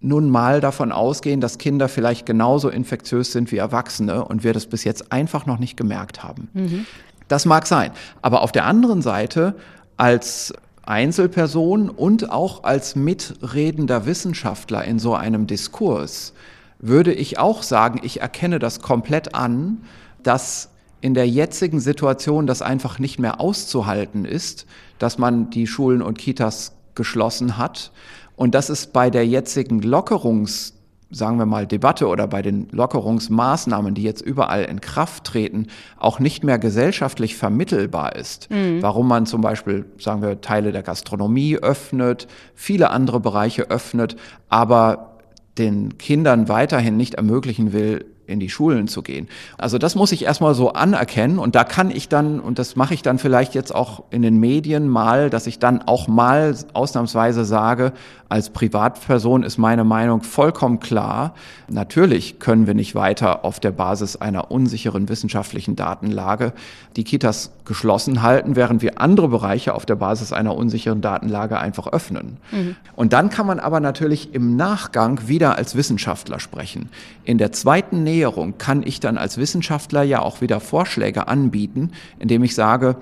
nun 0.00 0.28
mal 0.28 0.60
davon 0.60 0.92
ausgehen, 0.92 1.40
dass 1.40 1.56
Kinder 1.56 1.88
vielleicht 1.88 2.26
genauso 2.26 2.68
infektiös 2.68 3.32
sind 3.32 3.50
wie 3.50 3.56
Erwachsene 3.56 4.24
und 4.24 4.44
wir 4.44 4.52
das 4.52 4.66
bis 4.66 4.84
jetzt 4.84 5.12
einfach 5.12 5.46
noch 5.46 5.58
nicht 5.58 5.76
gemerkt 5.76 6.22
haben. 6.22 6.48
Mhm. 6.52 6.86
Das 7.28 7.46
mag 7.46 7.66
sein. 7.66 7.92
Aber 8.20 8.42
auf 8.42 8.52
der 8.52 8.66
anderen 8.66 9.00
Seite 9.00 9.54
als 9.96 10.52
Einzelperson 10.90 11.88
und 11.88 12.30
auch 12.30 12.64
als 12.64 12.96
mitredender 12.96 14.06
Wissenschaftler 14.06 14.84
in 14.84 14.98
so 14.98 15.14
einem 15.14 15.46
Diskurs 15.46 16.32
würde 16.80 17.12
ich 17.12 17.38
auch 17.38 17.62
sagen, 17.62 18.00
ich 18.02 18.20
erkenne 18.20 18.58
das 18.58 18.80
komplett 18.80 19.34
an, 19.34 19.82
dass 20.22 20.70
in 21.00 21.14
der 21.14 21.28
jetzigen 21.28 21.80
Situation 21.80 22.46
das 22.46 22.60
einfach 22.60 22.98
nicht 22.98 23.18
mehr 23.18 23.40
auszuhalten 23.40 24.24
ist, 24.24 24.66
dass 24.98 25.16
man 25.16 25.50
die 25.50 25.66
Schulen 25.66 26.02
und 26.02 26.18
Kitas 26.18 26.72
geschlossen 26.94 27.56
hat. 27.56 27.92
Und 28.36 28.54
dass 28.54 28.68
es 28.68 28.86
bei 28.86 29.10
der 29.10 29.26
jetzigen 29.26 29.82
Lockerungs 29.82 30.74
sagen 31.10 31.38
wir 31.38 31.46
mal, 31.46 31.66
Debatte 31.66 32.06
oder 32.06 32.26
bei 32.26 32.42
den 32.42 32.68
Lockerungsmaßnahmen, 32.70 33.94
die 33.94 34.02
jetzt 34.02 34.22
überall 34.22 34.64
in 34.64 34.80
Kraft 34.80 35.24
treten, 35.24 35.66
auch 35.98 36.20
nicht 36.20 36.44
mehr 36.44 36.58
gesellschaftlich 36.58 37.36
vermittelbar 37.36 38.16
ist. 38.16 38.50
Mhm. 38.50 38.82
Warum 38.82 39.08
man 39.08 39.26
zum 39.26 39.40
Beispiel, 39.40 39.86
sagen 39.98 40.22
wir, 40.22 40.40
Teile 40.40 40.72
der 40.72 40.82
Gastronomie 40.82 41.56
öffnet, 41.56 42.28
viele 42.54 42.90
andere 42.90 43.20
Bereiche 43.20 43.70
öffnet, 43.70 44.16
aber 44.48 45.18
den 45.58 45.98
Kindern 45.98 46.48
weiterhin 46.48 46.96
nicht 46.96 47.14
ermöglichen 47.14 47.72
will, 47.72 48.06
in 48.30 48.40
die 48.40 48.48
Schulen 48.48 48.88
zu 48.88 49.02
gehen. 49.02 49.28
Also 49.58 49.78
das 49.78 49.94
muss 49.94 50.12
ich 50.12 50.24
erstmal 50.24 50.54
so 50.54 50.72
anerkennen 50.72 51.38
und 51.38 51.54
da 51.54 51.64
kann 51.64 51.90
ich 51.90 52.08
dann, 52.08 52.40
und 52.40 52.58
das 52.58 52.76
mache 52.76 52.94
ich 52.94 53.02
dann 53.02 53.18
vielleicht 53.18 53.54
jetzt 53.54 53.74
auch 53.74 54.04
in 54.10 54.22
den 54.22 54.38
Medien 54.38 54.88
mal, 54.88 55.30
dass 55.30 55.46
ich 55.46 55.58
dann 55.58 55.82
auch 55.82 56.08
mal 56.08 56.54
ausnahmsweise 56.72 57.44
sage, 57.44 57.92
als 58.30 58.50
Privatperson 58.50 59.42
ist 59.42 59.58
meine 59.58 59.82
Meinung 59.82 60.22
vollkommen 60.22 60.78
klar. 60.78 61.34
Natürlich 61.68 62.38
können 62.38 62.68
wir 62.68 62.74
nicht 62.74 62.94
weiter 62.94 63.44
auf 63.44 63.58
der 63.58 63.72
Basis 63.72 64.14
einer 64.14 64.52
unsicheren 64.52 65.08
wissenschaftlichen 65.08 65.74
Datenlage 65.74 66.52
die 66.96 67.02
Kitas 67.02 67.50
geschlossen 67.64 68.22
halten, 68.22 68.54
während 68.54 68.82
wir 68.82 69.00
andere 69.00 69.28
Bereiche 69.28 69.74
auf 69.74 69.84
der 69.84 69.96
Basis 69.96 70.32
einer 70.32 70.56
unsicheren 70.56 71.00
Datenlage 71.00 71.58
einfach 71.58 71.88
öffnen. 71.88 72.36
Mhm. 72.52 72.76
Und 72.94 73.12
dann 73.12 73.30
kann 73.30 73.46
man 73.46 73.58
aber 73.58 73.80
natürlich 73.80 74.34
im 74.34 74.56
Nachgang 74.56 75.26
wieder 75.26 75.56
als 75.56 75.74
Wissenschaftler 75.74 76.38
sprechen. 76.38 76.88
In 77.24 77.38
der 77.38 77.52
zweiten 77.52 78.04
Nähe 78.04 78.19
Annäherung 78.20 78.58
kann 78.58 78.82
ich 78.82 79.00
dann 79.00 79.16
als 79.16 79.38
Wissenschaftler 79.38 80.02
ja 80.02 80.20
auch 80.20 80.42
wieder 80.42 80.60
Vorschläge 80.60 81.26
anbieten, 81.28 81.92
indem 82.18 82.44
ich 82.44 82.54
sage, 82.54 82.96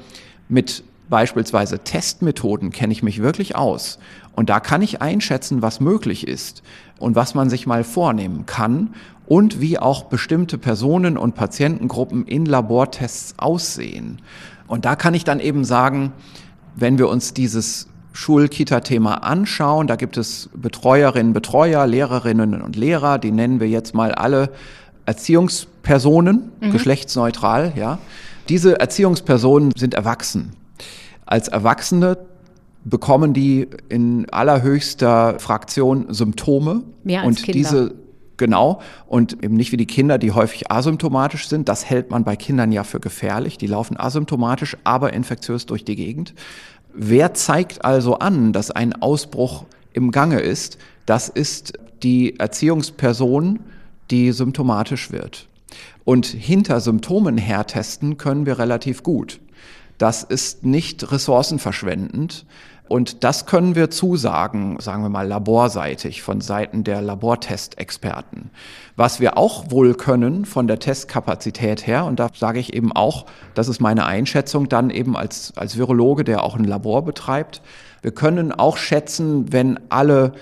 mit 0.48 0.85
beispielsweise 1.11 1.81
Testmethoden 1.81 2.70
kenne 2.70 2.92
ich 2.92 3.02
mich 3.02 3.20
wirklich 3.20 3.57
aus. 3.57 3.98
Und 4.37 4.48
da 4.48 4.61
kann 4.61 4.81
ich 4.81 5.02
einschätzen, 5.02 5.61
was 5.61 5.81
möglich 5.81 6.28
ist 6.28 6.62
und 7.00 7.16
was 7.16 7.35
man 7.35 7.50
sich 7.50 7.66
mal 7.66 7.83
vornehmen 7.83 8.46
kann 8.46 8.94
und 9.26 9.61
wie 9.61 9.78
auch 9.81 10.04
bestimmte 10.04 10.57
Personen 10.57 11.18
und 11.18 11.35
Patientengruppen 11.35 12.24
in 12.24 12.46
Labortests 12.46 13.35
aussehen. 13.38 14.22
Und 14.68 14.85
da 14.85 14.94
kann 14.94 15.14
ich 15.14 15.24
dann 15.24 15.40
eben 15.40 15.64
sagen, 15.64 16.12
wenn 16.76 16.98
wir 16.98 17.09
uns 17.09 17.35
dieses 17.35 17.88
Schulkita-Thema 18.12 19.24
anschauen, 19.24 19.88
da 19.88 19.96
gibt 19.96 20.16
es 20.16 20.48
Betreuerinnen, 20.54 21.33
Betreuer, 21.33 21.87
Lehrerinnen 21.87 22.62
und 22.62 22.76
Lehrer, 22.76 23.18
die 23.18 23.33
nennen 23.33 23.59
wir 23.59 23.68
jetzt 23.68 23.94
mal 23.94 24.12
alle 24.12 24.50
Erziehungspersonen, 25.09 26.53
mhm. 26.61 26.71
geschlechtsneutral, 26.71 27.73
ja. 27.77 27.99
Diese 28.51 28.79
Erziehungspersonen 28.79 29.73
sind 29.75 29.94
erwachsen. 29.94 30.53
Als 31.25 31.49
Erwachsene 31.49 32.18
bekommen 32.85 33.33
die 33.33 33.68
in 33.88 34.29
allerhöchster 34.31 35.38
Fraktion 35.38 36.12
Symptome. 36.12 36.83
Mehr 37.05 37.21
als 37.21 37.27
und 37.27 37.37
Kinder. 37.42 37.53
diese 37.53 37.94
Genau. 38.37 38.81
Und 39.09 39.42
eben 39.42 39.57
nicht 39.57 39.73
wie 39.73 39.77
die 39.77 39.87
Kinder, 39.87 40.16
die 40.16 40.31
häufig 40.31 40.71
asymptomatisch 40.71 41.49
sind. 41.49 41.68
Das 41.68 41.85
hält 41.85 42.11
man 42.11 42.23
bei 42.23 42.37
Kindern 42.37 42.71
ja 42.71 42.85
für 42.85 43.01
gefährlich. 43.01 43.59
Die 43.59 43.66
laufen 43.66 43.99
asymptomatisch, 43.99 44.77
aber 44.85 45.12
infektiös 45.12 45.66
durch 45.66 45.85
die 45.85 45.97
Gegend. 45.97 46.35
Wer 46.94 47.35
zeigt 47.35 47.85
also 47.85 48.18
an, 48.18 48.53
dass 48.53 48.71
ein 48.71 48.92
Ausbruch 49.03 49.64
im 49.92 50.12
Gange 50.12 50.38
ist? 50.38 50.79
Das 51.05 51.29
ist 51.29 51.73
die 52.05 52.38
Erziehungsperson, 52.38 53.59
die 54.11 54.33
symptomatisch 54.33 55.11
wird. 55.12 55.49
Und 56.05 56.27
hinter 56.27 56.81
Symptomen 56.81 57.37
hertesten 57.37 58.16
können 58.16 58.47
wir 58.47 58.59
relativ 58.59 59.03
gut. 59.03 59.40
Das 59.99 60.23
ist 60.23 60.64
nicht 60.64 61.11
ressourcenverschwendend. 61.11 62.47
Und 62.88 63.23
das 63.23 63.44
können 63.44 63.75
wir 63.75 63.90
zusagen, 63.90 64.79
sagen 64.81 65.03
wir 65.03 65.11
mal 65.11 65.29
laborseitig, 65.29 66.23
von 66.23 66.40
Seiten 66.40 66.85
der 66.85 67.03
Labortestexperten. 67.03 68.51
Was 68.97 69.21
wir 69.21 69.37
auch 69.37 69.71
wohl 69.71 69.94
können 69.94 70.47
von 70.47 70.66
der 70.66 70.79
Testkapazität 70.79 71.87
her, 71.87 72.07
und 72.07 72.18
da 72.18 72.31
sage 72.35 72.59
ich 72.61 72.73
eben 72.73 72.92
auch, 72.92 73.27
das 73.53 73.68
ist 73.68 73.81
meine 73.81 74.07
Einschätzung 74.07 74.71
dann 74.71 74.88
eben 74.88 75.18
als, 75.18 75.53
als 75.57 75.77
Virologe, 75.77 76.25
der 76.25 76.42
auch 76.42 76.57
ein 76.57 76.64
Labor 76.64 77.05
betreibt, 77.05 77.61
wir 78.01 78.12
können 78.12 78.53
auch 78.53 78.79
schätzen, 78.79 79.53
wenn 79.53 79.79
alle 79.90 80.33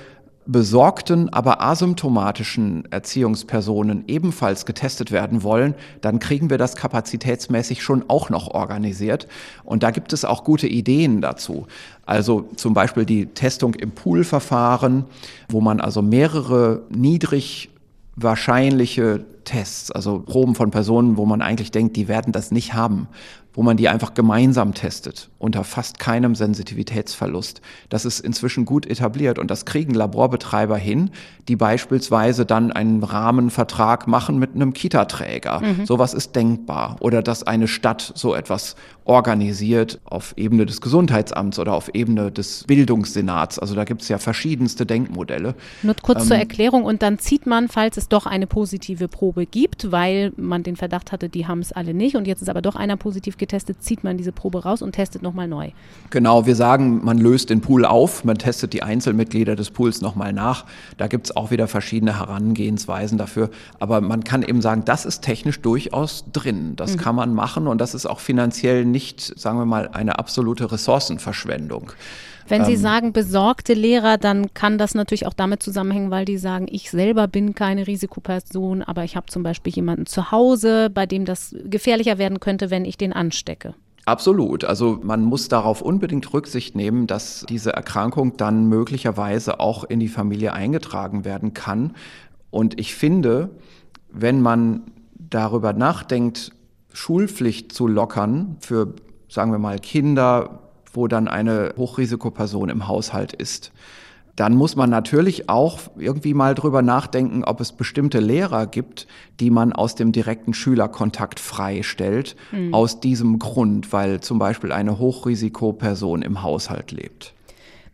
besorgten, 0.47 1.29
aber 1.33 1.63
asymptomatischen 1.63 2.85
Erziehungspersonen 2.91 4.05
ebenfalls 4.07 4.65
getestet 4.65 5.11
werden 5.11 5.43
wollen, 5.43 5.75
dann 6.01 6.19
kriegen 6.19 6.51
wir 6.51 6.59
das 6.59 6.77
kapazitätsmäßig 6.77 7.83
schon 7.83 8.05
auch 8.09 8.31
noch 8.31 8.49
organisiert. 8.49 9.27
Und 9.65 9.83
da 9.83 9.91
gibt 9.91 10.13
es 10.13 10.25
auch 10.25 10.45
gute 10.45 10.69
Ideen 10.69 11.21
dazu. 11.21 11.67
Also 12.05 12.49
zum 12.57 12.75
Beispiel 12.75 13.05
die 13.05 13.27
Testung 13.27 13.75
im 13.75 13.91
Poolverfahren, 13.91 15.05
wo 15.49 15.61
man 15.61 15.81
also 15.81 16.03
mehrere 16.03 16.83
niedrig 16.91 17.71
wahrscheinliche 18.17 19.25
Tests, 19.45 19.91
also 19.91 20.21
Proben 20.21 20.55
von 20.55 20.71
Personen, 20.71 21.17
wo 21.17 21.27
man 21.27 21.43
eigentlich 21.43 21.71
denkt, 21.71 21.97
die 21.97 22.09
werden 22.09 22.33
das 22.33 22.51
nicht 22.51 22.75
haben, 22.75 23.09
wo 23.57 23.62
man 23.62 23.77
die 23.79 23.88
einfach 23.88 24.14
gemeinsam 24.14 24.75
testet, 24.75 25.31
unter 25.38 25.64
fast 25.64 25.99
keinem 25.99 26.35
Sensitivitätsverlust. 26.35 27.62
Das 27.88 28.05
ist 28.05 28.21
inzwischen 28.21 28.66
gut 28.66 28.87
etabliert 28.87 29.38
und 29.38 29.51
das 29.51 29.64
kriegen 29.64 29.95
Laborbetreiber 29.95 30.77
hin, 30.77 31.11
die 31.49 31.57
beispielsweise 31.57 32.45
dann 32.45 32.71
einen 32.71 33.03
Rahmenvertrag 33.03 34.07
machen 34.07 34.38
mit 34.38 34.55
einem 34.55 34.75
Kita-Träger. 34.75 35.61
Mhm. 35.61 35.87
Sowas 35.87 36.12
ist 36.12 36.37
denkbar. 36.37 36.97
Oder 37.01 37.23
dass 37.23 37.45
eine 37.45 37.66
Stadt 37.66 38.12
so 38.14 38.35
etwas 38.35 38.77
organisiert 39.05 40.01
auf 40.05 40.35
Ebene 40.37 40.66
des 40.66 40.81
Gesundheitsamts 40.81 41.59
oder 41.59 41.75
auf 41.75 41.95
Ebene 41.95 42.33
des 42.33 42.64
Bildungssenats. 42.64 43.59
Also 43.59 43.75
da 43.75 43.85
gibt 43.85 44.03
es 44.03 44.09
ja 44.09 44.19
verschiedenste 44.19 44.85
Denkmodelle. 44.85 45.55
Nur 45.83 45.95
kurz 46.03 46.23
ähm, 46.23 46.29
zur 46.29 46.37
Erklärung 46.37 46.85
und 46.85 47.03
dann 47.03 47.19
zieht 47.19 47.47
man, 47.47 47.69
falls 47.69 47.97
es 47.97 48.09
doch 48.09 48.27
eine 48.27 48.49
positive 48.49 49.07
Probe 49.07 49.47
gibt, 49.47 49.92
weil 49.92 50.33
man 50.37 50.64
den 50.64 50.75
Verdacht 50.77 51.12
hatte, 51.12 51.29
die 51.29 51.47
haben 51.47 51.61
es 51.61 51.73
alle 51.73 51.95
nicht 51.95 52.16
und 52.16 52.27
jetzt 52.27 52.42
ist 52.42 52.49
aber 52.49 52.62
doch 52.62 52.75
einer 52.75 52.97
positiv 52.97 53.37
getestet, 53.37 53.46
zieht 53.47 54.05
man 54.05 54.17
diese 54.17 54.33
Probe 54.33 54.63
raus 54.63 54.83
und 54.83 54.93
testet 54.93 55.23
nochmal 55.23 55.49
neu. 55.49 55.71
Genau, 56.11 56.47
wir 56.47 56.55
sagen, 56.55 57.05
man 57.05 57.19
löst 57.19 57.51
den 57.51 57.61
Pool 57.61 57.85
auf, 57.85 58.25
man 58.25 58.39
testet 58.39 58.73
die 58.73 58.83
Einzelmitglieder 58.83 59.57
des 59.57 59.71
Pools 59.71 60.01
nochmal 60.01 60.33
nach. 60.33 60.65
Da 60.97 61.07
gibt 61.07 61.27
es 61.27 61.37
auch 61.37 61.51
wieder 61.51 61.69
verschiedene 61.69 62.19
Herangehensweisen 62.19 63.19
dafür. 63.19 63.51
Aber 63.79 64.01
man 64.01 64.25
kann 64.25 64.43
eben 64.43 64.61
sagen, 64.63 64.83
das 64.85 65.05
ist 65.05 65.23
technisch 65.23 65.61
durchaus 65.61 66.25
drin. 66.33 66.75
Das 66.77 66.95
mhm. 66.95 66.99
kann 66.99 67.15
man 67.15 67.35
machen 67.35 67.67
und 67.67 67.81
das 67.81 67.95
ist 67.95 68.07
auch 68.07 68.21
finanziell 68.21 68.85
nicht, 68.85 69.39
sagen 69.39 69.59
wir 69.59 69.67
mal, 69.67 69.89
eine 69.93 70.19
absolute 70.19 70.71
Ressourcenverschwendung. 70.71 71.93
Wenn 72.49 72.65
Sie 72.65 72.75
ähm, 72.75 72.81
sagen 72.81 73.13
besorgte 73.13 73.75
Lehrer, 73.75 74.19
dann 74.19 74.55
kann 74.55 74.79
das 74.79 74.95
natürlich 74.95 75.27
auch 75.27 75.35
damit 75.35 75.63
zusammenhängen, 75.63 76.11
weil 76.11 76.25
die 76.25 76.39
sagen, 76.39 76.67
ich 76.71 76.91
selber 76.91 77.27
bin 77.27 77.55
keine 77.55 77.87
Risikoperson, 77.87 78.83
aber 78.83 79.05
ich 79.05 79.17
habe 79.17 79.27
zum 79.27 79.43
Beispiel 79.43 79.73
jemanden 79.75 80.07
zu 80.07 80.31
Hause, 80.31 80.91
bei 80.91 81.07
dem 81.07 81.25
das 81.25 81.57
gefährlicher 81.65 82.19
werden 82.19 82.41
könnte, 82.41 82.71
wenn 82.71 82.85
ich 82.85 82.97
den 82.97 83.13
anstecke. 83.13 83.75
Absolut. 84.05 84.65
Also 84.65 85.01
man 85.03 85.23
muss 85.23 85.49
darauf 85.49 85.83
unbedingt 85.83 86.33
Rücksicht 86.33 86.77
nehmen, 86.77 87.09
dass 87.09 87.45
diese 87.49 87.73
Erkrankung 87.73 88.37
dann 88.37 88.69
möglicherweise 88.69 89.59
auch 89.59 89.83
in 89.83 89.99
die 89.99 90.09
Familie 90.09 90.53
eingetragen 90.53 91.25
werden 91.25 91.55
kann. 91.55 91.95
Und 92.53 92.79
ich 92.79 92.95
finde, 92.95 93.51
wenn 94.09 94.41
man 94.41 94.83
darüber 95.15 95.73
nachdenkt, 95.73 96.53
Schulpflicht 96.93 97.73
zu 97.73 97.89
lockern 97.89 98.57
für, 98.61 98.95
sagen 99.29 99.51
wir 99.51 99.59
mal, 99.59 99.81
Kinder, 99.81 100.66
wo 100.97 101.07
dann 101.09 101.29
eine 101.29 101.75
Hochrisikoperson 101.77 102.69
im 102.69 102.89
Haushalt 102.89 103.33
ist, 103.33 103.73
dann 104.37 104.55
muss 104.55 104.77
man 104.77 104.91
natürlich 104.91 105.49
auch 105.49 105.81
irgendwie 105.97 106.35
mal 106.35 106.55
drüber 106.55 106.83
nachdenken, 106.83 107.43
ob 107.43 107.61
es 107.61 107.73
bestimmte 107.73 108.21
Lehrer 108.21 108.67
gibt, 108.67 109.07
die 109.41 109.51
man 109.51 109.73
aus 109.73 109.95
dem 109.95 110.13
direkten 110.13 110.53
Schülerkontakt 110.53 111.41
freistellt, 111.41 112.37
mhm. 112.53 112.75
aus 112.75 113.01
diesem 113.01 113.39
Grund, 113.39 113.93
weil 113.95 114.21
zum 114.21 114.39
Beispiel 114.39 114.73
eine 114.73 114.99
Hochrisikoperson 114.99 116.21
im 116.21 116.43
Haushalt 116.43 116.93
lebt. 116.93 117.36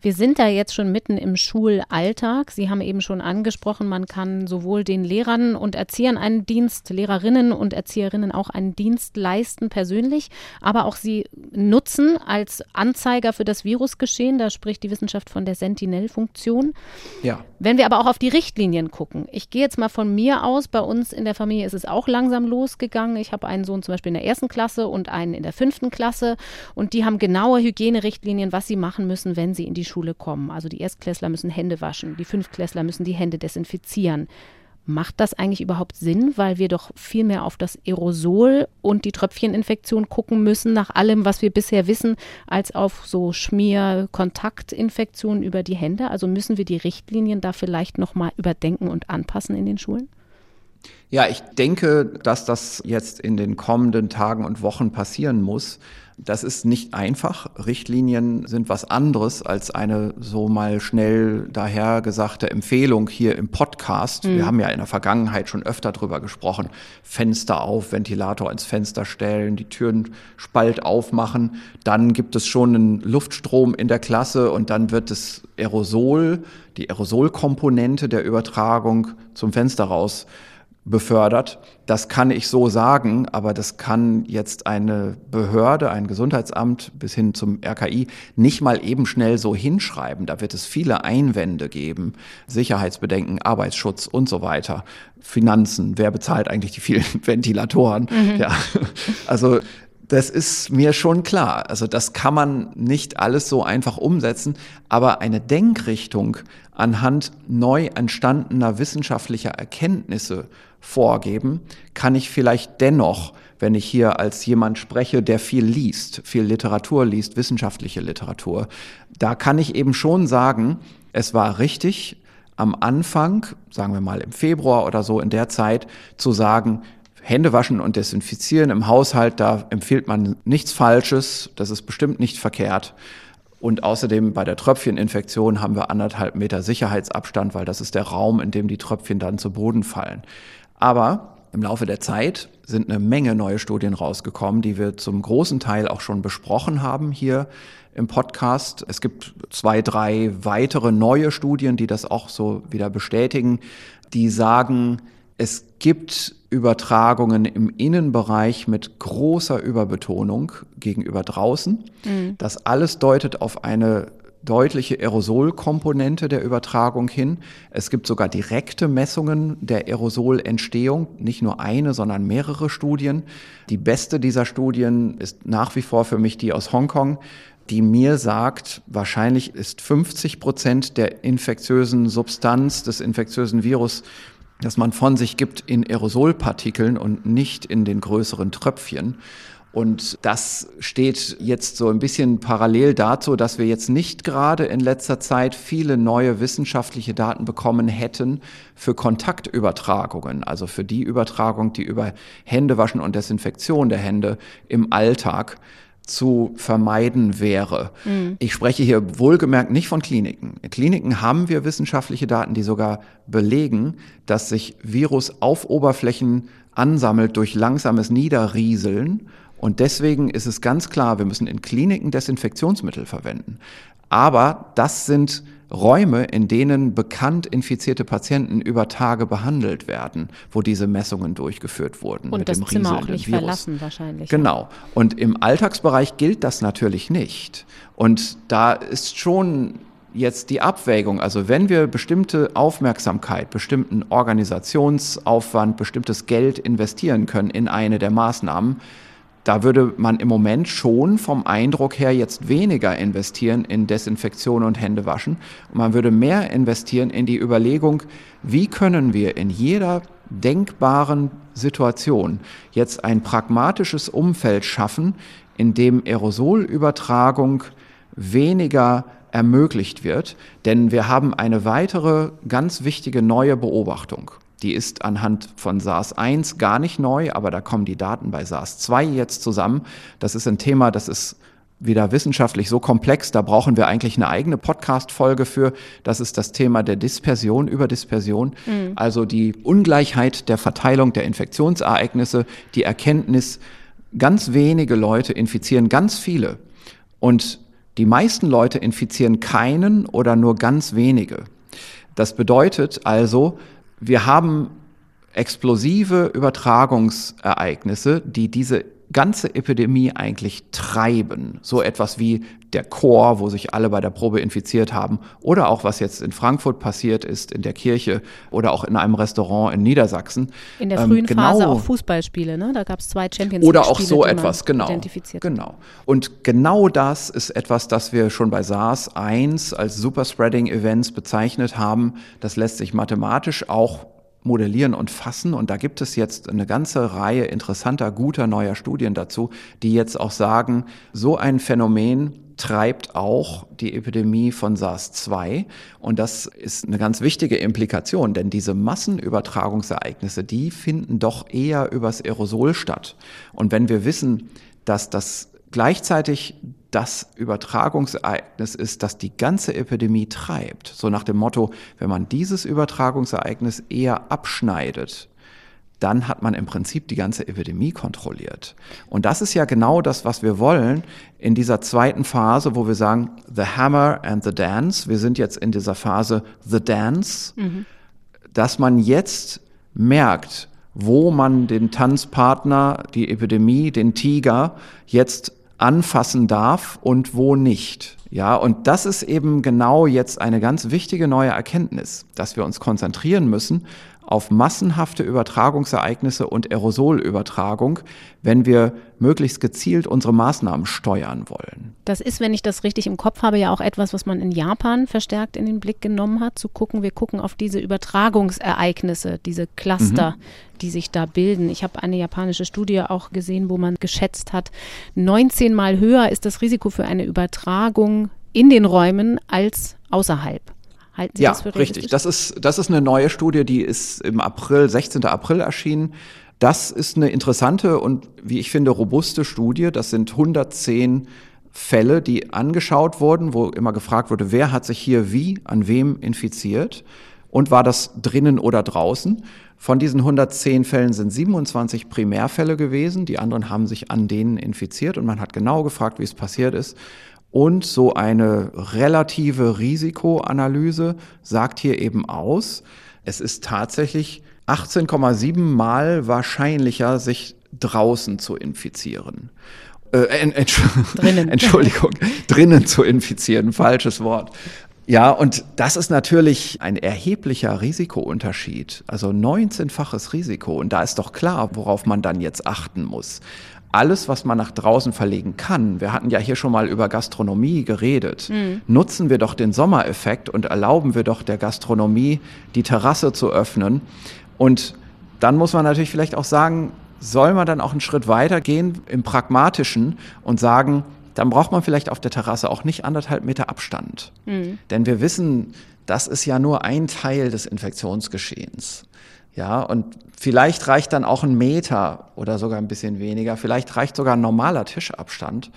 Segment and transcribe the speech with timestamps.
[0.03, 2.51] Wir sind da jetzt schon mitten im Schulalltag.
[2.51, 7.53] Sie haben eben schon angesprochen, man kann sowohl den Lehrern und Erziehern einen Dienst, Lehrerinnen
[7.53, 10.29] und Erzieherinnen auch einen Dienst leisten persönlich,
[10.61, 14.39] aber auch sie nutzen als Anzeiger für das Virusgeschehen.
[14.39, 16.75] Da spricht die Wissenschaft von der Sentinel-Funktion.
[17.23, 17.45] Ja.
[17.61, 20.67] Wenn wir aber auch auf die Richtlinien gucken, ich gehe jetzt mal von mir aus,
[20.67, 23.17] bei uns in der Familie ist es auch langsam losgegangen.
[23.19, 25.91] Ich habe einen Sohn zum Beispiel in der ersten Klasse und einen in der fünften
[25.91, 26.37] Klasse
[26.75, 30.51] und die haben genaue Hygienerichtlinien, was sie machen müssen, wenn sie in die Schule kommen.
[30.51, 34.27] Also die Erstklässler müssen Hände waschen, die Fünftklässler müssen die Hände desinfizieren.
[34.85, 39.13] Macht das eigentlich überhaupt Sinn, weil wir doch viel mehr auf das Aerosol und die
[39.13, 42.17] Tröpfcheninfektion gucken müssen, nach allem, was wir bisher wissen,
[42.49, 46.11] als auf so Schmier-Kontaktinfektionen über die Hände?
[46.11, 50.09] Also müssen wir die Richtlinien da vielleicht nochmal überdenken und anpassen in den Schulen?
[51.11, 55.79] Ja, ich denke, dass das jetzt in den kommenden Tagen und Wochen passieren muss.
[56.19, 57.49] Das ist nicht einfach.
[57.67, 64.25] Richtlinien sind was anderes als eine so mal schnell dahergesagte Empfehlung hier im Podcast.
[64.25, 64.37] Mhm.
[64.37, 66.69] Wir haben ja in der Vergangenheit schon öfter drüber gesprochen.
[67.03, 71.57] Fenster auf, Ventilator ins Fenster stellen, die Türen spalt aufmachen.
[71.83, 76.45] Dann gibt es schon einen Luftstrom in der Klasse und dann wird das Aerosol,
[76.77, 80.27] die Aerosolkomponente der Übertragung zum Fenster raus
[80.85, 81.59] befördert.
[81.87, 87.35] Das kann ich so sagen, aber das kann jetzt eine Behörde, ein Gesundheitsamt bis hin
[87.35, 90.27] zum RKI nicht mal eben schnell so hinschreiben.
[90.27, 92.15] Da wird es viele Einwände geben,
[92.49, 94.85] Sicherheitsbedenken, Arbeitsschutz und so weiter.
[95.21, 98.09] Finanzen, wer bezahlt eigentlich die vielen Ventilatoren?
[98.11, 98.37] Mhm.
[98.39, 98.51] Ja,
[99.29, 99.61] also
[100.09, 101.71] das ist mir schon klar.
[101.71, 104.57] Also das kann man nicht alles so einfach umsetzen,
[104.89, 106.39] aber eine Denkrichtung
[106.73, 110.49] anhand neu entstandener wissenschaftlicher Erkenntnisse
[110.83, 111.63] vorgeben,
[111.95, 117.07] kann ich vielleicht dennoch, wenn ich hier als jemand spreche, der viel liest, viel Literatur
[117.07, 118.69] liest, wissenschaftliche Literatur,
[119.19, 120.79] da kann ich eben schon sagen,
[121.13, 122.19] es war richtig,
[122.57, 126.83] am Anfang, sagen wir mal im Februar oder so in der Zeit, zu sagen,
[127.23, 132.39] Hände waschen und desinfizieren im Haushalt, da empfiehlt man nichts Falsches, das ist bestimmt nicht
[132.39, 132.95] verkehrt.
[133.61, 138.41] Und außerdem bei der Tröpfcheninfektion haben wir anderthalb Meter Sicherheitsabstand, weil das ist der Raum,
[138.41, 140.25] in dem die Tröpfchen dann zu Boden fallen.
[140.83, 145.61] Aber im Laufe der Zeit sind eine Menge neue Studien rausgekommen, die wir zum großen
[145.61, 147.47] Teil auch schon besprochen haben hier
[147.95, 148.85] im Podcast.
[148.89, 153.61] Es gibt zwei, drei weitere neue Studien, die das auch so wieder bestätigen,
[154.13, 155.01] die sagen,
[155.39, 161.85] Es gibt Übertragungen im Innenbereich mit großer Überbetonung gegenüber draußen.
[162.05, 162.35] Mhm.
[162.39, 164.09] Das alles deutet auf eine
[164.45, 167.39] deutliche Aerosolkomponente der Übertragung hin.
[167.71, 173.23] Es gibt sogar direkte Messungen der Aerosolentstehung, nicht nur eine, sondern mehrere Studien.
[173.69, 177.19] Die beste dieser Studien ist nach wie vor für mich die aus Hongkong,
[177.71, 184.03] die mir sagt, wahrscheinlich ist 50 Prozent der infektiösen Substanz des infektiösen Virus
[184.63, 189.17] das man von sich gibt in Aerosolpartikeln und nicht in den größeren Tröpfchen.
[189.73, 194.81] Und das steht jetzt so ein bisschen parallel dazu, dass wir jetzt nicht gerade in
[194.81, 198.41] letzter Zeit viele neue wissenschaftliche Daten bekommen hätten
[198.75, 202.13] für Kontaktübertragungen, also für die Übertragung, die über
[202.45, 204.37] Händewaschen und Desinfektion der Hände
[204.69, 205.57] im Alltag
[206.07, 207.93] zu vermeiden wäre.
[208.05, 208.37] Mhm.
[208.41, 210.55] Ich spreche hier wohlgemerkt nicht von Kliniken.
[210.61, 217.37] In Kliniken haben wir wissenschaftliche Daten, die sogar belegen, dass sich Virus auf Oberflächen ansammelt
[217.37, 219.29] durch langsames Niederrieseln
[219.63, 223.61] und deswegen ist es ganz klar, wir müssen in Kliniken Desinfektionsmittel verwenden.
[224.09, 230.89] Aber das sind Räume, in denen bekannt infizierte Patienten über Tage behandelt werden, wo diese
[230.89, 232.31] Messungen durchgeführt wurden.
[232.31, 233.39] Und das Zimmer auch nicht Virus.
[233.39, 234.29] verlassen wahrscheinlich.
[234.29, 234.69] Genau.
[234.95, 237.65] Und im Alltagsbereich gilt das natürlich nicht.
[237.95, 239.79] Und da ist schon
[240.13, 247.69] jetzt die Abwägung, also wenn wir bestimmte Aufmerksamkeit, bestimmten Organisationsaufwand, bestimmtes Geld investieren können in
[247.69, 248.81] eine der Maßnahmen,
[249.45, 254.81] da würde man im Moment schon vom Eindruck her jetzt weniger investieren in Desinfektion und
[254.81, 255.37] Händewaschen.
[255.71, 258.05] Und man würde mehr investieren in die Überlegung,
[258.43, 265.15] wie können wir in jeder denkbaren Situation jetzt ein pragmatisches Umfeld schaffen,
[265.57, 267.65] in dem Aerosolübertragung
[268.15, 270.37] weniger ermöglicht wird.
[270.65, 274.31] Denn wir haben eine weitere ganz wichtige neue Beobachtung.
[274.63, 279.13] Die ist anhand von SARS-1 gar nicht neu, aber da kommen die Daten bei SARS-2
[279.13, 279.83] jetzt zusammen.
[280.19, 281.37] Das ist ein Thema, das ist
[281.85, 285.73] wieder wissenschaftlich so komplex, da brauchen wir eigentlich eine eigene Podcast-Folge für.
[286.05, 288.55] Das ist das Thema der Dispersion über Dispersion.
[288.67, 288.93] Mhm.
[288.95, 293.59] Also die Ungleichheit der Verteilung der Infektionsereignisse, die Erkenntnis,
[294.17, 296.59] ganz wenige Leute infizieren ganz viele.
[297.19, 297.59] Und
[297.99, 301.45] die meisten Leute infizieren keinen oder nur ganz wenige.
[302.15, 303.59] Das bedeutet also,
[304.05, 304.71] wir haben
[305.33, 311.61] explosive Übertragungsereignisse, die diese ganze Epidemie eigentlich treiben.
[311.63, 315.85] So etwas wie der Chor, wo sich alle bei der Probe infiziert haben, oder auch
[315.85, 319.83] was jetzt in Frankfurt passiert ist, in der Kirche oder auch in einem Restaurant in
[319.83, 320.53] Niedersachsen.
[320.79, 322.73] In der frühen ähm, genau, Phase auch Fußballspiele, ne?
[322.75, 323.69] Da gab es zwei Champions League.
[323.69, 324.89] Oder auch so etwas, genau.
[325.41, 325.75] Genau.
[326.05, 331.79] Und genau das ist etwas, das wir schon bei SARS 1 als Superspreading Events bezeichnet
[331.79, 332.15] haben.
[332.41, 334.07] Das lässt sich mathematisch auch
[334.45, 335.55] modellieren und fassen.
[335.55, 339.51] Und da gibt es jetzt eine ganze Reihe interessanter, guter neuer Studien dazu,
[339.83, 345.67] die jetzt auch sagen, so ein Phänomen treibt auch die Epidemie von SARS-2.
[345.99, 352.23] Und das ist eine ganz wichtige Implikation, denn diese Massenübertragungsereignisse, die finden doch eher übers
[352.23, 353.17] Aerosol statt.
[353.53, 354.51] Und wenn wir wissen,
[354.85, 356.55] dass das gleichzeitig
[356.91, 360.89] das Übertragungsereignis ist, das die ganze Epidemie treibt.
[360.89, 365.31] So nach dem Motto, wenn man dieses Übertragungsereignis eher abschneidet,
[366.03, 368.75] dann hat man im Prinzip die ganze Epidemie kontrolliert.
[369.09, 371.05] Und das ist ja genau das, was wir wollen
[371.39, 375.09] in dieser zweiten Phase, wo wir sagen, the hammer and the dance.
[375.09, 377.87] Wir sind jetzt in dieser Phase the dance, mhm.
[378.53, 379.61] dass man jetzt
[379.95, 388.17] merkt, wo man den Tanzpartner, die Epidemie, den Tiger jetzt anfassen darf und wo nicht.
[388.31, 392.81] Ja, und das ist eben genau jetzt eine ganz wichtige neue Erkenntnis, dass wir uns
[392.81, 393.85] konzentrieren müssen
[394.33, 397.99] auf massenhafte Übertragungsereignisse und Aerosolübertragung,
[398.41, 401.95] wenn wir möglichst gezielt unsere Maßnahmen steuern wollen.
[402.07, 404.51] Das ist, wenn ich das richtig im Kopf habe, ja auch etwas, was man in
[404.51, 409.67] Japan verstärkt in den Blick genommen hat, zu gucken, wir gucken auf diese Übertragungsereignisse, diese
[409.67, 410.79] Cluster, mhm.
[410.81, 411.69] die sich da bilden.
[411.69, 414.71] Ich habe eine japanische Studie auch gesehen, wo man geschätzt hat,
[415.15, 420.63] 19 mal höher ist das Risiko für eine Übertragung in den Räumen als außerhalb.
[421.15, 422.09] Halten Sie ja, das für richtig.
[422.09, 425.25] Das ist, das ist eine neue Studie, die ist im April, 16.
[425.25, 426.15] April erschienen.
[426.59, 429.91] Das ist eine interessante und, wie ich finde, robuste Studie.
[429.91, 431.29] Das sind 110
[431.71, 436.19] Fälle, die angeschaut wurden, wo immer gefragt wurde, wer hat sich hier wie, an wem
[436.21, 437.03] infiziert
[437.51, 439.43] und war das drinnen oder draußen.
[439.77, 443.27] Von diesen 110 Fällen sind 27 Primärfälle gewesen.
[443.27, 446.75] Die anderen haben sich an denen infiziert und man hat genau gefragt, wie es passiert
[446.75, 446.97] ist.
[447.53, 452.83] Und so eine relative Risikoanalyse sagt hier eben aus,
[453.25, 459.51] es ist tatsächlich 18,7 Mal wahrscheinlicher, sich draußen zu infizieren.
[460.13, 460.81] Äh, Entsch
[461.15, 461.49] drinnen.
[461.49, 462.11] Entschuldigung,
[462.47, 464.51] drinnen zu infizieren, falsches Wort.
[465.07, 470.75] Ja, und das ist natürlich ein erheblicher Risikounterschied, also 19-faches Risiko.
[470.75, 473.41] Und da ist doch klar, worauf man dann jetzt achten muss.
[473.93, 477.85] Alles, was man nach draußen verlegen kann, wir hatten ja hier schon mal über Gastronomie
[477.85, 478.81] geredet, mhm.
[478.87, 482.41] nutzen wir doch den Sommereffekt und erlauben wir doch der Gastronomie,
[482.75, 484.01] die Terrasse zu öffnen.
[484.57, 484.95] Und
[485.41, 489.03] dann muss man natürlich vielleicht auch sagen, soll man dann auch einen Schritt weiter gehen
[489.07, 493.69] im Pragmatischen und sagen, dann braucht man vielleicht auf der Terrasse auch nicht anderthalb Meter
[493.69, 494.33] Abstand.
[494.47, 494.79] Mhm.
[494.91, 495.75] Denn wir wissen,
[496.07, 499.05] das ist ja nur ein Teil des Infektionsgeschehens.
[499.55, 503.57] Ja, und vielleicht reicht dann auch ein Meter oder sogar ein bisschen weniger.
[503.57, 505.71] Vielleicht reicht sogar ein normaler Tischabstand.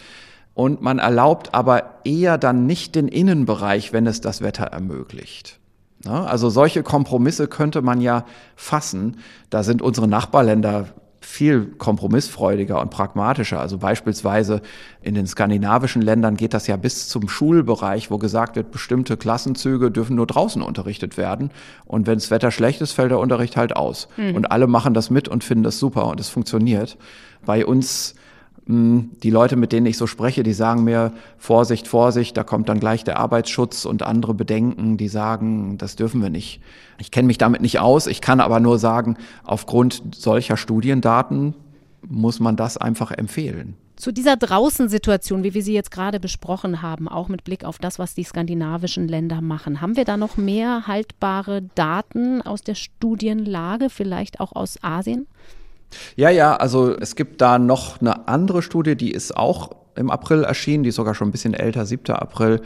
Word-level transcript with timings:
Und 0.54 0.82
man 0.82 1.00
erlaubt 1.00 1.54
aber 1.54 1.96
eher 2.06 2.38
dann 2.38 2.66
nicht 2.66 2.96
den 2.96 3.10
Innenbereich, 3.10 3.92
wenn 3.92 4.08
es 4.08 4.22
das 4.22 4.42
Wetter 4.42 4.66
ermöglicht. 4.66 5.60
Also 6.06 6.50
solche 6.50 6.84
Kompromisse 6.84 7.48
könnte 7.48 7.82
man 7.82 8.00
ja 8.00 8.26
fassen. 8.56 9.18
Da 9.50 9.64
sind 9.64 9.82
unsere 9.82 10.08
Nachbarländer 10.08 10.88
viel 11.26 11.66
kompromissfreudiger 11.78 12.80
und 12.80 12.92
pragmatischer. 12.92 13.60
Also 13.60 13.78
beispielsweise 13.78 14.62
in 15.02 15.16
den 15.16 15.28
skandinavischen 15.28 16.02
Ländern 16.02 16.38
geht 16.38 16.54
das 16.54 16.68
ja 16.68 16.78
bis 16.78 17.08
zum 17.10 17.28
Schulbereich, 17.28 18.12
wo 18.12 18.18
gesagt 18.18 18.56
wird, 18.56 18.72
bestimmte 18.72 19.18
Klassenzüge 19.18 19.92
dürfen 19.92 20.16
nur 20.16 20.28
draußen 20.28 20.62
unterrichtet 20.62 21.18
werden. 21.18 21.52
Und 21.86 22.08
wenn 22.08 22.16
das 22.16 22.32
Wetter 22.32 22.52
schlecht 22.52 22.82
ist, 22.82 22.94
fällt 22.94 23.12
der 23.12 23.20
Unterricht 23.20 23.58
halt 23.58 23.76
aus. 23.76 24.08
Mhm. 24.18 24.36
Und 24.36 24.46
alle 24.52 24.68
machen 24.68 24.94
das 24.94 25.10
mit 25.10 25.28
und 25.28 25.44
finden 25.44 25.64
das 25.64 25.80
super 25.80 26.08
und 26.08 26.20
es 26.20 26.30
funktioniert. 26.30 26.98
Bei 27.46 27.66
uns 27.66 28.16
die 28.68 29.30
Leute, 29.30 29.56
mit 29.58 29.72
denen 29.72 29.86
ich 29.86 29.98
so 29.98 30.08
spreche, 30.08 30.42
die 30.42 30.54
sagen 30.54 30.84
mir, 30.84 31.14
Vorsicht, 31.38 31.88
Vorsicht, 31.88 32.36
da 32.36 32.44
kommt 32.44 32.68
dann 32.68 32.80
gleich 32.80 33.04
der 33.04 33.20
Arbeitsschutz 33.20 33.86
und 33.86 34.02
andere 34.02 34.34
Bedenken, 34.34 34.98
die 34.98 35.08
sagen, 35.08 35.78
das 35.78 35.96
dürfen 35.96 36.22
wir 36.22 36.32
nicht. 36.32 36.62
Ich 36.98 37.12
kenne 37.12 37.28
mich 37.28 37.38
damit 37.38 37.62
nicht 37.62 37.80
aus, 37.80 38.08
ich 38.08 38.22
kann 38.22 38.40
aber 38.40 38.60
nur 38.60 38.80
sagen, 38.80 39.18
aufgrund 39.44 40.16
solcher 40.16 40.58
Studiendaten 40.58 41.54
muss 42.08 42.40
man 42.40 42.56
das 42.56 42.78
einfach 42.78 43.12
empfehlen. 43.12 43.76
Zu 43.98 44.12
dieser 44.12 44.36
Draußensituation, 44.36 45.44
wie 45.44 45.54
wir 45.54 45.64
sie 45.64 45.74
jetzt 45.74 45.92
gerade 45.92 46.20
besprochen 46.20 46.82
haben, 46.82 47.08
auch 47.08 47.30
mit 47.30 47.44
Blick 47.44 47.64
auf 47.64 47.78
das, 47.78 47.98
was 47.98 48.14
die 48.14 48.24
skandinavischen 48.24 49.08
Länder 49.08 49.42
machen, 49.42 49.80
haben 49.80 49.96
wir 49.96 50.06
da 50.06 50.18
noch 50.18 50.38
mehr 50.38 50.88
haltbare 50.88 51.62
Daten 51.76 52.42
aus 52.42 52.62
der 52.62 52.76
Studienlage, 52.76 53.90
vielleicht 53.90 54.40
auch 54.40 54.54
aus 54.54 54.84
Asien? 54.84 55.28
Ja, 56.16 56.30
ja, 56.30 56.56
also 56.56 56.96
es 56.96 57.16
gibt 57.16 57.42
da 57.42 57.60
noch 57.60 58.02
eine 58.02 58.28
andere 58.28 58.62
Studie, 58.62 58.96
die 58.96 59.12
ist 59.12 59.36
auch 59.36 59.72
im 59.96 60.12
April 60.12 60.44
erschienen, 60.44 60.84
die 60.84 60.90
ist 60.90 60.96
sogar 60.96 61.16
schon 61.16 61.30
ein 61.30 61.32
bisschen 61.32 61.54
älter, 61.54 61.86
7. 61.86 62.14
April. 62.16 62.62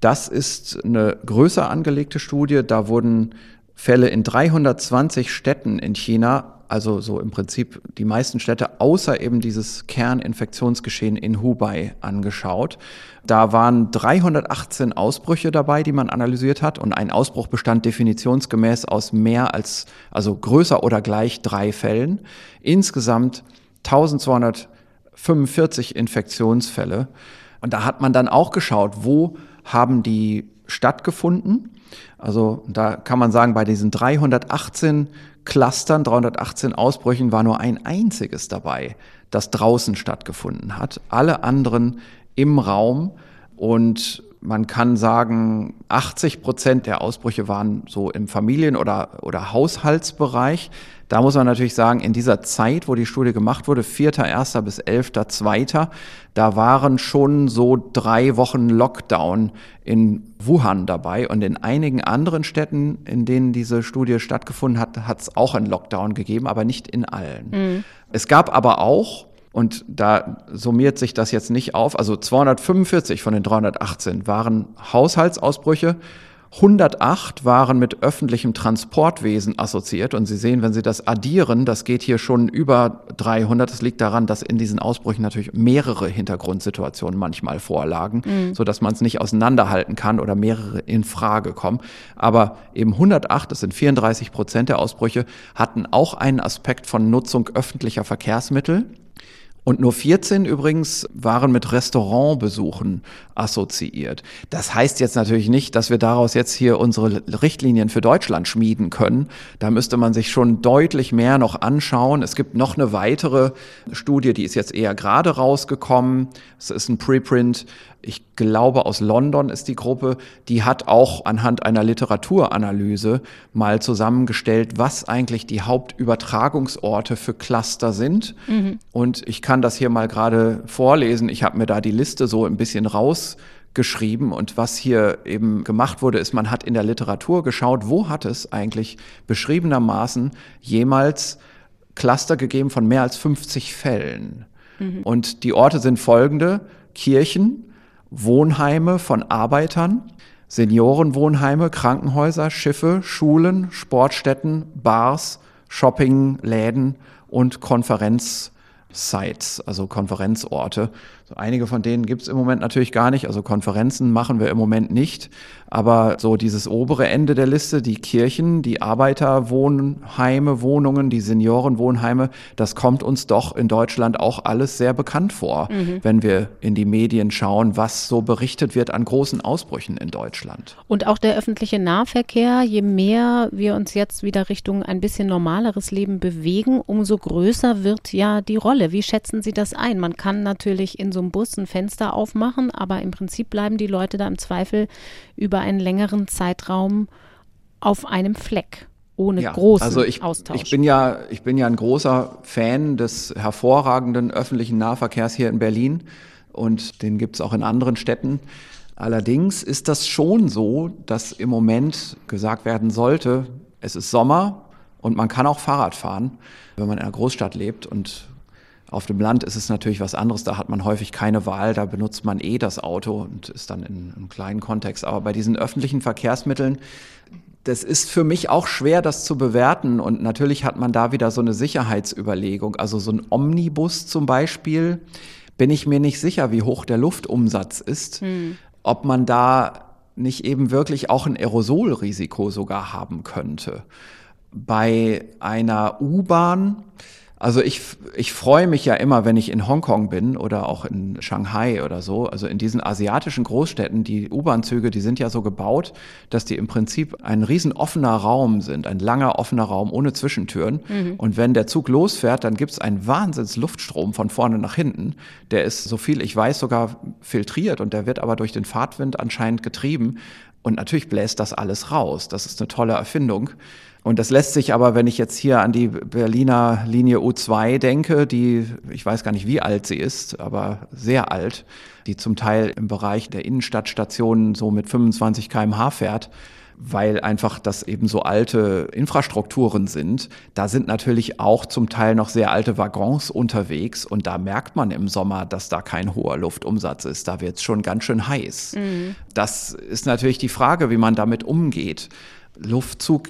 Das 0.00 0.28
ist 0.28 0.84
eine 0.84 1.18
größer 1.26 1.68
angelegte 1.68 2.18
Studie. 2.18 2.62
Da 2.66 2.88
wurden 2.88 3.34
Fälle 3.74 4.08
in 4.08 4.22
320 4.22 5.32
Städten 5.32 5.78
in 5.78 5.94
China 5.94 6.57
also 6.68 7.00
so 7.00 7.18
im 7.18 7.30
Prinzip 7.30 7.80
die 7.96 8.04
meisten 8.04 8.40
Städte 8.40 8.78
außer 8.80 9.20
eben 9.20 9.40
dieses 9.40 9.86
Kerninfektionsgeschehen 9.86 11.16
in 11.16 11.40
Hubei 11.40 11.94
angeschaut. 12.00 12.76
Da 13.26 13.52
waren 13.52 13.90
318 13.90 14.92
Ausbrüche 14.92 15.50
dabei, 15.50 15.82
die 15.82 15.92
man 15.92 16.10
analysiert 16.10 16.60
hat 16.60 16.78
und 16.78 16.92
ein 16.92 17.10
Ausbruch 17.10 17.46
bestand 17.46 17.86
definitionsgemäß 17.86 18.84
aus 18.84 19.14
mehr 19.14 19.54
als, 19.54 19.86
also 20.10 20.34
größer 20.34 20.82
oder 20.82 21.00
gleich 21.00 21.40
drei 21.40 21.72
Fällen. 21.72 22.20
Insgesamt 22.60 23.44
1245 23.84 25.96
Infektionsfälle. 25.96 27.08
Und 27.60 27.72
da 27.72 27.84
hat 27.84 28.02
man 28.02 28.12
dann 28.12 28.28
auch 28.28 28.50
geschaut, 28.50 29.04
wo 29.04 29.38
haben 29.64 30.02
die 30.02 30.50
stattgefunden. 30.66 31.70
Also 32.18 32.62
da 32.68 32.96
kann 32.96 33.18
man 33.18 33.32
sagen, 33.32 33.54
bei 33.54 33.64
diesen 33.64 33.90
318 33.90 35.08
Clustern, 35.48 36.04
318 36.04 36.74
Ausbrüchen 36.74 37.32
war 37.32 37.42
nur 37.42 37.58
ein 37.58 37.86
einziges 37.86 38.48
dabei, 38.48 38.96
das 39.30 39.50
draußen 39.50 39.96
stattgefunden 39.96 40.76
hat. 40.76 41.00
Alle 41.08 41.42
anderen 41.42 42.00
im 42.34 42.58
Raum 42.58 43.12
und 43.56 44.22
man 44.42 44.66
kann 44.66 44.98
sagen, 44.98 45.72
80 45.88 46.42
Prozent 46.42 46.86
der 46.86 47.00
Ausbrüche 47.00 47.48
waren 47.48 47.82
so 47.88 48.10
im 48.10 48.28
Familien- 48.28 48.76
oder, 48.76 49.22
oder 49.22 49.50
Haushaltsbereich. 49.50 50.70
Da 51.08 51.22
muss 51.22 51.34
man 51.34 51.46
natürlich 51.46 51.74
sagen, 51.74 52.00
in 52.00 52.12
dieser 52.12 52.42
Zeit, 52.42 52.86
wo 52.86 52.94
die 52.94 53.06
Studie 53.06 53.32
gemacht 53.32 53.66
wurde, 53.66 53.80
4.1. 53.80 54.60
bis 54.62 54.80
11.2., 54.80 55.88
da 56.34 56.54
waren 56.54 56.98
schon 56.98 57.48
so 57.48 57.90
drei 57.92 58.36
Wochen 58.36 58.68
Lockdown 58.68 59.52
in 59.84 60.34
Wuhan 60.38 60.86
dabei. 60.86 61.26
Und 61.26 61.42
in 61.42 61.56
einigen 61.56 62.02
anderen 62.04 62.44
Städten, 62.44 62.98
in 63.06 63.24
denen 63.24 63.52
diese 63.52 63.82
Studie 63.82 64.20
stattgefunden 64.20 64.80
hat, 64.80 65.08
hat 65.08 65.20
es 65.22 65.36
auch 65.36 65.54
einen 65.54 65.66
Lockdown 65.66 66.14
gegeben, 66.14 66.46
aber 66.46 66.64
nicht 66.64 66.88
in 66.88 67.04
allen. 67.06 67.50
Mhm. 67.50 67.84
Es 68.12 68.28
gab 68.28 68.54
aber 68.54 68.80
auch 68.80 69.26
und 69.52 69.84
da 69.88 70.44
summiert 70.52 70.98
sich 70.98 71.14
das 71.14 71.32
jetzt 71.32 71.50
nicht 71.50 71.74
auf. 71.74 71.98
Also 71.98 72.16
245 72.16 73.22
von 73.22 73.32
den 73.32 73.42
318 73.42 74.26
waren 74.26 74.66
Haushaltsausbrüche 74.92 75.96
108 76.54 77.44
waren 77.44 77.78
mit 77.78 78.02
öffentlichem 78.02 78.54
Transportwesen 78.54 79.58
assoziiert 79.58 80.14
und 80.14 80.26
Sie 80.26 80.36
sehen, 80.36 80.62
wenn 80.62 80.72
Sie 80.72 80.80
das 80.80 81.06
addieren, 81.06 81.66
das 81.66 81.84
geht 81.84 82.02
hier 82.02 82.16
schon 82.16 82.48
über 82.48 83.02
300. 83.18 83.70
Das 83.70 83.82
liegt 83.82 84.00
daran, 84.00 84.26
dass 84.26 84.40
in 84.40 84.56
diesen 84.56 84.78
Ausbrüchen 84.78 85.22
natürlich 85.22 85.52
mehrere 85.52 86.08
Hintergrundsituationen 86.08 87.18
manchmal 87.18 87.60
vorlagen, 87.60 88.22
mhm. 88.24 88.54
so 88.54 88.64
dass 88.64 88.80
man 88.80 88.94
es 88.94 89.02
nicht 89.02 89.20
auseinanderhalten 89.20 89.94
kann 89.94 90.20
oder 90.20 90.34
mehrere 90.34 90.78
in 90.80 91.04
Frage 91.04 91.52
kommen. 91.52 91.80
Aber 92.16 92.56
eben 92.74 92.94
108, 92.94 93.50
das 93.50 93.60
sind 93.60 93.74
34 93.74 94.32
Prozent 94.32 94.70
der 94.70 94.78
Ausbrüche, 94.78 95.26
hatten 95.54 95.84
auch 95.90 96.14
einen 96.14 96.40
Aspekt 96.40 96.86
von 96.86 97.10
Nutzung 97.10 97.50
öffentlicher 97.54 98.04
Verkehrsmittel. 98.04 98.86
Und 99.64 99.80
nur 99.80 99.92
14 99.92 100.46
übrigens 100.46 101.06
waren 101.12 101.52
mit 101.52 101.72
Restaurantbesuchen 101.72 103.02
assoziiert. 103.34 104.22
Das 104.50 104.74
heißt 104.74 104.98
jetzt 105.00 105.14
natürlich 105.14 105.48
nicht, 105.48 105.74
dass 105.74 105.90
wir 105.90 105.98
daraus 105.98 106.34
jetzt 106.34 106.54
hier 106.54 106.78
unsere 106.78 107.22
Richtlinien 107.42 107.88
für 107.88 108.00
Deutschland 108.00 108.48
schmieden 108.48 108.90
können. 108.90 109.28
Da 109.58 109.70
müsste 109.70 109.96
man 109.96 110.14
sich 110.14 110.30
schon 110.30 110.62
deutlich 110.62 111.12
mehr 111.12 111.38
noch 111.38 111.60
anschauen. 111.60 112.22
Es 112.22 112.34
gibt 112.34 112.54
noch 112.54 112.76
eine 112.76 112.92
weitere 112.92 113.52
Studie, 113.92 114.32
die 114.32 114.44
ist 114.44 114.54
jetzt 114.54 114.74
eher 114.74 114.94
gerade 114.94 115.30
rausgekommen. 115.30 116.28
Es 116.58 116.70
ist 116.70 116.88
ein 116.88 116.98
Preprint 116.98 117.66
ich 118.08 118.36
glaube 118.36 118.86
aus 118.86 119.00
London 119.00 119.50
ist 119.50 119.68
die 119.68 119.76
Gruppe, 119.76 120.16
die 120.48 120.62
hat 120.62 120.88
auch 120.88 121.26
anhand 121.26 121.64
einer 121.66 121.84
Literaturanalyse 121.84 123.20
mal 123.52 123.82
zusammengestellt, 123.82 124.78
was 124.78 125.06
eigentlich 125.06 125.46
die 125.46 125.60
Hauptübertragungsorte 125.60 127.16
für 127.16 127.34
Cluster 127.34 127.92
sind. 127.92 128.34
Mhm. 128.46 128.78
Und 128.92 129.28
ich 129.28 129.42
kann 129.42 129.60
das 129.60 129.76
hier 129.76 129.90
mal 129.90 130.08
gerade 130.08 130.62
vorlesen. 130.64 131.28
Ich 131.28 131.42
habe 131.42 131.58
mir 131.58 131.66
da 131.66 131.82
die 131.82 131.90
Liste 131.90 132.26
so 132.26 132.46
ein 132.46 132.56
bisschen 132.56 132.86
rausgeschrieben 132.86 134.32
und 134.32 134.56
was 134.56 134.78
hier 134.78 135.18
eben 135.26 135.62
gemacht 135.62 136.00
wurde, 136.00 136.18
ist, 136.18 136.32
man 136.32 136.50
hat 136.50 136.64
in 136.64 136.72
der 136.72 136.84
Literatur 136.84 137.44
geschaut, 137.44 137.88
wo 137.88 138.08
hat 138.08 138.24
es 138.24 138.50
eigentlich 138.52 138.96
beschriebenermaßen 139.26 140.30
jemals 140.62 141.38
Cluster 141.94 142.38
gegeben 142.38 142.70
von 142.70 142.88
mehr 142.88 143.02
als 143.02 143.18
50 143.18 143.74
Fällen. 143.74 144.46
Mhm. 144.78 145.02
Und 145.02 145.44
die 145.44 145.52
Orte 145.52 145.78
sind 145.78 145.98
folgende. 145.98 146.62
Kirchen, 146.94 147.67
Wohnheime 148.10 148.98
von 148.98 149.22
Arbeitern, 149.22 150.02
Seniorenwohnheime, 150.48 151.68
Krankenhäuser, 151.68 152.50
Schiffe, 152.50 153.02
Schulen, 153.02 153.70
Sportstätten, 153.70 154.64
Bars, 154.74 155.40
Shoppingläden 155.68 156.96
und 157.28 157.60
Konferenzsites, 157.60 159.60
also 159.66 159.86
Konferenzorte. 159.86 160.90
Einige 161.36 161.66
von 161.66 161.82
denen 161.82 162.06
gibt 162.06 162.22
es 162.22 162.28
im 162.28 162.36
Moment 162.36 162.60
natürlich 162.60 162.92
gar 162.92 163.10
nicht. 163.10 163.26
Also 163.26 163.42
Konferenzen 163.42 164.12
machen 164.12 164.40
wir 164.40 164.50
im 164.50 164.56
Moment 164.56 164.90
nicht. 164.90 165.30
Aber 165.70 166.16
so 166.18 166.36
dieses 166.36 166.66
obere 166.66 167.08
Ende 167.08 167.34
der 167.34 167.46
Liste, 167.46 167.82
die 167.82 167.96
Kirchen, 167.96 168.62
die 168.62 168.80
Arbeiterwohnheime, 168.80 170.62
Wohnungen, 170.62 171.10
die 171.10 171.20
Seniorenwohnheime, 171.20 172.30
das 172.56 172.74
kommt 172.74 173.02
uns 173.02 173.26
doch 173.26 173.54
in 173.54 173.68
Deutschland 173.68 174.18
auch 174.18 174.44
alles 174.44 174.78
sehr 174.78 174.94
bekannt 174.94 175.32
vor, 175.32 175.68
mhm. 175.70 175.98
wenn 176.02 176.22
wir 176.22 176.48
in 176.60 176.74
die 176.74 176.86
Medien 176.86 177.30
schauen, 177.30 177.76
was 177.76 178.08
so 178.08 178.22
berichtet 178.22 178.74
wird 178.74 178.90
an 178.90 179.04
großen 179.04 179.42
Ausbrüchen 179.42 179.98
in 179.98 180.10
Deutschland. 180.10 180.76
Und 180.86 181.06
auch 181.06 181.18
der 181.18 181.36
öffentliche 181.36 181.78
Nahverkehr, 181.78 182.62
je 182.62 182.82
mehr 182.82 183.48
wir 183.52 183.74
uns 183.74 183.92
jetzt 183.94 184.22
wieder 184.22 184.48
Richtung 184.48 184.82
ein 184.82 185.00
bisschen 185.00 185.28
normaleres 185.28 185.90
Leben 185.90 186.18
bewegen, 186.18 186.80
umso 186.80 187.18
größer 187.18 187.84
wird 187.84 188.12
ja 188.12 188.40
die 188.40 188.56
Rolle. 188.56 188.92
Wie 188.92 189.02
schätzen 189.02 189.42
Sie 189.42 189.52
das 189.52 189.74
ein? 189.74 189.98
Man 189.98 190.16
kann 190.16 190.42
natürlich 190.42 190.98
in 190.98 191.12
so 191.12 191.17
einem 191.18 191.30
Bus 191.30 191.56
ein 191.56 191.66
Fenster 191.66 192.14
aufmachen, 192.14 192.70
aber 192.70 193.02
im 193.02 193.10
Prinzip 193.10 193.50
bleiben 193.50 193.76
die 193.76 193.86
Leute 193.86 194.18
da 194.18 194.26
im 194.26 194.38
Zweifel 194.38 194.88
über 195.36 195.58
einen 195.60 195.80
längeren 195.80 196.28
Zeitraum 196.28 197.08
auf 197.80 198.06
einem 198.06 198.34
Fleck 198.34 198.88
ohne 199.18 199.42
ja, 199.42 199.52
großen 199.52 199.84
also 199.84 200.04
ich, 200.04 200.22
Austausch. 200.22 200.62
Ich 200.62 200.70
bin 200.70 200.84
ja, 200.84 201.18
ich 201.28 201.42
bin 201.42 201.58
ja 201.58 201.66
ein 201.66 201.76
großer 201.76 202.38
Fan 202.42 202.96
des 202.96 203.34
hervorragenden 203.36 204.30
öffentlichen 204.30 204.78
Nahverkehrs 204.78 205.34
hier 205.34 205.48
in 205.48 205.58
Berlin 205.58 206.04
und 206.52 207.02
den 207.02 207.18
gibt 207.18 207.34
es 207.36 207.40
auch 207.40 207.52
in 207.52 207.64
anderen 207.64 207.96
Städten. 207.96 208.38
Allerdings 208.94 209.62
ist 209.62 209.88
das 209.88 210.06
schon 210.06 210.48
so, 210.48 210.90
dass 211.06 211.32
im 211.32 211.48
Moment 211.50 212.16
gesagt 212.28 212.64
werden 212.64 212.90
sollte, 212.90 213.46
es 213.80 213.96
ist 213.96 214.10
Sommer 214.10 214.66
und 215.00 215.16
man 215.16 215.28
kann 215.28 215.46
auch 215.46 215.58
Fahrrad 215.58 215.94
fahren, 215.94 216.38
wenn 216.76 216.86
man 216.86 216.98
in 216.98 217.02
einer 217.02 217.12
Großstadt 217.12 217.54
lebt 217.54 217.86
und 217.86 218.28
auf 218.90 219.06
dem 219.06 219.20
Land 219.20 219.44
ist 219.44 219.56
es 219.56 219.68
natürlich 219.68 220.00
was 220.00 220.14
anderes, 220.14 220.44
da 220.44 220.56
hat 220.56 220.68
man 220.68 220.84
häufig 220.84 221.12
keine 221.12 221.44
Wahl, 221.44 221.74
da 221.74 221.84
benutzt 221.84 222.24
man 222.24 222.40
eh 222.40 222.58
das 222.58 222.78
Auto 222.78 223.20
und 223.22 223.50
ist 223.50 223.70
dann 223.70 223.82
in 223.82 224.14
einem 224.16 224.28
kleinen 224.28 224.60
Kontext. 224.60 225.04
Aber 225.04 225.20
bei 225.20 225.32
diesen 225.32 225.56
öffentlichen 225.56 226.00
Verkehrsmitteln, 226.00 226.78
das 227.64 227.84
ist 227.84 228.08
für 228.08 228.24
mich 228.24 228.48
auch 228.48 228.66
schwer, 228.66 229.02
das 229.02 229.24
zu 229.24 229.36
bewerten. 229.36 230.00
Und 230.00 230.22
natürlich 230.22 230.64
hat 230.64 230.78
man 230.78 230.92
da 230.92 231.12
wieder 231.12 231.30
so 231.30 231.42
eine 231.42 231.52
Sicherheitsüberlegung. 231.52 232.76
Also 232.76 232.98
so 232.98 233.12
ein 233.12 233.26
Omnibus 233.28 234.06
zum 234.06 234.24
Beispiel, 234.24 235.00
bin 235.58 235.68
ich 235.68 235.86
mir 235.86 236.00
nicht 236.00 236.18
sicher, 236.18 236.50
wie 236.50 236.62
hoch 236.62 236.86
der 236.86 236.96
Luftumsatz 236.96 237.80
ist, 237.80 238.22
hm. 238.22 238.56
ob 238.82 239.04
man 239.04 239.26
da 239.26 239.88
nicht 240.16 240.44
eben 240.46 240.70
wirklich 240.70 241.10
auch 241.10 241.26
ein 241.26 241.36
Aerosolrisiko 241.36 242.50
sogar 242.50 242.92
haben 242.92 243.22
könnte. 243.22 243.82
Bei 244.50 245.26
einer 245.38 246.00
U-Bahn, 246.00 246.84
also 247.40 247.62
ich, 247.62 247.80
ich 248.16 248.32
freue 248.32 248.66
mich 248.66 248.84
ja 248.84 248.94
immer, 248.94 249.24
wenn 249.24 249.36
ich 249.36 249.52
in 249.52 249.68
Hongkong 249.68 250.08
bin 250.08 250.36
oder 250.36 250.68
auch 250.68 250.84
in 250.84 251.22
Shanghai 251.22 251.84
oder 251.84 252.02
so. 252.02 252.26
Also 252.26 252.48
in 252.48 252.58
diesen 252.58 252.82
asiatischen 252.82 253.44
Großstädten, 253.44 254.02
die 254.02 254.28
U-Bahn-Züge, 254.28 254.90
die 254.90 255.00
sind 255.00 255.20
ja 255.20 255.30
so 255.30 255.40
gebaut, 255.42 255.92
dass 256.30 256.44
die 256.44 256.56
im 256.56 256.66
Prinzip 256.66 257.22
ein 257.22 257.44
riesen 257.44 257.72
offener 257.72 258.16
Raum 258.16 258.60
sind, 258.60 258.88
ein 258.88 258.98
langer 258.98 259.38
offener 259.38 259.62
Raum 259.62 259.92
ohne 259.92 260.12
Zwischentüren. 260.12 260.80
Mhm. 260.88 261.14
Und 261.16 261.36
wenn 261.36 261.54
der 261.54 261.68
Zug 261.68 261.88
losfährt, 261.88 262.42
dann 262.42 262.54
gibt's 262.54 262.80
einen 262.80 263.06
Wahnsinns 263.06 263.56
Luftstrom 263.56 264.14
von 264.14 264.30
vorne 264.30 264.58
nach 264.58 264.74
hinten. 264.74 265.14
Der 265.52 265.62
ist, 265.62 265.84
so 265.84 265.96
viel 265.96 266.22
ich 266.22 266.34
weiß, 266.34 266.58
sogar 266.58 266.96
filtriert 267.20 267.80
und 267.80 267.92
der 267.92 268.06
wird 268.06 268.18
aber 268.18 268.34
durch 268.34 268.50
den 268.50 268.64
Fahrtwind 268.64 269.20
anscheinend 269.20 269.62
getrieben. 269.62 270.18
Und 270.62 270.74
natürlich 270.74 271.08
bläst 271.08 271.38
das 271.38 271.52
alles 271.52 271.92
raus. 271.92 272.26
Das 272.26 272.46
ist 272.46 272.60
eine 272.60 272.66
tolle 272.68 272.94
Erfindung. 272.94 273.50
Und 274.04 274.18
das 274.18 274.30
lässt 274.30 274.54
sich 274.54 274.72
aber, 274.72 274.94
wenn 274.94 275.06
ich 275.06 275.18
jetzt 275.18 275.36
hier 275.36 275.60
an 275.60 275.72
die 275.72 275.88
Berliner 275.88 276.84
Linie 276.86 277.18
U2 277.18 277.78
denke, 277.78 278.26
die, 278.26 278.66
ich 278.90 279.04
weiß 279.04 279.24
gar 279.24 279.32
nicht, 279.32 279.46
wie 279.46 279.60
alt 279.60 279.86
sie 279.86 279.96
ist, 279.96 280.40
aber 280.40 280.88
sehr 280.92 281.32
alt, 281.32 281.64
die 282.06 282.16
zum 282.16 282.36
Teil 282.36 282.72
im 282.76 282.88
Bereich 282.88 283.28
der 283.28 283.44
Innenstadtstationen 283.44 284.54
so 284.54 284.70
mit 284.70 284.88
25 284.88 285.50
kmh 285.50 285.90
fährt, 285.90 286.30
weil 286.78 287.20
einfach 287.20 287.58
das 287.58 287.82
eben 287.82 288.06
so 288.06 288.22
alte 288.22 288.88
Infrastrukturen 288.92 289.88
sind. 289.88 290.28
Da 290.54 290.68
sind 290.68 290.86
natürlich 290.86 291.40
auch 291.40 291.66
zum 291.66 291.88
Teil 291.88 292.14
noch 292.14 292.28
sehr 292.28 292.52
alte 292.52 292.78
Waggons 292.78 293.30
unterwegs 293.30 294.04
und 294.04 294.28
da 294.28 294.38
merkt 294.38 294.76
man 294.76 294.92
im 294.92 295.08
Sommer, 295.08 295.44
dass 295.44 295.68
da 295.68 295.82
kein 295.82 296.14
hoher 296.14 296.38
Luftumsatz 296.38 297.04
ist. 297.04 297.26
Da 297.26 297.40
wird 297.40 297.56
es 297.56 297.62
schon 297.62 297.82
ganz 297.82 298.04
schön 298.04 298.28
heiß. 298.28 298.76
Mhm. 298.76 299.16
Das 299.34 299.72
ist 299.72 300.06
natürlich 300.06 300.38
die 300.38 300.48
Frage, 300.48 300.88
wie 300.88 300.96
man 300.96 301.16
damit 301.16 301.42
umgeht. 301.42 302.08
Luftzug 302.56 303.28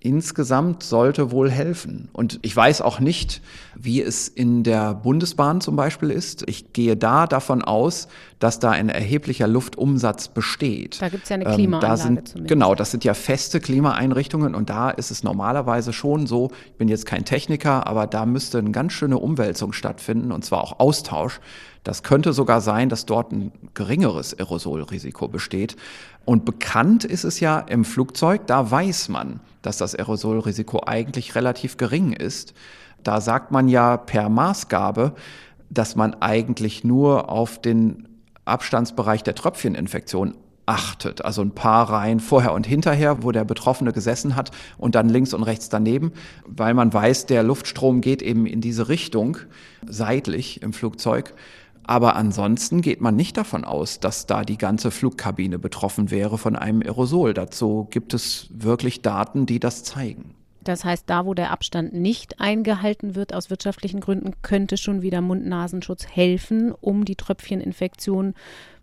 insgesamt 0.00 0.84
sollte 0.84 1.32
wohl 1.32 1.50
helfen. 1.50 2.08
Und 2.12 2.38
ich 2.42 2.54
weiß 2.54 2.82
auch 2.82 3.00
nicht, 3.00 3.42
wie 3.74 4.00
es 4.00 4.28
in 4.28 4.62
der 4.62 4.94
Bundesbahn 4.94 5.60
zum 5.60 5.74
Beispiel 5.74 6.10
ist. 6.10 6.48
Ich 6.48 6.72
gehe 6.72 6.96
da 6.96 7.26
davon 7.26 7.62
aus, 7.62 8.06
dass 8.38 8.60
da 8.60 8.70
ein 8.70 8.90
erheblicher 8.90 9.48
Luftumsatz 9.48 10.28
besteht. 10.28 11.02
Da 11.02 11.08
gibt 11.08 11.24
es 11.24 11.28
ja 11.28 11.34
eine 11.34 11.46
Klimaanlage 11.46 11.86
ähm, 11.86 11.90
da 11.90 11.96
sind, 11.96 12.28
zumindest. 12.28 12.48
Genau, 12.48 12.74
das 12.76 12.92
sind 12.92 13.02
ja 13.04 13.14
feste 13.14 13.58
Klimaeinrichtungen 13.58 14.54
und 14.54 14.70
da 14.70 14.90
ist 14.90 15.10
es 15.10 15.24
normalerweise 15.24 15.92
schon 15.92 16.28
so, 16.28 16.50
ich 16.66 16.76
bin 16.76 16.86
jetzt 16.86 17.04
kein 17.04 17.24
Techniker, 17.24 17.88
aber 17.88 18.06
da 18.06 18.24
müsste 18.24 18.58
eine 18.58 18.70
ganz 18.70 18.92
schöne 18.92 19.18
Umwälzung 19.18 19.72
stattfinden 19.72 20.30
und 20.30 20.44
zwar 20.44 20.62
auch 20.62 20.78
Austausch. 20.78 21.40
Das 21.82 22.04
könnte 22.04 22.32
sogar 22.32 22.60
sein, 22.60 22.88
dass 22.88 23.06
dort 23.06 23.32
ein 23.32 23.50
geringeres 23.74 24.38
Aerosolrisiko 24.38 25.26
besteht. 25.26 25.76
Und 26.24 26.44
bekannt 26.44 27.04
ist 27.04 27.24
es 27.24 27.40
ja 27.40 27.60
im 27.60 27.84
Flugzeug, 27.84 28.46
da 28.46 28.70
weiß 28.70 29.08
man, 29.08 29.40
dass 29.62 29.78
das 29.78 29.94
Aerosolrisiko 29.94 30.82
eigentlich 30.86 31.34
relativ 31.34 31.76
gering 31.76 32.12
ist. 32.12 32.54
Da 33.02 33.20
sagt 33.20 33.50
man 33.50 33.68
ja 33.68 33.96
per 33.96 34.28
Maßgabe, 34.28 35.14
dass 35.70 35.96
man 35.96 36.14
eigentlich 36.14 36.84
nur 36.84 37.28
auf 37.28 37.60
den 37.60 38.08
Abstandsbereich 38.44 39.22
der 39.22 39.34
Tröpfcheninfektion 39.34 40.34
achtet. 40.68 41.24
Also 41.24 41.42
ein 41.42 41.52
paar 41.52 41.90
Reihen 41.90 42.20
vorher 42.20 42.52
und 42.52 42.66
hinterher, 42.66 43.22
wo 43.22 43.32
der 43.32 43.44
Betroffene 43.44 43.92
gesessen 43.92 44.36
hat 44.36 44.50
und 44.76 44.94
dann 44.94 45.08
links 45.08 45.32
und 45.32 45.42
rechts 45.42 45.68
daneben, 45.68 46.12
weil 46.46 46.74
man 46.74 46.92
weiß, 46.92 47.26
der 47.26 47.42
Luftstrom 47.42 48.00
geht 48.00 48.22
eben 48.22 48.46
in 48.46 48.60
diese 48.60 48.88
Richtung 48.88 49.38
seitlich 49.86 50.62
im 50.62 50.72
Flugzeug. 50.72 51.34
Aber 51.88 52.16
ansonsten 52.16 52.82
geht 52.82 53.00
man 53.00 53.16
nicht 53.16 53.38
davon 53.38 53.64
aus, 53.64 53.98
dass 53.98 54.26
da 54.26 54.44
die 54.44 54.58
ganze 54.58 54.90
Flugkabine 54.90 55.58
betroffen 55.58 56.10
wäre 56.10 56.36
von 56.36 56.54
einem 56.54 56.82
Aerosol. 56.82 57.32
Dazu 57.32 57.88
gibt 57.90 58.12
es 58.12 58.46
wirklich 58.50 59.00
Daten, 59.00 59.46
die 59.46 59.58
das 59.58 59.84
zeigen. 59.84 60.34
Das 60.64 60.84
heißt, 60.84 61.04
da, 61.06 61.24
wo 61.24 61.32
der 61.32 61.50
Abstand 61.50 61.94
nicht 61.94 62.40
eingehalten 62.40 63.14
wird 63.14 63.32
aus 63.32 63.48
wirtschaftlichen 63.48 64.00
Gründen, 64.00 64.34
könnte 64.42 64.76
schon 64.76 65.00
wieder 65.00 65.22
Mund-Nasenschutz 65.22 66.06
helfen, 66.06 66.74
um 66.78 67.06
die 67.06 67.16
Tröpfcheninfektion 67.16 68.34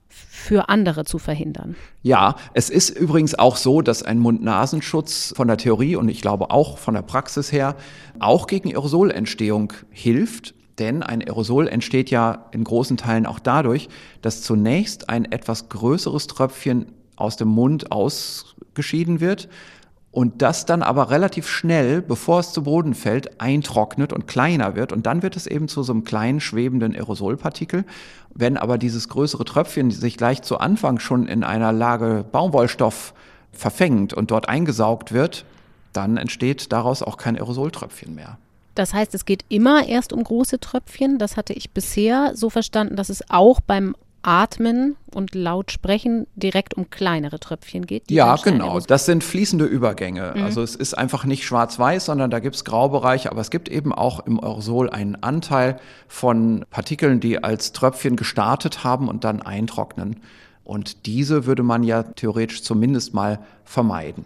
für 0.09 0.69
andere 0.69 1.05
zu 1.05 1.19
verhindern. 1.19 1.75
Ja, 2.01 2.37
es 2.55 2.71
ist 2.71 2.89
übrigens 2.89 3.37
auch 3.37 3.57
so, 3.57 3.83
dass 3.83 4.01
ein 4.01 4.17
Mund-Nasenschutz 4.17 5.31
von 5.37 5.47
der 5.47 5.57
Theorie 5.57 5.95
und 5.95 6.09
ich 6.09 6.21
glaube 6.21 6.49
auch 6.49 6.79
von 6.79 6.95
der 6.95 7.03
Praxis 7.03 7.51
her 7.51 7.75
auch 8.17 8.47
gegen 8.47 8.69
Aerosolentstehung 8.69 9.73
hilft. 9.91 10.55
Denn 10.79 11.03
ein 11.03 11.21
Aerosol 11.21 11.67
entsteht 11.67 12.09
ja 12.09 12.45
in 12.51 12.63
großen 12.63 12.97
Teilen 12.97 13.25
auch 13.25 13.39
dadurch, 13.39 13.87
dass 14.21 14.41
zunächst 14.41 15.09
ein 15.09 15.25
etwas 15.31 15.69
größeres 15.69 16.27
Tröpfchen 16.27 16.87
aus 17.15 17.37
dem 17.37 17.47
Mund 17.47 17.91
ausgeschieden 17.91 19.21
wird 19.21 19.47
und 20.15 20.41
das 20.41 20.65
dann 20.65 20.81
aber 20.81 21.09
relativ 21.11 21.47
schnell, 21.47 22.01
bevor 22.01 22.39
es 22.39 22.53
zu 22.53 22.63
Boden 22.63 22.93
fällt, 22.93 23.41
eintrocknet 23.41 24.13
und 24.13 24.27
kleiner 24.27 24.75
wird 24.75 24.93
und 24.93 25.05
dann 25.05 25.21
wird 25.21 25.35
es 25.35 25.45
eben 25.45 25.67
zu 25.67 25.83
so 25.83 25.91
einem 25.91 26.05
kleinen 26.05 26.39
schwebenden 26.39 26.95
Aerosolpartikel. 26.95 27.83
Wenn 28.33 28.55
aber 28.57 28.77
dieses 28.77 29.09
größere 29.09 29.43
Tröpfchen 29.43 29.91
sich 29.91 30.15
gleich 30.15 30.41
zu 30.41 30.57
Anfang 30.59 30.99
schon 30.99 31.27
in 31.27 31.43
einer 31.43 31.73
Lage 31.73 32.25
Baumwollstoff 32.31 33.13
verfängt 33.51 34.13
und 34.13 34.31
dort 34.31 34.47
eingesaugt 34.47 35.11
wird, 35.11 35.45
dann 35.91 36.15
entsteht 36.15 36.71
daraus 36.71 37.01
auch 37.01 37.17
kein 37.17 37.35
Aerosoltröpfchen 37.35 38.15
mehr. 38.15 38.37
Das 38.75 38.93
heißt, 38.93 39.15
es 39.15 39.25
geht 39.25 39.45
immer 39.49 39.87
erst 39.87 40.13
um 40.13 40.23
große 40.23 40.59
Tröpfchen. 40.59 41.17
Das 41.17 41.37
hatte 41.37 41.53
ich 41.53 41.71
bisher 41.71 42.31
so 42.35 42.49
verstanden, 42.49 42.95
dass 42.95 43.09
es 43.09 43.23
auch 43.29 43.61
beim 43.61 43.95
Atmen 44.21 44.95
und 45.13 45.35
laut 45.35 45.71
sprechen 45.71 46.25
direkt 46.35 46.73
um 46.73 46.89
kleinere 46.89 47.39
Tröpfchen 47.39 47.85
geht. 47.85 48.09
Ja, 48.09 48.35
genau. 48.37 48.79
Das 48.79 49.05
sind 49.05 49.23
fließende 49.23 49.65
Übergänge. 49.65 50.33
Mhm. 50.35 50.43
Also 50.43 50.63
es 50.63 50.75
ist 50.75 50.97
einfach 50.97 51.25
nicht 51.25 51.45
schwarz-weiß, 51.45 52.05
sondern 52.05 52.31
da 52.31 52.39
gibt 52.39 52.55
es 52.55 52.65
Graubereiche, 52.65 53.31
aber 53.31 53.41
es 53.41 53.51
gibt 53.51 53.69
eben 53.69 53.93
auch 53.93 54.25
im 54.25 54.39
Aerosol 54.39 54.89
einen 54.89 55.15
Anteil 55.21 55.79
von 56.07 56.65
Partikeln, 56.71 57.19
die 57.19 57.43
als 57.43 57.71
Tröpfchen 57.71 58.15
gestartet 58.15 58.83
haben 58.83 59.09
und 59.09 59.23
dann 59.23 59.43
eintrocknen. 59.43 60.21
Und 60.63 61.05
diese 61.05 61.45
würde 61.45 61.61
man 61.61 61.83
ja 61.83 62.01
theoretisch 62.01 62.63
zumindest 62.63 63.13
mal 63.13 63.39
vermeiden. 63.63 64.25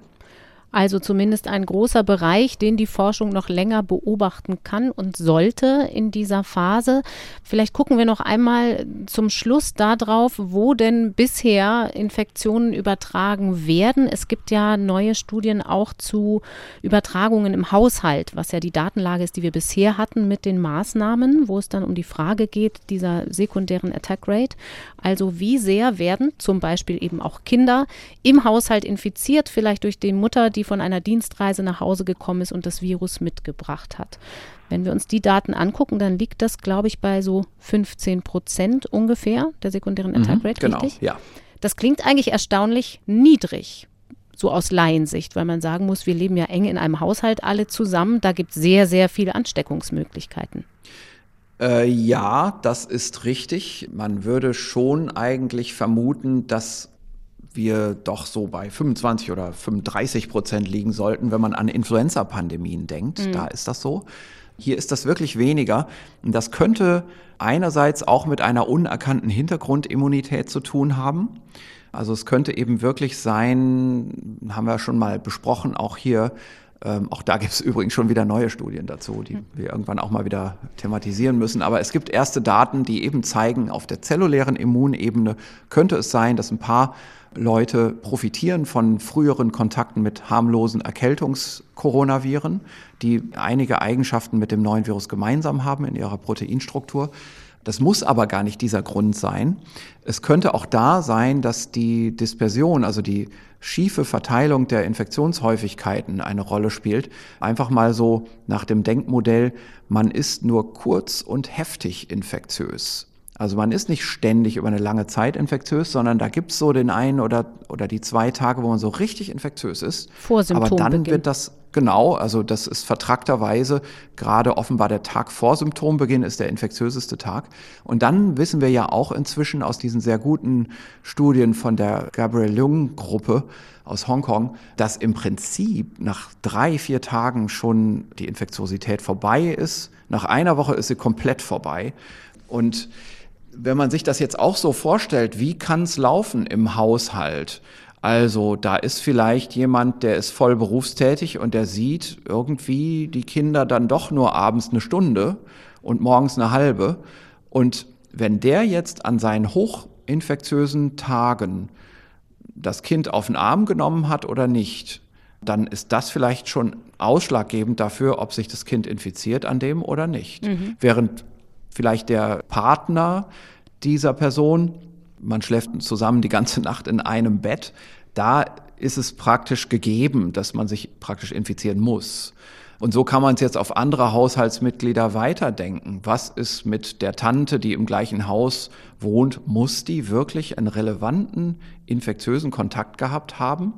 Also 0.71 0.99
zumindest 0.99 1.47
ein 1.47 1.65
großer 1.65 2.03
Bereich, 2.03 2.59
den 2.59 2.77
die 2.77 2.85
Forschung 2.85 3.29
noch 3.29 3.49
länger 3.49 3.81
beobachten 3.81 4.59
kann 4.63 4.91
und 4.91 5.17
sollte 5.17 5.89
in 5.91 6.11
dieser 6.11 6.43
Phase. 6.43 7.01
Vielleicht 7.43 7.73
gucken 7.73 7.97
wir 7.97 8.05
noch 8.05 8.19
einmal 8.19 8.85
zum 9.07 9.31
Schluss 9.31 9.73
darauf, 9.73 10.33
wo 10.37 10.75
denn 10.75 11.13
bisher 11.13 11.91
Infektionen 11.95 12.73
übertragen 12.73 13.65
werden. 13.65 14.07
Es 14.07 14.27
gibt 14.27 14.51
ja 14.51 14.77
neue 14.77 15.15
Studien 15.15 15.63
auch 15.63 15.93
zu 15.93 16.41
Übertragungen 16.83 17.55
im 17.55 17.71
Haushalt, 17.71 18.35
was 18.35 18.51
ja 18.51 18.59
die 18.59 18.71
Datenlage 18.71 19.23
ist, 19.23 19.37
die 19.37 19.43
wir 19.43 19.51
bisher 19.51 19.97
hatten 19.97 20.27
mit 20.27 20.45
den 20.45 20.59
Maßnahmen, 20.59 21.47
wo 21.47 21.57
es 21.57 21.69
dann 21.69 21.83
um 21.83 21.95
die 21.95 22.03
Frage 22.03 22.45
geht, 22.45 22.79
dieser 22.91 23.23
sekundären 23.29 23.91
Attack 23.91 24.27
Rate. 24.27 24.55
Also 25.01 25.39
wie 25.39 25.57
sehr 25.57 25.97
werden 25.97 26.33
zum 26.37 26.59
Beispiel 26.59 27.03
eben 27.03 27.21
auch 27.21 27.41
Kinder 27.43 27.87
im 28.21 28.43
Haushalt 28.43 28.85
infiziert, 28.85 29.49
vielleicht 29.49 29.83
durch 29.83 29.97
die 29.97 30.13
Mutter, 30.13 30.49
die 30.49 30.58
von 30.63 30.81
einer 30.81 31.01
Dienstreise 31.01 31.63
nach 31.63 31.79
Hause 31.79 32.05
gekommen 32.05 32.41
ist 32.41 32.51
und 32.51 32.65
das 32.65 32.81
Virus 32.81 33.21
mitgebracht 33.21 33.99
hat. 33.99 34.19
Wenn 34.69 34.85
wir 34.85 34.91
uns 34.91 35.07
die 35.07 35.21
Daten 35.21 35.53
angucken, 35.53 35.99
dann 35.99 36.17
liegt 36.17 36.41
das, 36.41 36.57
glaube 36.57 36.87
ich, 36.87 36.99
bei 36.99 37.21
so 37.21 37.45
15 37.59 38.21
Prozent 38.21 38.85
ungefähr 38.85 39.51
der 39.63 39.71
sekundären 39.71 40.11
mhm, 40.11 40.21
Attack 40.21 40.43
Rate, 40.43 40.61
genau, 40.61 40.79
richtig? 40.79 41.01
Ja. 41.01 41.17
Das 41.61 41.75
klingt 41.75 42.05
eigentlich 42.05 42.31
erstaunlich 42.31 43.01
niedrig 43.05 43.87
so 44.39 44.51
aus 44.51 44.71
Laiensicht, 44.71 45.35
weil 45.35 45.45
man 45.45 45.59
sagen 45.59 45.85
muss, 45.85 46.05
wir 46.05 46.13
leben 46.13 46.37
ja 46.37 46.45
eng 46.45 46.65
in 46.65 46.77
einem 46.77 47.01
Haushalt 47.01 47.43
alle 47.43 47.67
zusammen. 47.67 48.21
Da 48.21 48.31
gibt 48.31 48.51
es 48.51 48.55
sehr, 48.55 48.87
sehr 48.87 49.09
viele 49.09 49.35
Ansteckungsmöglichkeiten. 49.35 50.63
Äh, 51.59 51.89
ja, 51.89 52.57
das 52.61 52.85
ist 52.85 53.25
richtig. 53.25 53.89
Man 53.91 54.23
würde 54.23 54.53
schon 54.53 55.11
eigentlich 55.11 55.73
vermuten, 55.73 56.47
dass 56.47 56.89
wir 57.53 57.95
doch 57.95 58.25
so 58.25 58.47
bei 58.47 58.69
25 58.69 59.31
oder 59.31 59.53
35 59.53 60.29
Prozent 60.29 60.67
liegen 60.67 60.91
sollten, 60.91 61.31
wenn 61.31 61.41
man 61.41 61.53
an 61.53 61.67
Influenza-Pandemien 61.67 62.87
denkt. 62.87 63.25
Mhm. 63.25 63.31
Da 63.31 63.47
ist 63.47 63.67
das 63.67 63.81
so. 63.81 64.05
Hier 64.57 64.77
ist 64.77 64.91
das 64.91 65.05
wirklich 65.05 65.37
weniger. 65.37 65.87
Und 66.21 66.35
das 66.35 66.51
könnte 66.51 67.03
einerseits 67.37 68.07
auch 68.07 68.25
mit 68.25 68.41
einer 68.41 68.67
unerkannten 68.67 69.29
Hintergrundimmunität 69.29 70.49
zu 70.49 70.59
tun 70.59 70.97
haben. 70.97 71.29
Also 71.91 72.13
es 72.13 72.25
könnte 72.25 72.55
eben 72.55 72.81
wirklich 72.81 73.17
sein, 73.17 74.39
haben 74.49 74.67
wir 74.67 74.77
schon 74.77 74.99
mal 74.99 75.17
besprochen, 75.17 75.75
auch 75.75 75.97
hier, 75.97 76.33
ähm, 76.83 77.11
auch 77.11 77.23
da 77.23 77.37
gibt 77.37 77.51
es 77.51 77.61
übrigens 77.61 77.93
schon 77.93 78.09
wieder 78.09 78.25
neue 78.25 78.49
Studien 78.49 78.85
dazu, 78.85 79.23
die 79.23 79.35
hm. 79.35 79.45
wir 79.53 79.71
irgendwann 79.71 79.97
auch 79.97 80.11
mal 80.11 80.25
wieder 80.25 80.57
thematisieren 80.77 81.37
müssen. 81.37 81.61
Aber 81.61 81.79
es 81.79 81.91
gibt 81.91 82.09
erste 82.09 82.41
Daten, 82.41 82.83
die 82.83 83.03
eben 83.03 83.23
zeigen, 83.23 83.69
auf 83.71 83.87
der 83.87 84.01
zellulären 84.01 84.55
Immunebene 84.55 85.35
könnte 85.69 85.95
es 85.95 86.11
sein, 86.11 86.35
dass 86.35 86.51
ein 86.51 86.59
paar 86.59 86.95
Leute 87.35 87.91
profitieren 87.91 88.65
von 88.65 88.99
früheren 88.99 89.51
Kontakten 89.51 90.01
mit 90.01 90.29
harmlosen 90.29 90.81
Erkältungs-Coronaviren, 90.81 92.61
die 93.01 93.21
einige 93.35 93.81
Eigenschaften 93.81 94.39
mit 94.39 94.51
dem 94.51 94.61
neuen 94.61 94.87
Virus 94.87 95.09
gemeinsam 95.09 95.63
haben 95.63 95.85
in 95.85 95.95
ihrer 95.95 96.17
Proteinstruktur. 96.17 97.11
Das 97.63 97.79
muss 97.79 98.03
aber 98.03 98.25
gar 98.25 98.43
nicht 98.43 98.61
dieser 98.61 98.81
Grund 98.81 99.15
sein. 99.15 99.57
Es 100.03 100.21
könnte 100.21 100.53
auch 100.53 100.65
da 100.65 101.01
sein, 101.01 101.41
dass 101.41 101.71
die 101.71 102.15
Dispersion, 102.15 102.83
also 102.83 103.01
die 103.01 103.29
schiefe 103.59 104.05
Verteilung 104.05 104.67
der 104.67 104.85
Infektionshäufigkeiten 104.85 106.21
eine 106.21 106.41
Rolle 106.41 106.69
spielt. 106.69 107.09
Einfach 107.39 107.69
mal 107.69 107.93
so 107.93 108.25
nach 108.47 108.63
dem 108.63 108.83
Denkmodell, 108.83 109.53
man 109.89 110.09
ist 110.09 110.43
nur 110.43 110.73
kurz 110.73 111.21
und 111.21 111.55
heftig 111.55 112.09
infektiös. 112.09 113.08
Also 113.39 113.55
man 113.55 113.71
ist 113.71 113.87
nicht 113.87 114.03
ständig 114.03 114.57
über 114.57 114.67
eine 114.67 114.79
lange 114.79 115.07
Zeit 115.07 115.37
infektiös, 115.37 115.93
sondern 115.93 116.19
da 116.19 116.27
gibt's 116.27 116.59
so 116.59 116.73
den 116.73 116.89
einen 116.89 117.21
oder, 117.21 117.45
oder 117.69 117.87
die 117.87 118.01
zwei 118.01 118.31
Tage, 118.31 118.61
wo 118.61 118.67
man 118.67 118.79
so 118.79 118.89
richtig 118.89 119.31
infektiös 119.31 119.81
ist. 119.81 120.11
Vor 120.11 120.43
Aber 120.49 120.69
dann 120.69 121.05
wird 121.05 121.25
das, 121.25 121.53
genau, 121.71 122.15
also 122.15 122.43
das 122.43 122.67
ist 122.67 122.83
vertrackterweise 122.83 123.81
gerade 124.17 124.57
offenbar 124.57 124.89
der 124.89 125.03
Tag 125.03 125.31
vor 125.31 125.55
Symptombeginn 125.55 126.21
ist 126.21 126.41
der 126.41 126.49
infektiöseste 126.49 127.17
Tag. 127.17 127.45
Und 127.85 128.03
dann 128.03 128.37
wissen 128.37 128.59
wir 128.59 128.69
ja 128.71 128.89
auch 128.89 129.13
inzwischen 129.13 129.63
aus 129.63 129.77
diesen 129.77 130.01
sehr 130.01 130.19
guten 130.19 130.67
Studien 131.01 131.53
von 131.53 131.77
der 131.77 132.09
Gabriel 132.11 132.53
Lung 132.53 132.97
Gruppe 132.97 133.45
aus 133.85 134.09
Hongkong, 134.09 134.57
dass 134.75 134.97
im 134.97 135.13
Prinzip 135.13 135.97
nach 135.97 136.31
drei, 136.41 136.77
vier 136.77 136.99
Tagen 136.99 137.47
schon 137.47 138.03
die 138.19 138.27
Infektiosität 138.27 139.01
vorbei 139.01 139.43
ist. 139.43 139.91
Nach 140.09 140.25
einer 140.25 140.57
Woche 140.57 140.73
ist 140.73 140.87
sie 140.87 140.95
komplett 140.95 141.41
vorbei. 141.41 141.93
Und 142.49 142.89
wenn 143.55 143.77
man 143.77 143.91
sich 143.91 144.03
das 144.03 144.19
jetzt 144.19 144.39
auch 144.39 144.55
so 144.55 144.73
vorstellt, 144.73 145.39
wie 145.39 145.57
kann 145.57 145.83
es 145.83 145.97
laufen 145.97 146.45
im 146.45 146.75
Haushalt? 146.75 147.61
Also 148.01 148.55
da 148.55 148.77
ist 148.77 149.01
vielleicht 149.01 149.55
jemand, 149.55 150.03
der 150.03 150.15
ist 150.15 150.31
voll 150.31 150.55
berufstätig 150.55 151.37
und 151.39 151.53
der 151.53 151.65
sieht 151.65 152.19
irgendwie 152.27 153.07
die 153.07 153.23
Kinder 153.23 153.65
dann 153.65 153.87
doch 153.87 154.09
nur 154.11 154.35
abends 154.35 154.69
eine 154.69 154.79
Stunde 154.79 155.37
und 155.81 155.99
morgens 155.99 156.37
eine 156.37 156.51
halbe. 156.51 157.03
Und 157.49 157.87
wenn 158.11 158.39
der 158.39 158.63
jetzt 158.63 159.05
an 159.05 159.19
seinen 159.19 159.53
hochinfektiösen 159.53 160.95
Tagen 160.95 161.69
das 162.55 162.83
Kind 162.83 163.13
auf 163.13 163.27
den 163.27 163.35
Arm 163.35 163.65
genommen 163.65 164.07
hat 164.07 164.25
oder 164.25 164.47
nicht, 164.47 165.01
dann 165.41 165.67
ist 165.67 165.91
das 165.91 166.09
vielleicht 166.09 166.47
schon 166.49 166.77
ausschlaggebend 166.97 167.79
dafür, 167.79 168.19
ob 168.19 168.33
sich 168.33 168.47
das 168.47 168.65
Kind 168.65 168.87
infiziert 168.87 169.45
an 169.45 169.59
dem 169.59 169.83
oder 169.83 170.07
nicht. 170.07 170.45
Mhm. 170.45 170.75
Während 170.79 171.25
vielleicht 171.69 172.09
der 172.09 172.43
Partner 172.47 173.27
dieser 173.83 174.13
Person, 174.13 174.75
man 175.19 175.41
schläft 175.41 175.81
zusammen 175.81 176.21
die 176.21 176.29
ganze 176.29 176.61
Nacht 176.61 176.87
in 176.87 176.99
einem 176.99 177.39
Bett, 177.41 177.73
da 178.13 178.45
ist 178.77 178.97
es 178.97 179.13
praktisch 179.13 179.69
gegeben, 179.69 180.33
dass 180.33 180.53
man 180.53 180.67
sich 180.67 180.99
praktisch 180.99 181.31
infizieren 181.31 181.79
muss. 181.79 182.33
Und 182.79 182.93
so 182.93 183.03
kann 183.03 183.21
man 183.21 183.35
es 183.35 183.41
jetzt 183.41 183.57
auf 183.57 183.75
andere 183.75 184.13
Haushaltsmitglieder 184.13 185.13
weiterdenken. 185.13 185.99
Was 186.03 186.29
ist 186.29 186.65
mit 186.65 187.01
der 187.01 187.11
Tante, 187.13 187.59
die 187.59 187.73
im 187.73 187.85
gleichen 187.85 188.25
Haus 188.25 188.69
wohnt? 189.01 189.45
Muss 189.45 189.83
die 189.83 190.07
wirklich 190.07 190.57
einen 190.57 190.67
relevanten 190.67 191.59
infektiösen 191.87 192.51
Kontakt 192.51 192.97
gehabt 192.97 193.37
haben? 193.37 193.73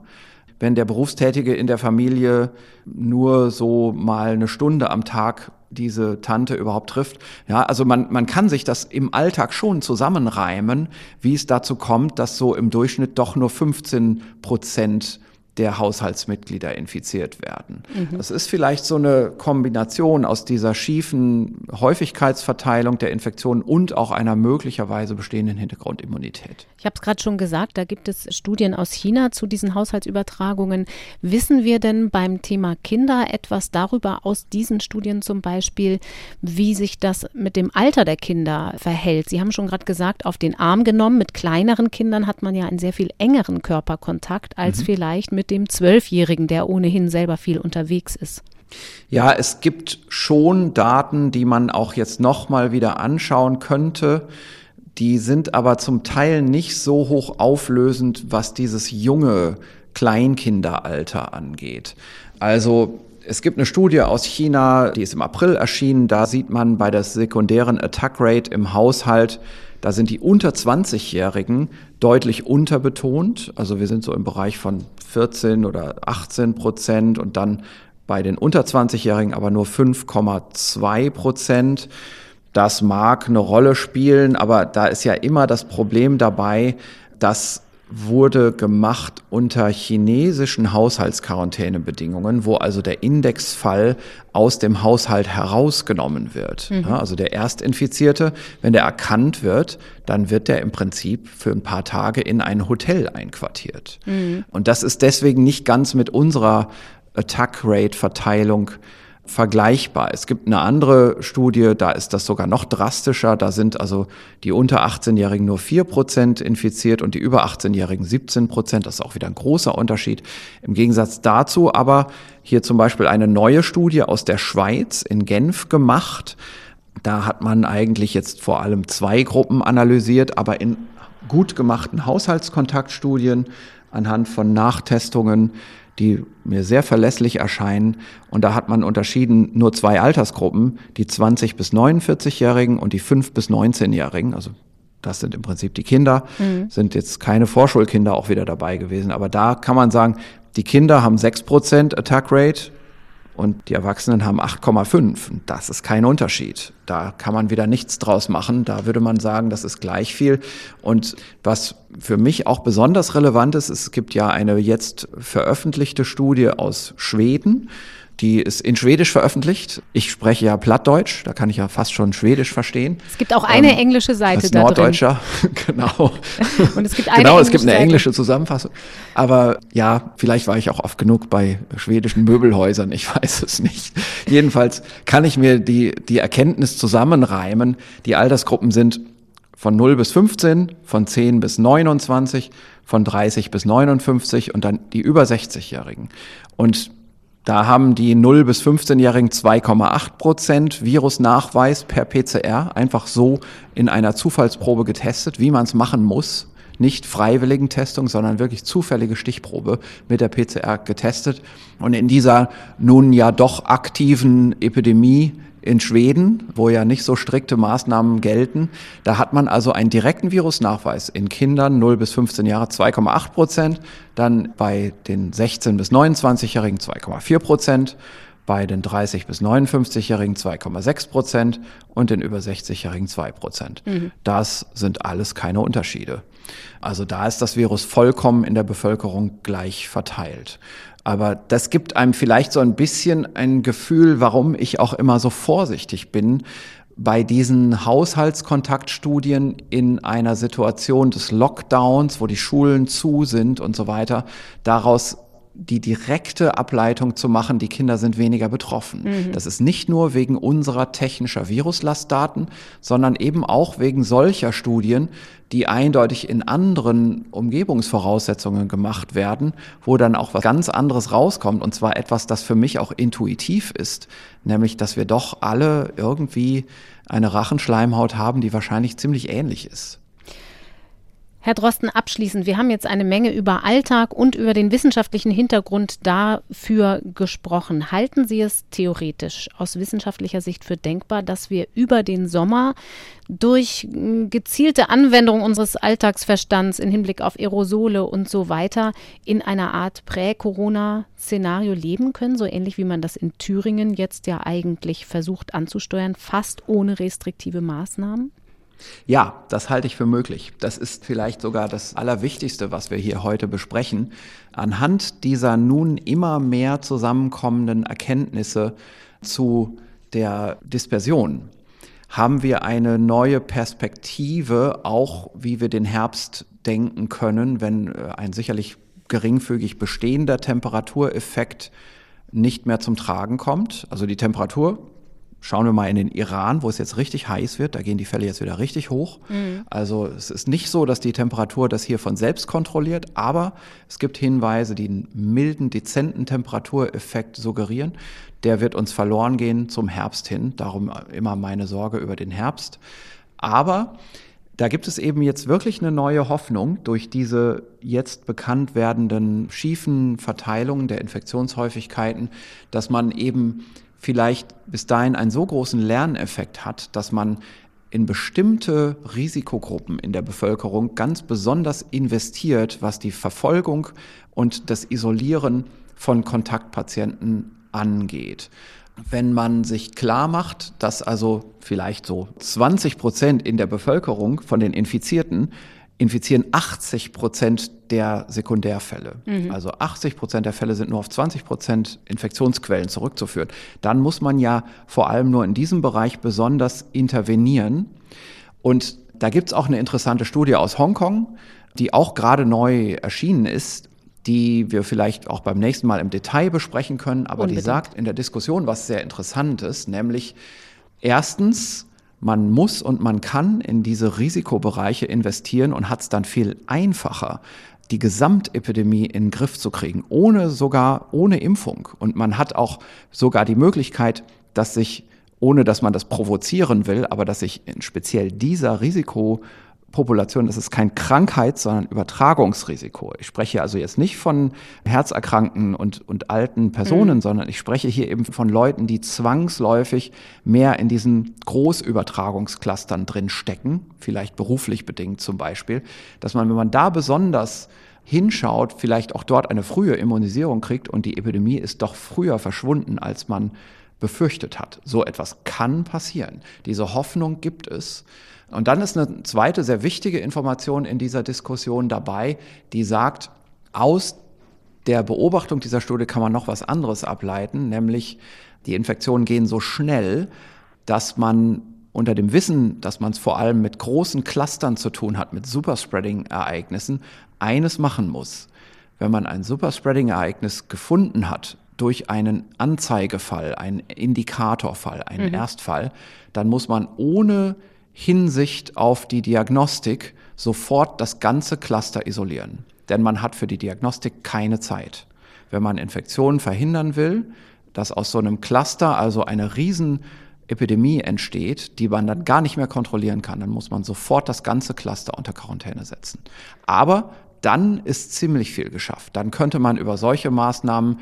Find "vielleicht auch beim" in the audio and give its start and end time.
404.83-405.59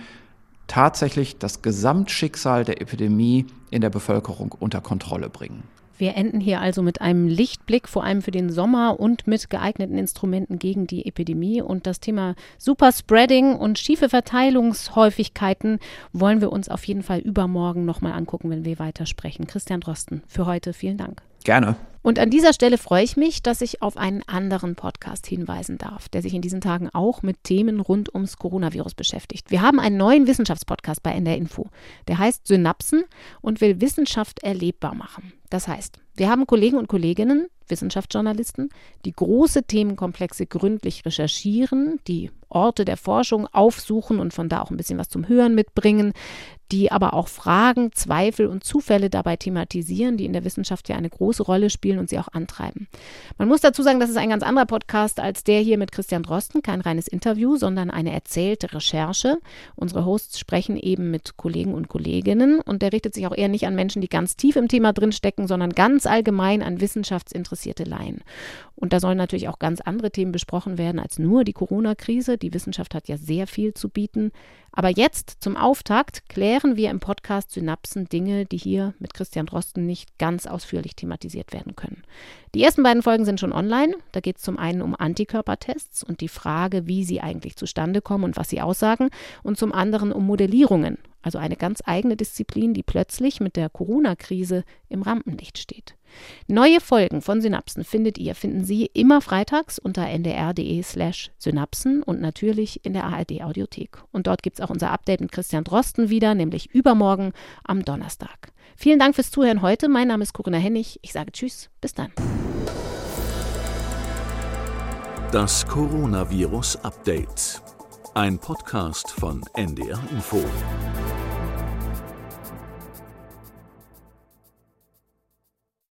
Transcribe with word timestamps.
tatsächlich 0.69 1.37
das 1.37 1.61
Gesamtschicksal 1.61 2.63
der 2.63 2.81
Epidemie 2.81 3.47
in 3.71 3.81
der 3.81 3.89
Bevölkerung 3.89 4.55
unter 4.57 4.79
Kontrolle 4.79 5.29
bringen. 5.29 5.63
Wir 5.97 6.15
enden 6.15 6.39
hier 6.39 6.61
also 6.61 6.81
mit 6.81 7.01
einem 7.01 7.27
Lichtblick, 7.27 7.89
vor 7.89 8.05
allem 8.05 8.21
für 8.21 8.31
den 8.31 8.49
Sommer 8.49 9.01
und 9.01 9.27
mit 9.27 9.49
geeigneten 9.49 9.97
Instrumenten 9.97 10.57
gegen 10.57 10.87
die 10.87 11.05
Epidemie. 11.05 11.61
Und 11.61 11.85
das 11.85 11.99
Thema 11.99 12.35
Superspreading 12.57 13.53
und 13.55 13.77
schiefe 13.77 14.07
Verteilungshäufigkeiten 14.07 15.79
wollen 16.13 16.39
wir 16.39 16.53
uns 16.53 16.69
auf 16.69 16.85
jeden 16.85 17.03
Fall 17.03 17.19
übermorgen 17.19 17.83
nochmal 17.83 18.13
angucken, 18.13 18.49
wenn 18.49 18.63
wir 18.63 18.79
weitersprechen. 18.79 19.45
Christian 19.45 19.81
Drosten, 19.81 20.23
für 20.29 20.45
heute 20.45 20.71
vielen 20.71 20.97
Dank. 20.97 21.21
Gerne. 21.43 21.75
Und 22.01 22.19
an 22.19 22.29
dieser 22.29 22.53
Stelle 22.53 22.77
freue 22.77 23.03
ich 23.03 23.17
mich, 23.17 23.43
dass 23.43 23.61
ich 23.61 23.81
auf 23.81 23.97
einen 23.97 24.23
anderen 24.23 24.75
Podcast 24.75 25.27
hinweisen 25.27 25.77
darf, 25.77 26.07
der 26.09 26.21
sich 26.21 26.33
in 26.33 26.41
diesen 26.41 26.61
Tagen 26.61 26.89
auch 26.93 27.21
mit 27.21 27.43
Themen 27.43 27.79
rund 27.79 28.13
ums 28.13 28.37
Coronavirus 28.37 28.95
beschäftigt. 28.95 29.51
Wir 29.51 29.61
haben 29.61 29.79
einen 29.79 29.97
neuen 29.97 30.27
Wissenschaftspodcast 30.27 31.03
bei 31.03 31.11
NDR 31.11 31.37
Info. 31.37 31.67
Der 32.07 32.17
heißt 32.17 32.47
Synapsen 32.47 33.03
und 33.41 33.61
will 33.61 33.81
Wissenschaft 33.81 34.43
erlebbar 34.43 34.95
machen. 34.95 35.33
Das 35.49 35.67
heißt, 35.67 35.99
wir 36.15 36.29
haben 36.29 36.47
Kollegen 36.47 36.77
und 36.77 36.87
Kolleginnen, 36.87 37.47
Wissenschaftsjournalisten, 37.69 38.69
die 39.05 39.13
große 39.13 39.63
Themenkomplexe 39.63 40.45
gründlich 40.45 41.05
recherchieren, 41.05 41.99
die 42.07 42.31
Orte 42.49 42.85
der 42.85 42.97
Forschung 42.97 43.47
aufsuchen 43.47 44.19
und 44.19 44.33
von 44.33 44.49
da 44.49 44.61
auch 44.61 44.71
ein 44.71 44.77
bisschen 44.77 44.97
was 44.97 45.09
zum 45.09 45.27
Hören 45.27 45.55
mitbringen, 45.55 46.13
die 46.71 46.91
aber 46.91 47.13
auch 47.13 47.27
Fragen, 47.27 47.91
Zweifel 47.93 48.45
und 48.45 48.63
Zufälle 48.63 49.09
dabei 49.09 49.37
thematisieren, 49.37 50.17
die 50.17 50.25
in 50.25 50.33
der 50.33 50.45
Wissenschaft 50.45 50.87
ja 50.87 50.95
eine 50.95 51.09
große 51.09 51.41
Rolle 51.41 51.69
spielen 51.69 51.97
und 51.97 52.09
sie 52.09 52.19
auch 52.19 52.27
antreiben. 52.31 52.87
Man 53.37 53.47
muss 53.47 53.61
dazu 53.61 53.81
sagen, 53.81 53.99
das 53.99 54.09
ist 54.09 54.17
ein 54.17 54.29
ganz 54.29 54.43
anderer 54.43 54.67
Podcast 54.67 55.19
als 55.19 55.43
der 55.43 55.61
hier 55.61 55.79
mit 55.79 55.91
Christian 55.91 56.21
Drosten, 56.21 56.61
kein 56.61 56.81
reines 56.81 57.07
Interview, 57.07 57.57
sondern 57.57 57.89
eine 57.89 58.13
erzählte 58.13 58.71
Recherche. 58.73 59.39
Unsere 59.75 60.05
Hosts 60.05 60.37
sprechen 60.37 60.77
eben 60.77 61.09
mit 61.09 61.37
Kollegen 61.37 61.73
und 61.73 61.87
Kolleginnen 61.87 62.59
und 62.59 62.83
der 62.83 62.93
richtet 62.93 63.15
sich 63.15 63.25
auch 63.25 63.35
eher 63.35 63.49
nicht 63.49 63.65
an 63.65 63.75
Menschen, 63.75 64.01
die 64.01 64.09
ganz 64.09 64.35
tief 64.35 64.55
im 64.55 64.67
Thema 64.67 64.93
drinstecken, 64.93 65.47
sondern 65.47 65.71
ganz 65.71 66.05
allgemein 66.05 66.61
an 66.61 66.79
wissenschaftsinteressierte 67.59 67.83
Laien. 67.83 68.21
Und 68.75 68.93
da 68.93 68.99
sollen 68.99 69.17
natürlich 69.17 69.49
auch 69.49 69.59
ganz 69.59 69.81
andere 69.81 70.09
Themen 70.09 70.31
besprochen 70.31 70.77
werden 70.77 70.99
als 70.99 71.19
nur 71.19 71.43
die 71.43 71.53
Corona-Krise. 71.53 72.37
Die 72.37 72.53
Wissenschaft 72.53 72.95
hat 72.95 73.09
ja 73.09 73.17
sehr 73.17 73.45
viel 73.45 73.73
zu 73.73 73.89
bieten. 73.89 74.31
Aber 74.71 74.89
jetzt 74.89 75.37
zum 75.41 75.57
Auftakt 75.57 76.29
klären 76.29 76.77
wir 76.77 76.89
im 76.89 77.01
Podcast 77.01 77.51
Synapsen 77.51 78.07
Dinge, 78.07 78.45
die 78.45 78.57
hier 78.57 78.93
mit 78.99 79.13
Christian 79.13 79.47
Drosten 79.47 79.85
nicht 79.85 80.17
ganz 80.17 80.45
ausführlich 80.45 80.95
thematisiert 80.95 81.51
werden 81.51 81.75
können. 81.75 82.03
Die 82.55 82.63
ersten 82.63 82.83
beiden 82.83 83.03
Folgen 83.03 83.25
sind 83.25 83.39
schon 83.39 83.51
online. 83.51 83.95
Da 84.13 84.21
geht 84.21 84.37
es 84.37 84.43
zum 84.43 84.57
einen 84.57 84.81
um 84.81 84.95
Antikörpertests 84.97 86.03
und 86.03 86.21
die 86.21 86.29
Frage, 86.29 86.87
wie 86.87 87.03
sie 87.03 87.19
eigentlich 87.19 87.57
zustande 87.57 88.01
kommen 88.01 88.23
und 88.23 88.37
was 88.37 88.49
sie 88.49 88.61
aussagen. 88.61 89.09
Und 89.43 89.57
zum 89.57 89.73
anderen 89.73 90.13
um 90.13 90.25
Modellierungen, 90.25 90.99
also 91.21 91.37
eine 91.37 91.55
ganz 91.55 91.81
eigene 91.85 92.15
Disziplin, 92.15 92.73
die 92.73 92.83
plötzlich 92.83 93.39
mit 93.39 93.55
der 93.55 93.69
Corona-Krise 93.69 94.63
im 94.87 95.01
Rampenlicht 95.01 95.57
steht. 95.57 95.95
Neue 96.47 96.79
Folgen 96.79 97.21
von 97.21 97.41
Synapsen 97.41 97.83
findet 97.83 98.17
ihr, 98.17 98.35
finden 98.35 98.63
Sie 98.63 98.85
immer 98.85 99.21
freitags 99.21 99.79
unter 99.79 100.07
ndr.de 100.07 100.81
slash 100.81 101.31
Synapsen 101.37 102.01
und 102.03 102.21
natürlich 102.21 102.85
in 102.85 102.93
der 102.93 103.05
ARD 103.05 103.41
Audiothek. 103.41 104.01
Und 104.11 104.27
dort 104.27 104.43
gibt 104.43 104.59
es 104.59 104.65
auch 104.65 104.69
unser 104.69 104.91
Update 104.91 105.21
mit 105.21 105.31
Christian 105.31 105.63
Drosten 105.63 106.09
wieder, 106.09 106.33
nämlich 106.35 106.73
übermorgen 106.73 107.33
am 107.63 107.83
Donnerstag. 107.85 108.51
Vielen 108.75 108.99
Dank 108.99 109.15
fürs 109.15 109.31
Zuhören 109.31 109.61
heute. 109.61 109.89
Mein 109.89 110.07
Name 110.07 110.23
ist 110.23 110.33
Corinna 110.33 110.57
Hennig. 110.57 110.99
Ich 111.01 111.13
sage 111.13 111.31
Tschüss, 111.31 111.69
bis 111.81 111.93
dann. 111.93 112.11
Das 115.31 115.67
Coronavirus 115.67 116.77
Update. 116.77 117.61
Ein 118.15 118.39
Podcast 118.39 119.11
von 119.11 119.43
NDR 119.53 119.99
Info. 120.11 120.43